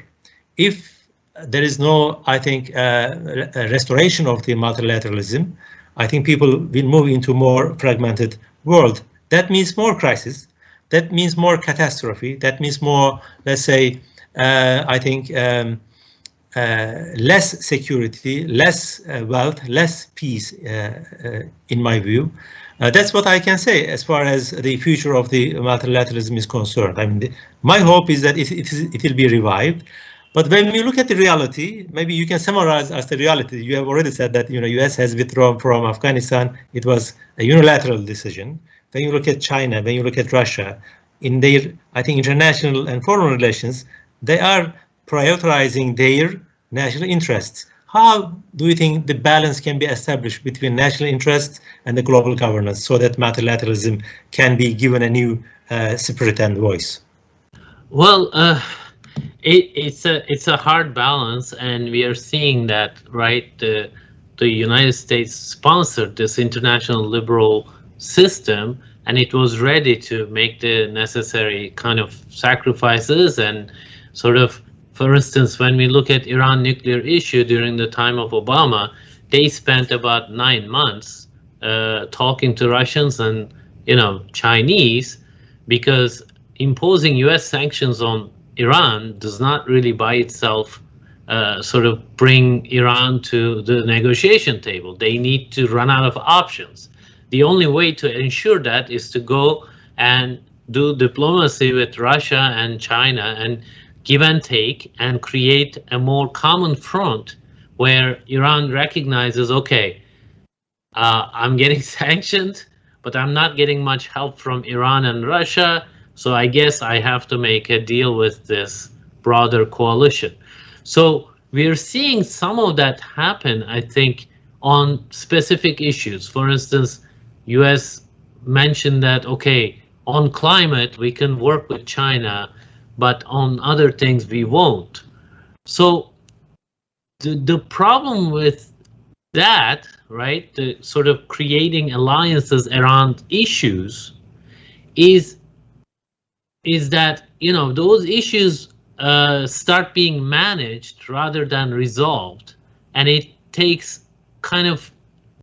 if 0.57 1.07
there 1.47 1.63
is 1.63 1.79
no, 1.79 2.21
I 2.25 2.37
think, 2.37 2.75
uh, 2.75 3.15
restoration 3.55 4.27
of 4.27 4.43
the 4.43 4.55
multilateralism, 4.55 5.51
I 5.95 6.07
think 6.07 6.25
people 6.25 6.57
will 6.57 6.83
move 6.83 7.07
into 7.07 7.33
more 7.33 7.75
fragmented 7.75 8.37
world. 8.65 9.01
That 9.29 9.49
means 9.49 9.77
more 9.77 9.97
crisis. 9.97 10.47
That 10.89 11.11
means 11.11 11.37
more 11.37 11.57
catastrophe. 11.57 12.35
That 12.35 12.59
means 12.59 12.81
more, 12.81 13.21
let's 13.45 13.61
say, 13.61 14.01
uh, 14.35 14.83
I 14.87 14.99
think, 14.99 15.35
um, 15.35 15.79
less 16.55 17.65
security, 17.65 18.45
less 18.47 19.01
uh, 19.07 19.25
wealth, 19.25 19.67
less 19.67 20.07
peace, 20.15 20.53
uh, 20.65 21.43
in 21.69 21.81
my 21.81 21.99
view. 21.99 22.31
that's 22.79 23.13
what 23.13 23.27
I 23.27 23.39
can 23.39 23.57
say 23.57 23.87
as 23.87 24.03
far 24.03 24.23
as 24.23 24.51
the 24.51 24.77
future 24.77 25.13
of 25.13 25.29
the 25.29 25.53
multilateralism 25.53 26.37
is 26.37 26.45
concerned. 26.45 26.97
I 26.97 27.05
mean, 27.05 27.19
the, 27.19 27.31
my 27.61 27.79
hope 27.79 28.09
is 28.09 28.21
that 28.21 28.37
it, 28.37 28.51
it, 28.51 28.71
it 28.95 29.03
will 29.03 29.15
be 29.15 29.27
revived. 29.27 29.83
But 30.33 30.47
when 30.49 30.73
you 30.75 30.83
look 30.83 30.97
at 30.97 31.07
the 31.07 31.15
reality, 31.15 31.87
maybe 31.91 32.13
you 32.13 32.27
can 32.27 32.37
summarize 32.37 32.91
as 32.91 33.07
the 33.07 33.17
reality. 33.17 33.63
You 33.63 33.75
have 33.77 33.87
already 33.87 34.11
said 34.11 34.31
that 34.33 34.49
you 34.49 34.61
know 34.61 34.67
U.S. 34.67 34.95
has 34.97 35.15
withdrawn 35.15 35.59
from 35.59 35.85
Afghanistan. 35.85 36.57
It 36.73 36.85
was 36.85 37.13
a 37.39 37.43
unilateral 37.43 38.03
decision. 38.03 38.59
When 38.91 39.03
you 39.03 39.11
look 39.11 39.27
at 39.27 39.41
China, 39.41 39.81
when 39.81 39.95
you 39.95 40.03
look 40.03 40.17
at 40.17 40.31
Russia, 40.31 40.79
in 41.21 41.39
their, 41.39 41.61
I 41.93 42.03
think, 42.03 42.17
international 42.19 42.87
and 42.87 43.03
foreign 43.03 43.33
relations, 43.33 43.85
they 44.21 44.39
are 44.39 44.73
prioritizing 45.09 45.97
their 45.97 46.39
national 46.71 47.09
interests. 47.09 47.65
How 47.87 48.37
do 48.55 48.67
you 48.67 48.75
think 48.75 49.07
the 49.07 49.15
balance 49.15 49.59
can 49.59 49.79
be 49.79 49.87
established 49.87 50.43
between 50.43 50.75
national 50.75 51.09
interests 51.09 51.59
and 51.85 51.97
the 51.97 52.03
global 52.03 52.35
governance 52.35 52.85
so 52.85 52.99
that 52.99 53.17
multilateralism 53.17 54.03
can 54.29 54.57
be 54.57 54.75
given 54.75 55.01
a 55.01 55.09
new 55.09 55.43
uh, 55.71 55.97
spirit 55.97 56.39
and 56.39 56.55
voice? 56.57 57.01
Well, 57.89 58.29
uh, 58.33 58.61
it, 59.41 59.71
it's 59.73 60.05
a 60.05 60.21
it's 60.31 60.47
a 60.47 60.57
hard 60.57 60.93
balance, 60.93 61.53
and 61.53 61.89
we 61.89 62.03
are 62.03 62.13
seeing 62.13 62.67
that 62.67 63.01
right. 63.09 63.57
The 63.57 63.89
the 64.37 64.47
United 64.47 64.93
States 64.93 65.33
sponsored 65.33 66.15
this 66.15 66.37
international 66.37 67.03
liberal 67.03 67.67
system, 67.97 68.79
and 69.07 69.17
it 69.17 69.33
was 69.33 69.59
ready 69.59 69.95
to 69.97 70.27
make 70.27 70.59
the 70.59 70.87
necessary 70.87 71.71
kind 71.71 71.99
of 71.99 72.13
sacrifices 72.29 73.39
and 73.39 73.71
sort 74.13 74.37
of 74.37 74.61
for 74.99 75.15
instance, 75.15 75.57
when 75.59 75.77
we 75.77 75.87
look 75.87 76.09
at 76.09 76.27
Iran 76.27 76.61
nuclear 76.61 76.99
issue 76.99 77.45
during 77.45 77.77
the 77.77 77.87
time 77.87 78.19
of 78.19 78.31
Obama, 78.31 78.93
they 79.29 79.47
spent 79.47 79.91
about 79.91 80.29
nine 80.29 80.67
months 80.67 81.29
uh, 81.61 82.07
talking 82.11 82.53
to 82.55 82.67
Russians 82.67 83.17
and 83.17 83.53
you 83.85 83.95
know 83.95 84.25
Chinese 84.33 85.17
because 85.69 86.21
imposing 86.57 87.15
U.S. 87.27 87.45
sanctions 87.45 88.01
on 88.01 88.29
Iran 88.57 89.17
does 89.19 89.39
not 89.39 89.65
really 89.69 89.93
by 89.93 90.15
itself 90.15 90.83
uh, 91.29 91.61
sort 91.61 91.85
of 91.85 92.17
bring 92.17 92.65
Iran 92.65 93.21
to 93.31 93.61
the 93.61 93.85
negotiation 93.85 94.59
table. 94.59 94.97
They 94.97 95.17
need 95.17 95.53
to 95.53 95.67
run 95.67 95.89
out 95.89 96.03
of 96.11 96.17
options. 96.17 96.89
The 97.29 97.43
only 97.43 97.67
way 97.67 97.93
to 97.93 98.19
ensure 98.19 98.59
that 98.63 98.91
is 98.91 99.11
to 99.11 99.21
go 99.21 99.65
and 99.95 100.43
do 100.71 100.93
diplomacy 100.93 101.71
with 101.71 101.97
Russia 101.97 102.51
and 102.61 102.81
China 102.81 103.35
and 103.39 103.63
give 104.03 104.21
and 104.21 104.43
take 104.43 104.93
and 104.99 105.21
create 105.21 105.77
a 105.91 105.99
more 105.99 106.29
common 106.29 106.75
front 106.75 107.35
where 107.77 108.19
Iran 108.27 108.71
recognizes, 108.71 109.51
okay, 109.51 110.01
uh, 110.95 111.29
I'm 111.33 111.55
getting 111.57 111.81
sanctioned, 111.99 112.65
but 113.01 113.15
I'm 113.15 113.33
not 113.33 113.55
getting 113.55 113.83
much 113.83 114.07
help 114.07 114.37
from 114.37 114.63
Iran 114.63 115.05
and 115.05 115.25
Russia. 115.25 115.87
So 116.15 116.35
I 116.35 116.47
guess 116.47 116.81
I 116.81 116.99
have 116.99 117.27
to 117.27 117.37
make 117.37 117.69
a 117.69 117.79
deal 117.79 118.17
with 118.17 118.45
this 118.47 118.89
broader 119.21 119.65
coalition. 119.65 120.35
So 120.83 121.29
we're 121.51 121.75
seeing 121.75 122.23
some 122.23 122.59
of 122.59 122.75
that 122.75 122.99
happen, 122.99 123.63
I 123.63 123.81
think, 123.81 124.27
on 124.61 125.05
specific 125.11 125.81
issues. 125.81 126.27
For 126.27 126.49
instance, 126.49 126.99
US 127.45 128.01
mentioned 128.45 129.01
that, 129.03 129.25
okay, 129.25 129.81
on 130.05 130.31
climate, 130.31 130.97
we 130.97 131.11
can 131.11 131.39
work 131.39 131.69
with 131.69 131.85
China 131.85 132.51
but 132.99 133.23
on 133.25 133.59
other 133.61 133.91
things 133.91 134.27
we 134.27 134.43
won't. 134.43 135.03
So 135.65 136.11
the, 137.19 137.35
the 137.35 137.59
problem 137.59 138.31
with 138.31 138.71
that, 139.33 139.87
right, 140.07 140.53
the 140.55 140.77
sort 140.81 141.07
of 141.07 141.27
creating 141.27 141.91
alliances 141.91 142.67
around 142.67 143.23
issues 143.29 144.13
is 144.95 145.37
is 146.65 146.89
that 146.89 147.23
you 147.39 147.53
know 147.53 147.71
those 147.71 148.05
issues 148.05 148.69
uh, 148.99 149.47
start 149.47 149.93
being 149.93 150.27
managed 150.27 151.09
rather 151.09 151.45
than 151.45 151.73
resolved, 151.73 152.55
and 152.93 153.07
it 153.07 153.27
takes 153.51 154.01
kind 154.41 154.67
of 154.67 154.91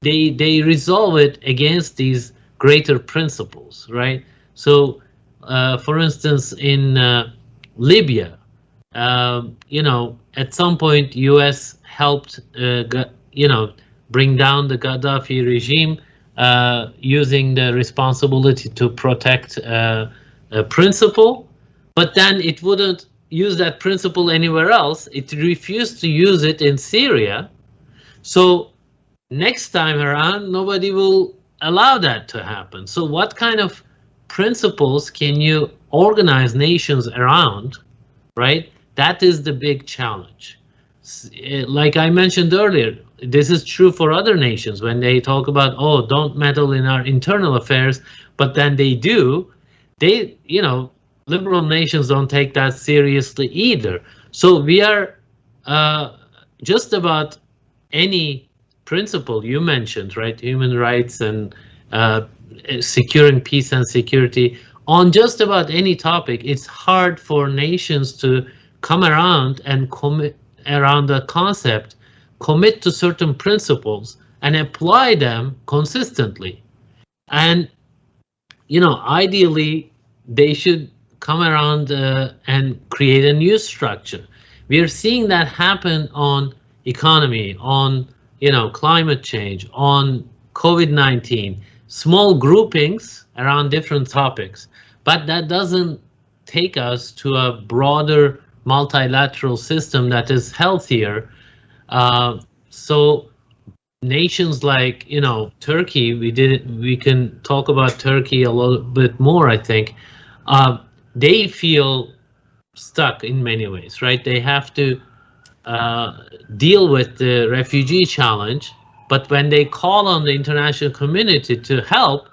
they 0.02 0.30
they 0.30 0.62
resolve 0.62 1.16
it 1.16 1.38
against 1.44 1.96
these 1.96 2.32
greater 2.58 2.98
principles, 2.98 3.88
right? 3.90 4.24
So, 4.54 5.02
uh, 5.42 5.78
for 5.78 5.98
instance, 5.98 6.52
in 6.52 6.96
uh, 6.96 7.32
Libya, 7.76 8.38
um, 8.94 9.56
you 9.68 9.82
know, 9.82 10.18
at 10.36 10.54
some 10.54 10.78
point, 10.78 11.14
U.S. 11.16 11.78
helped, 11.82 12.40
uh, 12.58 12.84
you 13.32 13.48
know, 13.48 13.72
bring 14.10 14.36
down 14.36 14.68
the 14.68 14.78
Gaddafi 14.78 15.44
regime 15.44 16.00
uh, 16.36 16.88
using 16.98 17.54
the 17.54 17.72
responsibility 17.74 18.68
to 18.70 18.88
protect 18.88 19.58
uh, 19.58 20.06
a 20.50 20.64
principle, 20.64 21.48
but 21.94 22.14
then 22.14 22.40
it 22.40 22.62
wouldn't 22.62 23.06
use 23.30 23.56
that 23.58 23.80
principle 23.80 24.30
anywhere 24.30 24.70
else. 24.70 25.08
It 25.12 25.32
refused 25.32 26.00
to 26.00 26.08
use 26.08 26.42
it 26.44 26.62
in 26.62 26.78
Syria. 26.78 27.50
So 28.22 28.70
next 29.30 29.70
time 29.70 29.98
around, 30.00 30.52
nobody 30.52 30.92
will 30.92 31.34
allow 31.62 31.98
that 31.98 32.28
to 32.28 32.42
happen. 32.42 32.86
So 32.86 33.04
what 33.04 33.34
kind 33.34 33.60
of 33.60 33.82
principles 34.28 35.10
can 35.10 35.40
you 35.40 35.70
organize 35.90 36.54
nations 36.54 37.08
around, 37.08 37.78
right? 38.36 38.70
That 38.96 39.22
is 39.22 39.42
the 39.42 39.52
big 39.52 39.86
challenge. 39.86 40.58
Eh, 41.40 41.64
like 41.66 41.96
I 41.96 42.10
mentioned 42.10 42.52
earlier, 42.52 42.98
this 43.22 43.50
is 43.50 43.64
true 43.64 43.92
for 43.92 44.12
other 44.12 44.36
nations 44.36 44.82
when 44.82 45.00
they 45.00 45.20
talk 45.20 45.48
about, 45.48 45.74
oh, 45.78 46.06
don't 46.06 46.36
meddle 46.36 46.72
in 46.72 46.86
our 46.86 47.04
internal 47.04 47.56
affairs, 47.56 48.00
but 48.36 48.54
then 48.54 48.76
they 48.76 48.94
do. 48.94 49.52
They, 49.98 50.36
you 50.44 50.62
know, 50.62 50.90
liberal 51.26 51.62
nations 51.62 52.08
don't 52.08 52.28
take 52.28 52.54
that 52.54 52.74
seriously 52.74 53.46
either. 53.48 54.02
So 54.32 54.60
we 54.60 54.82
are 54.82 55.18
uh, 55.64 56.16
just 56.62 56.92
about 56.92 57.38
any 57.92 58.48
principle 58.84 59.44
you 59.44 59.60
mentioned, 59.60 60.16
right? 60.16 60.38
Human 60.40 60.76
rights 60.76 61.20
and 61.20 61.54
uh, 61.92 62.22
securing 62.80 63.40
peace 63.40 63.72
and 63.72 63.86
security 63.86 64.58
on 64.88 65.10
just 65.10 65.40
about 65.40 65.70
any 65.70 65.96
topic, 65.96 66.42
it's 66.44 66.66
hard 66.66 67.18
for 67.18 67.48
nations 67.48 68.12
to 68.18 68.46
come 68.82 69.02
around 69.02 69.60
and 69.64 69.90
commit 69.90 70.36
around 70.66 71.06
the 71.06 71.22
concept, 71.22 71.96
commit 72.38 72.82
to 72.82 72.90
certain 72.90 73.34
principles 73.34 74.18
and 74.42 74.56
apply 74.56 75.14
them 75.14 75.58
consistently. 75.66 76.62
And, 77.28 77.68
you 78.68 78.80
know, 78.80 78.98
ideally, 78.98 79.92
they 80.28 80.54
should 80.54 80.90
come 81.20 81.42
around 81.42 81.90
uh, 81.90 82.34
and 82.46 82.78
create 82.90 83.24
a 83.24 83.32
new 83.32 83.58
structure. 83.58 84.24
We 84.68 84.78
are 84.80 84.88
seeing 84.88 85.28
that 85.28 85.48
happen 85.48 86.08
on 86.12 86.54
economy, 86.84 87.56
on, 87.58 88.08
you 88.40 88.52
know, 88.52 88.70
climate 88.70 89.22
change, 89.22 89.66
on 89.72 90.28
COVID-19, 90.54 91.60
small 91.88 92.34
groupings 92.34 93.26
around 93.36 93.70
different 93.70 94.08
topics. 94.08 94.68
But 95.04 95.26
that 95.26 95.48
doesn't 95.48 96.00
take 96.46 96.76
us 96.76 97.12
to 97.12 97.34
a 97.34 97.60
broader 97.62 98.42
multilateral 98.64 99.56
system 99.56 100.08
that 100.10 100.30
is 100.30 100.52
healthier. 100.52 101.30
Uh, 101.88 102.40
so 102.70 103.30
nations 104.02 104.62
like 104.62 105.06
you 105.08 105.20
know 105.20 105.50
Turkey, 105.60 106.14
we 106.14 106.30
did 106.30 106.78
we 106.80 106.96
can 106.96 107.40
talk 107.42 107.68
about 107.68 107.98
Turkey 107.98 108.42
a 108.42 108.50
little 108.50 108.82
bit 108.82 109.18
more. 109.20 109.48
I 109.48 109.58
think 109.58 109.94
uh, 110.46 110.78
they 111.14 111.48
feel 111.48 112.12
stuck 112.74 113.24
in 113.24 113.42
many 113.42 113.66
ways, 113.66 114.02
right? 114.02 114.22
They 114.22 114.40
have 114.40 114.72
to 114.74 115.00
uh, 115.64 116.18
deal 116.56 116.88
with 116.88 117.18
the 117.18 117.48
refugee 117.48 118.04
challenge, 118.04 118.72
but 119.08 119.30
when 119.30 119.48
they 119.48 119.64
call 119.64 120.08
on 120.08 120.24
the 120.24 120.34
international 120.34 120.90
community 120.90 121.56
to 121.56 121.80
help, 121.82 122.28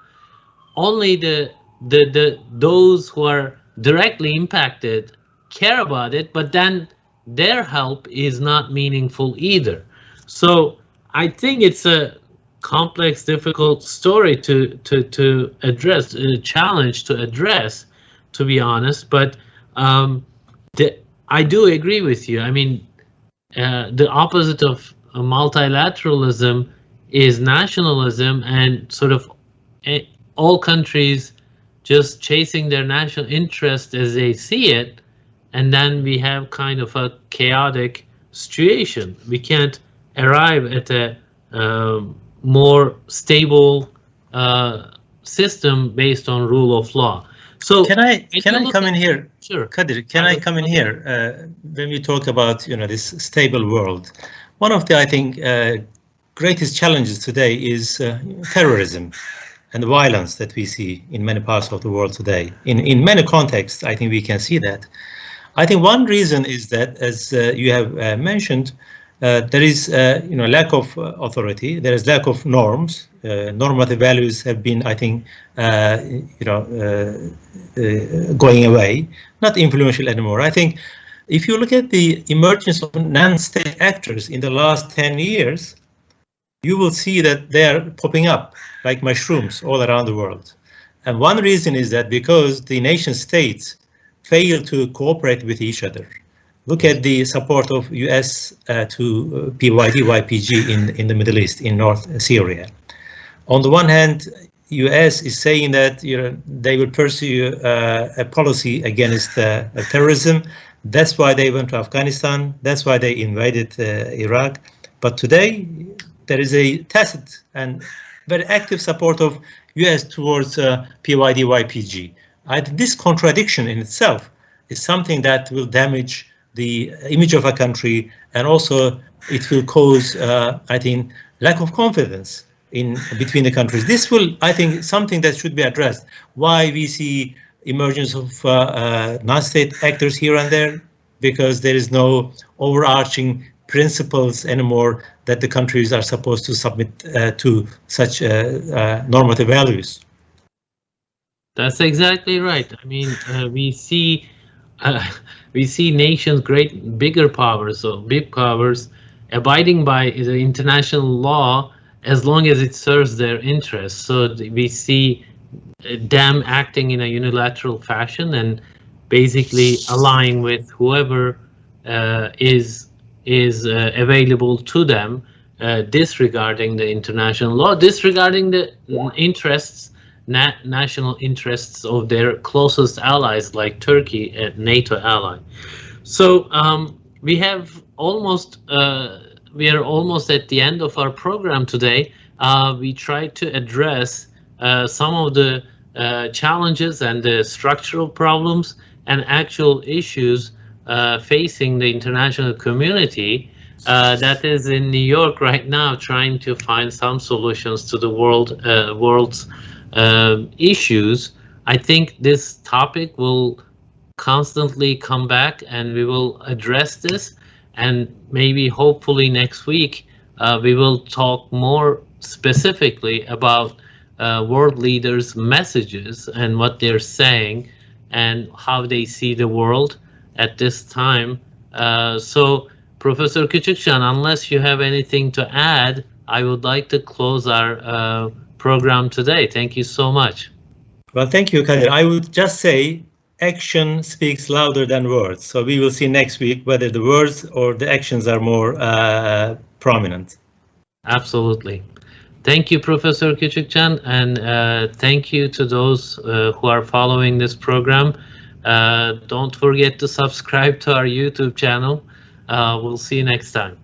only 0.76 1.16
the 1.16 1.50
the 1.88 2.10
the 2.10 2.38
those 2.52 3.08
who 3.08 3.24
are 3.24 3.58
directly 3.80 4.34
impacted 4.34 5.12
care 5.50 5.80
about 5.80 6.14
it, 6.14 6.32
but 6.32 6.52
then 6.52 6.88
their 7.26 7.62
help 7.62 8.08
is 8.08 8.40
not 8.40 8.72
meaningful 8.72 9.34
either. 9.38 9.84
So 10.26 10.78
I 11.12 11.28
think 11.28 11.62
it's 11.62 11.86
a 11.86 12.16
complex, 12.60 13.24
difficult 13.24 13.82
story 13.82 14.34
to 14.36 14.76
to 14.84 15.02
to 15.02 15.54
address, 15.62 16.14
a 16.14 16.38
challenge 16.38 17.04
to 17.04 17.20
address, 17.20 17.86
to 18.32 18.44
be 18.44 18.58
honest. 18.58 19.10
But 19.10 19.36
um, 19.76 20.26
the, 20.72 20.98
I 21.28 21.42
do 21.42 21.66
agree 21.66 22.00
with 22.00 22.28
you. 22.28 22.40
I 22.40 22.50
mean, 22.50 22.86
uh, 23.56 23.90
the 23.92 24.08
opposite 24.08 24.62
of 24.62 24.94
multilateralism 25.22 26.68
is 27.10 27.38
nationalism, 27.40 28.42
and 28.44 28.90
sort 28.92 29.12
of 29.12 29.30
all 30.36 30.58
countries 30.58 31.32
just 31.84 32.20
chasing 32.20 32.68
their 32.68 32.84
national 32.84 33.26
interest 33.26 33.94
as 33.94 34.14
they 34.14 34.32
see 34.32 34.72
it, 34.72 35.00
and 35.52 35.72
then 35.72 36.02
we 36.02 36.18
have 36.18 36.50
kind 36.50 36.80
of 36.80 36.96
a 36.96 37.18
chaotic 37.30 38.06
situation. 38.32 39.16
We 39.28 39.38
can't 39.38 39.78
arrive 40.16 40.64
at 40.72 40.90
a 40.90 41.16
um, 41.52 42.16
more 42.42 42.96
stable 43.06 43.90
uh, 44.32 44.90
system 45.22 45.94
based 45.94 46.28
on 46.28 46.42
rule 46.42 46.76
of 46.76 46.94
law. 46.94 47.26
So 47.60 47.84
can 47.84 47.98
I 47.98 48.18
can 48.42 48.54
I 48.54 48.70
come 48.70 48.84
in 48.84 48.94
here? 48.94 49.30
Sure, 49.40 49.66
Kadir, 49.66 50.02
can 50.02 50.24
I, 50.24 50.32
I 50.32 50.36
come 50.36 50.58
in 50.58 50.66
here 50.66 51.02
uh, 51.06 51.46
when 51.62 51.88
we 51.88 51.98
talk 52.00 52.26
about 52.26 52.68
you 52.68 52.76
know 52.76 52.86
this 52.86 53.14
stable 53.22 53.70
world? 53.70 54.12
One 54.58 54.72
of 54.72 54.86
the 54.86 54.98
I 54.98 55.06
think 55.06 55.42
uh, 55.42 55.76
greatest 56.34 56.76
challenges 56.76 57.18
today 57.18 57.54
is 57.54 58.00
uh, 58.00 58.18
terrorism 58.52 59.12
and 59.72 59.82
the 59.82 59.86
violence 59.88 60.36
that 60.36 60.54
we 60.54 60.64
see 60.64 61.02
in 61.10 61.24
many 61.24 61.40
parts 61.40 61.72
of 61.72 61.80
the 61.80 61.90
world 61.90 62.12
today. 62.12 62.52
In, 62.64 62.78
in 62.78 63.04
many 63.04 63.22
contexts, 63.24 63.82
I 63.82 63.96
think 63.96 64.10
we 64.10 64.22
can 64.22 64.38
see 64.38 64.58
that. 64.58 64.86
I 65.56 65.66
think 65.66 65.82
one 65.82 66.04
reason 66.04 66.44
is 66.44 66.68
that, 66.68 66.98
as 66.98 67.32
uh, 67.32 67.52
you 67.54 67.72
have 67.72 67.98
uh, 67.98 68.16
mentioned, 68.16 68.72
uh, 69.22 69.40
there 69.42 69.62
is 69.62 69.88
uh, 69.88 70.20
you 70.28 70.36
know 70.36 70.46
lack 70.46 70.72
of 70.72 70.96
uh, 70.98 71.14
authority. 71.20 71.80
There 71.80 71.94
is 71.94 72.06
lack 72.06 72.26
of 72.26 72.44
norms. 72.44 73.08
Uh, 73.24 73.52
normative 73.52 73.98
values 73.98 74.42
have 74.42 74.62
been, 74.62 74.82
I 74.86 74.94
think, 74.94 75.24
you 75.56 76.44
know, 76.44 76.60
going 78.36 78.64
away, 78.66 79.08
not 79.40 79.56
influential 79.56 80.08
anymore. 80.08 80.40
I 80.42 80.50
think 80.50 80.78
if 81.28 81.48
you 81.48 81.58
look 81.58 81.72
at 81.72 81.90
the 81.90 82.24
emergence 82.28 82.82
of 82.82 82.94
non-state 82.94 83.76
actors 83.80 84.28
in 84.28 84.40
the 84.40 84.50
last 84.50 84.90
10 84.90 85.18
years, 85.18 85.76
you 86.62 86.78
will 86.78 86.90
see 86.90 87.20
that 87.20 87.50
they 87.50 87.64
are 87.66 87.90
popping 87.90 88.26
up 88.26 88.54
like 88.84 89.02
mushrooms 89.02 89.62
all 89.62 89.82
around 89.82 90.06
the 90.06 90.14
world. 90.14 90.54
And 91.06 91.20
one 91.20 91.38
reason 91.38 91.74
is 91.74 91.90
that 91.90 92.08
because 92.08 92.62
the 92.62 92.80
nation 92.80 93.14
states 93.14 93.76
fail 94.22 94.62
to 94.62 94.88
cooperate 94.88 95.44
with 95.44 95.60
each 95.60 95.82
other. 95.82 96.08
Look 96.66 96.82
at 96.84 97.02
the 97.02 97.26
support 97.26 97.70
of 97.70 97.92
US 97.92 98.54
uh, 98.68 98.86
to 98.86 99.04
uh, 99.04 99.50
PYD, 99.58 99.96
YPG 100.00 100.70
in, 100.70 100.96
in 100.96 101.08
the 101.08 101.14
Middle 101.14 101.38
East, 101.38 101.60
in 101.60 101.76
North 101.76 102.22
Syria. 102.22 102.68
On 103.48 103.60
the 103.60 103.68
one 103.68 103.88
hand, 103.88 104.28
US 104.70 105.20
is 105.22 105.38
saying 105.38 105.72
that 105.72 106.02
you 106.02 106.16
know, 106.16 106.36
they 106.46 106.78
will 106.78 106.90
pursue 106.90 107.54
uh, 107.56 108.08
a 108.16 108.24
policy 108.24 108.82
against 108.82 109.36
uh, 109.36 109.64
terrorism. 109.90 110.42
That's 110.84 111.16
why 111.16 111.34
they 111.34 111.50
went 111.50 111.70
to 111.70 111.76
Afghanistan. 111.76 112.54
That's 112.62 112.84
why 112.84 112.98
they 112.98 113.16
invaded 113.16 113.74
uh, 113.78 114.10
Iraq. 114.12 114.60
But 115.00 115.16
today, 115.16 115.66
there 116.26 116.40
is 116.40 116.54
a 116.54 116.78
tacit 116.84 117.40
and 117.54 117.82
very 118.28 118.44
active 118.44 118.80
support 118.80 119.20
of 119.20 119.38
US 119.74 120.04
towards 120.04 120.58
uh, 120.58 120.86
PYD, 121.02 121.44
YPG. 121.44 122.12
I 122.46 122.60
think 122.60 122.78
this 122.78 122.94
contradiction 122.94 123.68
in 123.68 123.78
itself 123.78 124.30
is 124.68 124.82
something 124.82 125.22
that 125.22 125.50
will 125.50 125.66
damage 125.66 126.30
the 126.54 126.92
image 127.08 127.34
of 127.34 127.44
a 127.44 127.52
country 127.52 128.10
and 128.34 128.46
also 128.46 129.00
it 129.30 129.50
will 129.50 129.64
cause, 129.64 130.16
uh, 130.16 130.58
I 130.68 130.78
think, 130.78 131.10
lack 131.40 131.60
of 131.60 131.72
confidence 131.72 132.44
in 132.72 132.98
between 133.18 133.44
the 133.44 133.50
countries. 133.50 133.86
This 133.86 134.10
will, 134.10 134.36
I 134.42 134.52
think, 134.52 134.84
something 134.84 135.20
that 135.22 135.36
should 135.36 135.54
be 135.54 135.62
addressed. 135.62 136.06
Why 136.34 136.70
we 136.72 136.86
see 136.86 137.34
emergence 137.64 138.14
of 138.14 138.44
uh, 138.44 138.50
uh, 138.50 139.18
non-state 139.22 139.74
actors 139.82 140.16
here 140.16 140.36
and 140.36 140.50
there, 140.50 140.82
because 141.20 141.60
there 141.60 141.74
is 141.74 141.90
no 141.90 142.32
overarching 142.58 143.44
principles 143.68 144.44
anymore 144.44 145.02
that 145.24 145.40
the 145.40 145.48
countries 145.48 145.92
are 145.92 146.02
supposed 146.02 146.44
to 146.44 146.54
submit 146.54 146.90
uh, 147.16 147.30
to 147.32 147.66
such 147.86 148.22
uh, 148.22 149.02
normative 149.08 149.48
values. 149.48 150.00
That's 151.56 151.80
exactly 151.80 152.40
right. 152.40 152.70
I 152.70 152.86
mean, 152.86 153.10
we 153.52 153.72
see 153.72 154.28
we 155.52 155.64
see 155.64 155.90
nations, 155.90 156.40
great 156.40 156.98
bigger 156.98 157.28
powers, 157.28 157.80
so 157.80 157.98
big 157.98 158.32
powers, 158.32 158.88
abiding 159.32 159.84
by 159.84 160.10
the 160.10 160.36
international 160.36 161.06
law 161.06 161.72
as 162.02 162.26
long 162.26 162.48
as 162.48 162.60
it 162.60 162.74
serves 162.74 163.16
their 163.16 163.38
interests. 163.38 164.04
So 164.04 164.34
we 164.34 164.68
see 164.68 165.24
them 166.00 166.42
acting 166.46 166.90
in 166.90 167.00
a 167.00 167.06
unilateral 167.06 167.80
fashion 167.80 168.34
and 168.34 168.60
basically 169.08 169.76
allying 169.90 170.42
with 170.42 170.70
whoever 170.70 171.38
uh, 171.86 172.30
is 172.38 172.88
is 173.26 173.66
uh, 173.66 173.90
available 173.94 174.58
to 174.58 174.84
them, 174.84 175.22
uh, 175.60 175.82
disregarding 175.82 176.76
the 176.76 176.90
international 176.90 177.54
law, 177.54 177.74
disregarding 177.74 178.50
the 178.50 178.72
interests 179.16 179.92
na- 180.26 180.52
national 180.64 181.16
interests 181.20 181.84
of 181.84 182.08
their 182.08 182.36
closest 182.38 182.98
allies 182.98 183.54
like 183.54 183.80
Turkey, 183.80 184.36
a 184.36 184.50
NATO 184.56 185.00
ally. 185.00 185.38
So 186.02 186.50
um, 186.50 186.98
we 187.22 187.36
have 187.36 187.82
almost 187.96 188.58
uh, 188.68 189.20
we 189.54 189.70
are 189.70 189.82
almost 189.82 190.30
at 190.30 190.48
the 190.48 190.60
end 190.60 190.82
of 190.82 190.98
our 190.98 191.10
program 191.10 191.64
today. 191.64 192.12
Uh, 192.38 192.76
we 192.78 192.92
tried 192.92 193.34
to 193.36 193.46
address 193.56 194.26
some 194.86 195.14
of 195.14 195.34
the 195.34 195.62
uh, 195.94 196.28
challenges 196.28 197.02
and 197.02 197.22
the 197.22 197.44
structural 197.44 198.08
problems 198.08 198.74
and 199.06 199.24
actual 199.26 199.82
issues 199.86 200.52
uh, 200.86 201.18
facing 201.18 201.78
the 201.78 201.90
international 201.90 202.52
community 202.54 203.50
uh, 203.86 204.16
that 204.16 204.44
is 204.44 204.66
in 204.66 204.90
New 204.90 205.06
York 205.18 205.40
right 205.40 205.68
now, 205.68 205.94
trying 205.94 206.38
to 206.38 206.54
find 206.56 206.92
some 206.92 207.18
solutions 207.20 207.84
to 207.90 207.98
the 207.98 208.08
world 208.08 208.60
uh, 208.64 208.94
world's 208.96 209.46
um, 209.92 210.50
issues. 210.58 211.32
I 211.66 211.76
think 211.76 212.16
this 212.20 212.54
topic 212.64 213.18
will 213.18 213.58
constantly 214.16 214.96
come 214.96 215.28
back, 215.28 215.62
and 215.68 215.94
we 215.94 216.04
will 216.04 216.40
address 216.42 216.96
this. 216.96 217.34
And 217.76 218.14
maybe, 218.30 218.68
hopefully, 218.68 219.28
next 219.28 219.66
week 219.66 220.06
uh, 220.38 220.60
we 220.62 220.74
will 220.74 220.98
talk 221.00 221.50
more 221.52 222.00
specifically 222.20 223.26
about 223.26 223.76
uh, 224.18 224.44
world 224.48 224.78
leaders' 224.78 225.34
messages 225.36 226.28
and 226.28 226.58
what 226.58 226.80
they're 226.80 226.98
saying 226.98 227.68
and 228.10 228.48
how 228.56 228.86
they 228.86 229.04
see 229.04 229.34
the 229.34 229.48
world 229.48 229.98
at 230.36 230.58
this 230.58 230.84
time. 230.84 231.40
Uh, 231.72 232.18
so, 232.18 232.68
Professor 232.98 233.46
Küçükcan, 233.46 234.00
unless 234.00 234.50
you 234.50 234.60
have 234.60 234.80
anything 234.80 235.32
to 235.32 235.48
add, 235.54 236.04
I 236.28 236.42
would 236.42 236.64
like 236.64 236.88
to 236.90 237.00
close 237.00 237.46
our 237.46 237.80
uh, 237.82 238.30
program 238.58 239.10
today. 239.10 239.46
Thank 239.46 239.76
you 239.76 239.84
so 239.84 240.10
much. 240.12 240.50
Well, 241.12 241.26
thank 241.26 241.52
you, 241.52 241.64
Kadir. 241.64 241.90
I 241.90 242.04
would 242.04 242.32
just 242.32 242.60
say 242.60 243.02
action 243.40 244.02
speaks 244.02 244.48
louder 244.48 244.86
than 244.86 245.08
words. 245.08 245.44
So 245.44 245.62
we 245.64 245.78
will 245.78 245.90
see 245.90 246.08
next 246.08 246.40
week 246.40 246.62
whether 246.64 246.90
the 246.90 247.02
words 247.02 247.44
or 247.46 247.74
the 247.74 247.90
actions 247.90 248.26
are 248.26 248.40
more 248.40 248.80
uh, 248.80 249.56
prominent. 249.80 250.38
Absolutely. 251.04 251.82
Thank 252.44 252.70
you, 252.70 252.78
Professor 252.78 253.34
Küçükcan, 253.34 254.00
and 254.04 254.38
uh, 254.38 254.88
thank 254.92 255.32
you 255.32 255.48
to 255.48 255.64
those 255.64 256.18
uh, 256.18 256.52
who 256.52 256.68
are 256.68 256.84
following 256.84 257.38
this 257.38 257.56
program. 257.56 258.12
Uh, 258.64 259.14
don't 259.26 259.56
forget 259.56 259.98
to 259.98 260.06
subscribe 260.06 260.78
to 260.80 260.94
our 260.94 261.06
YouTube 261.06 261.56
channel. 261.56 262.02
Uh, 262.46 262.78
we'll 262.82 262.98
see 262.98 263.16
you 263.16 263.24
next 263.24 263.52
time. 263.52 263.78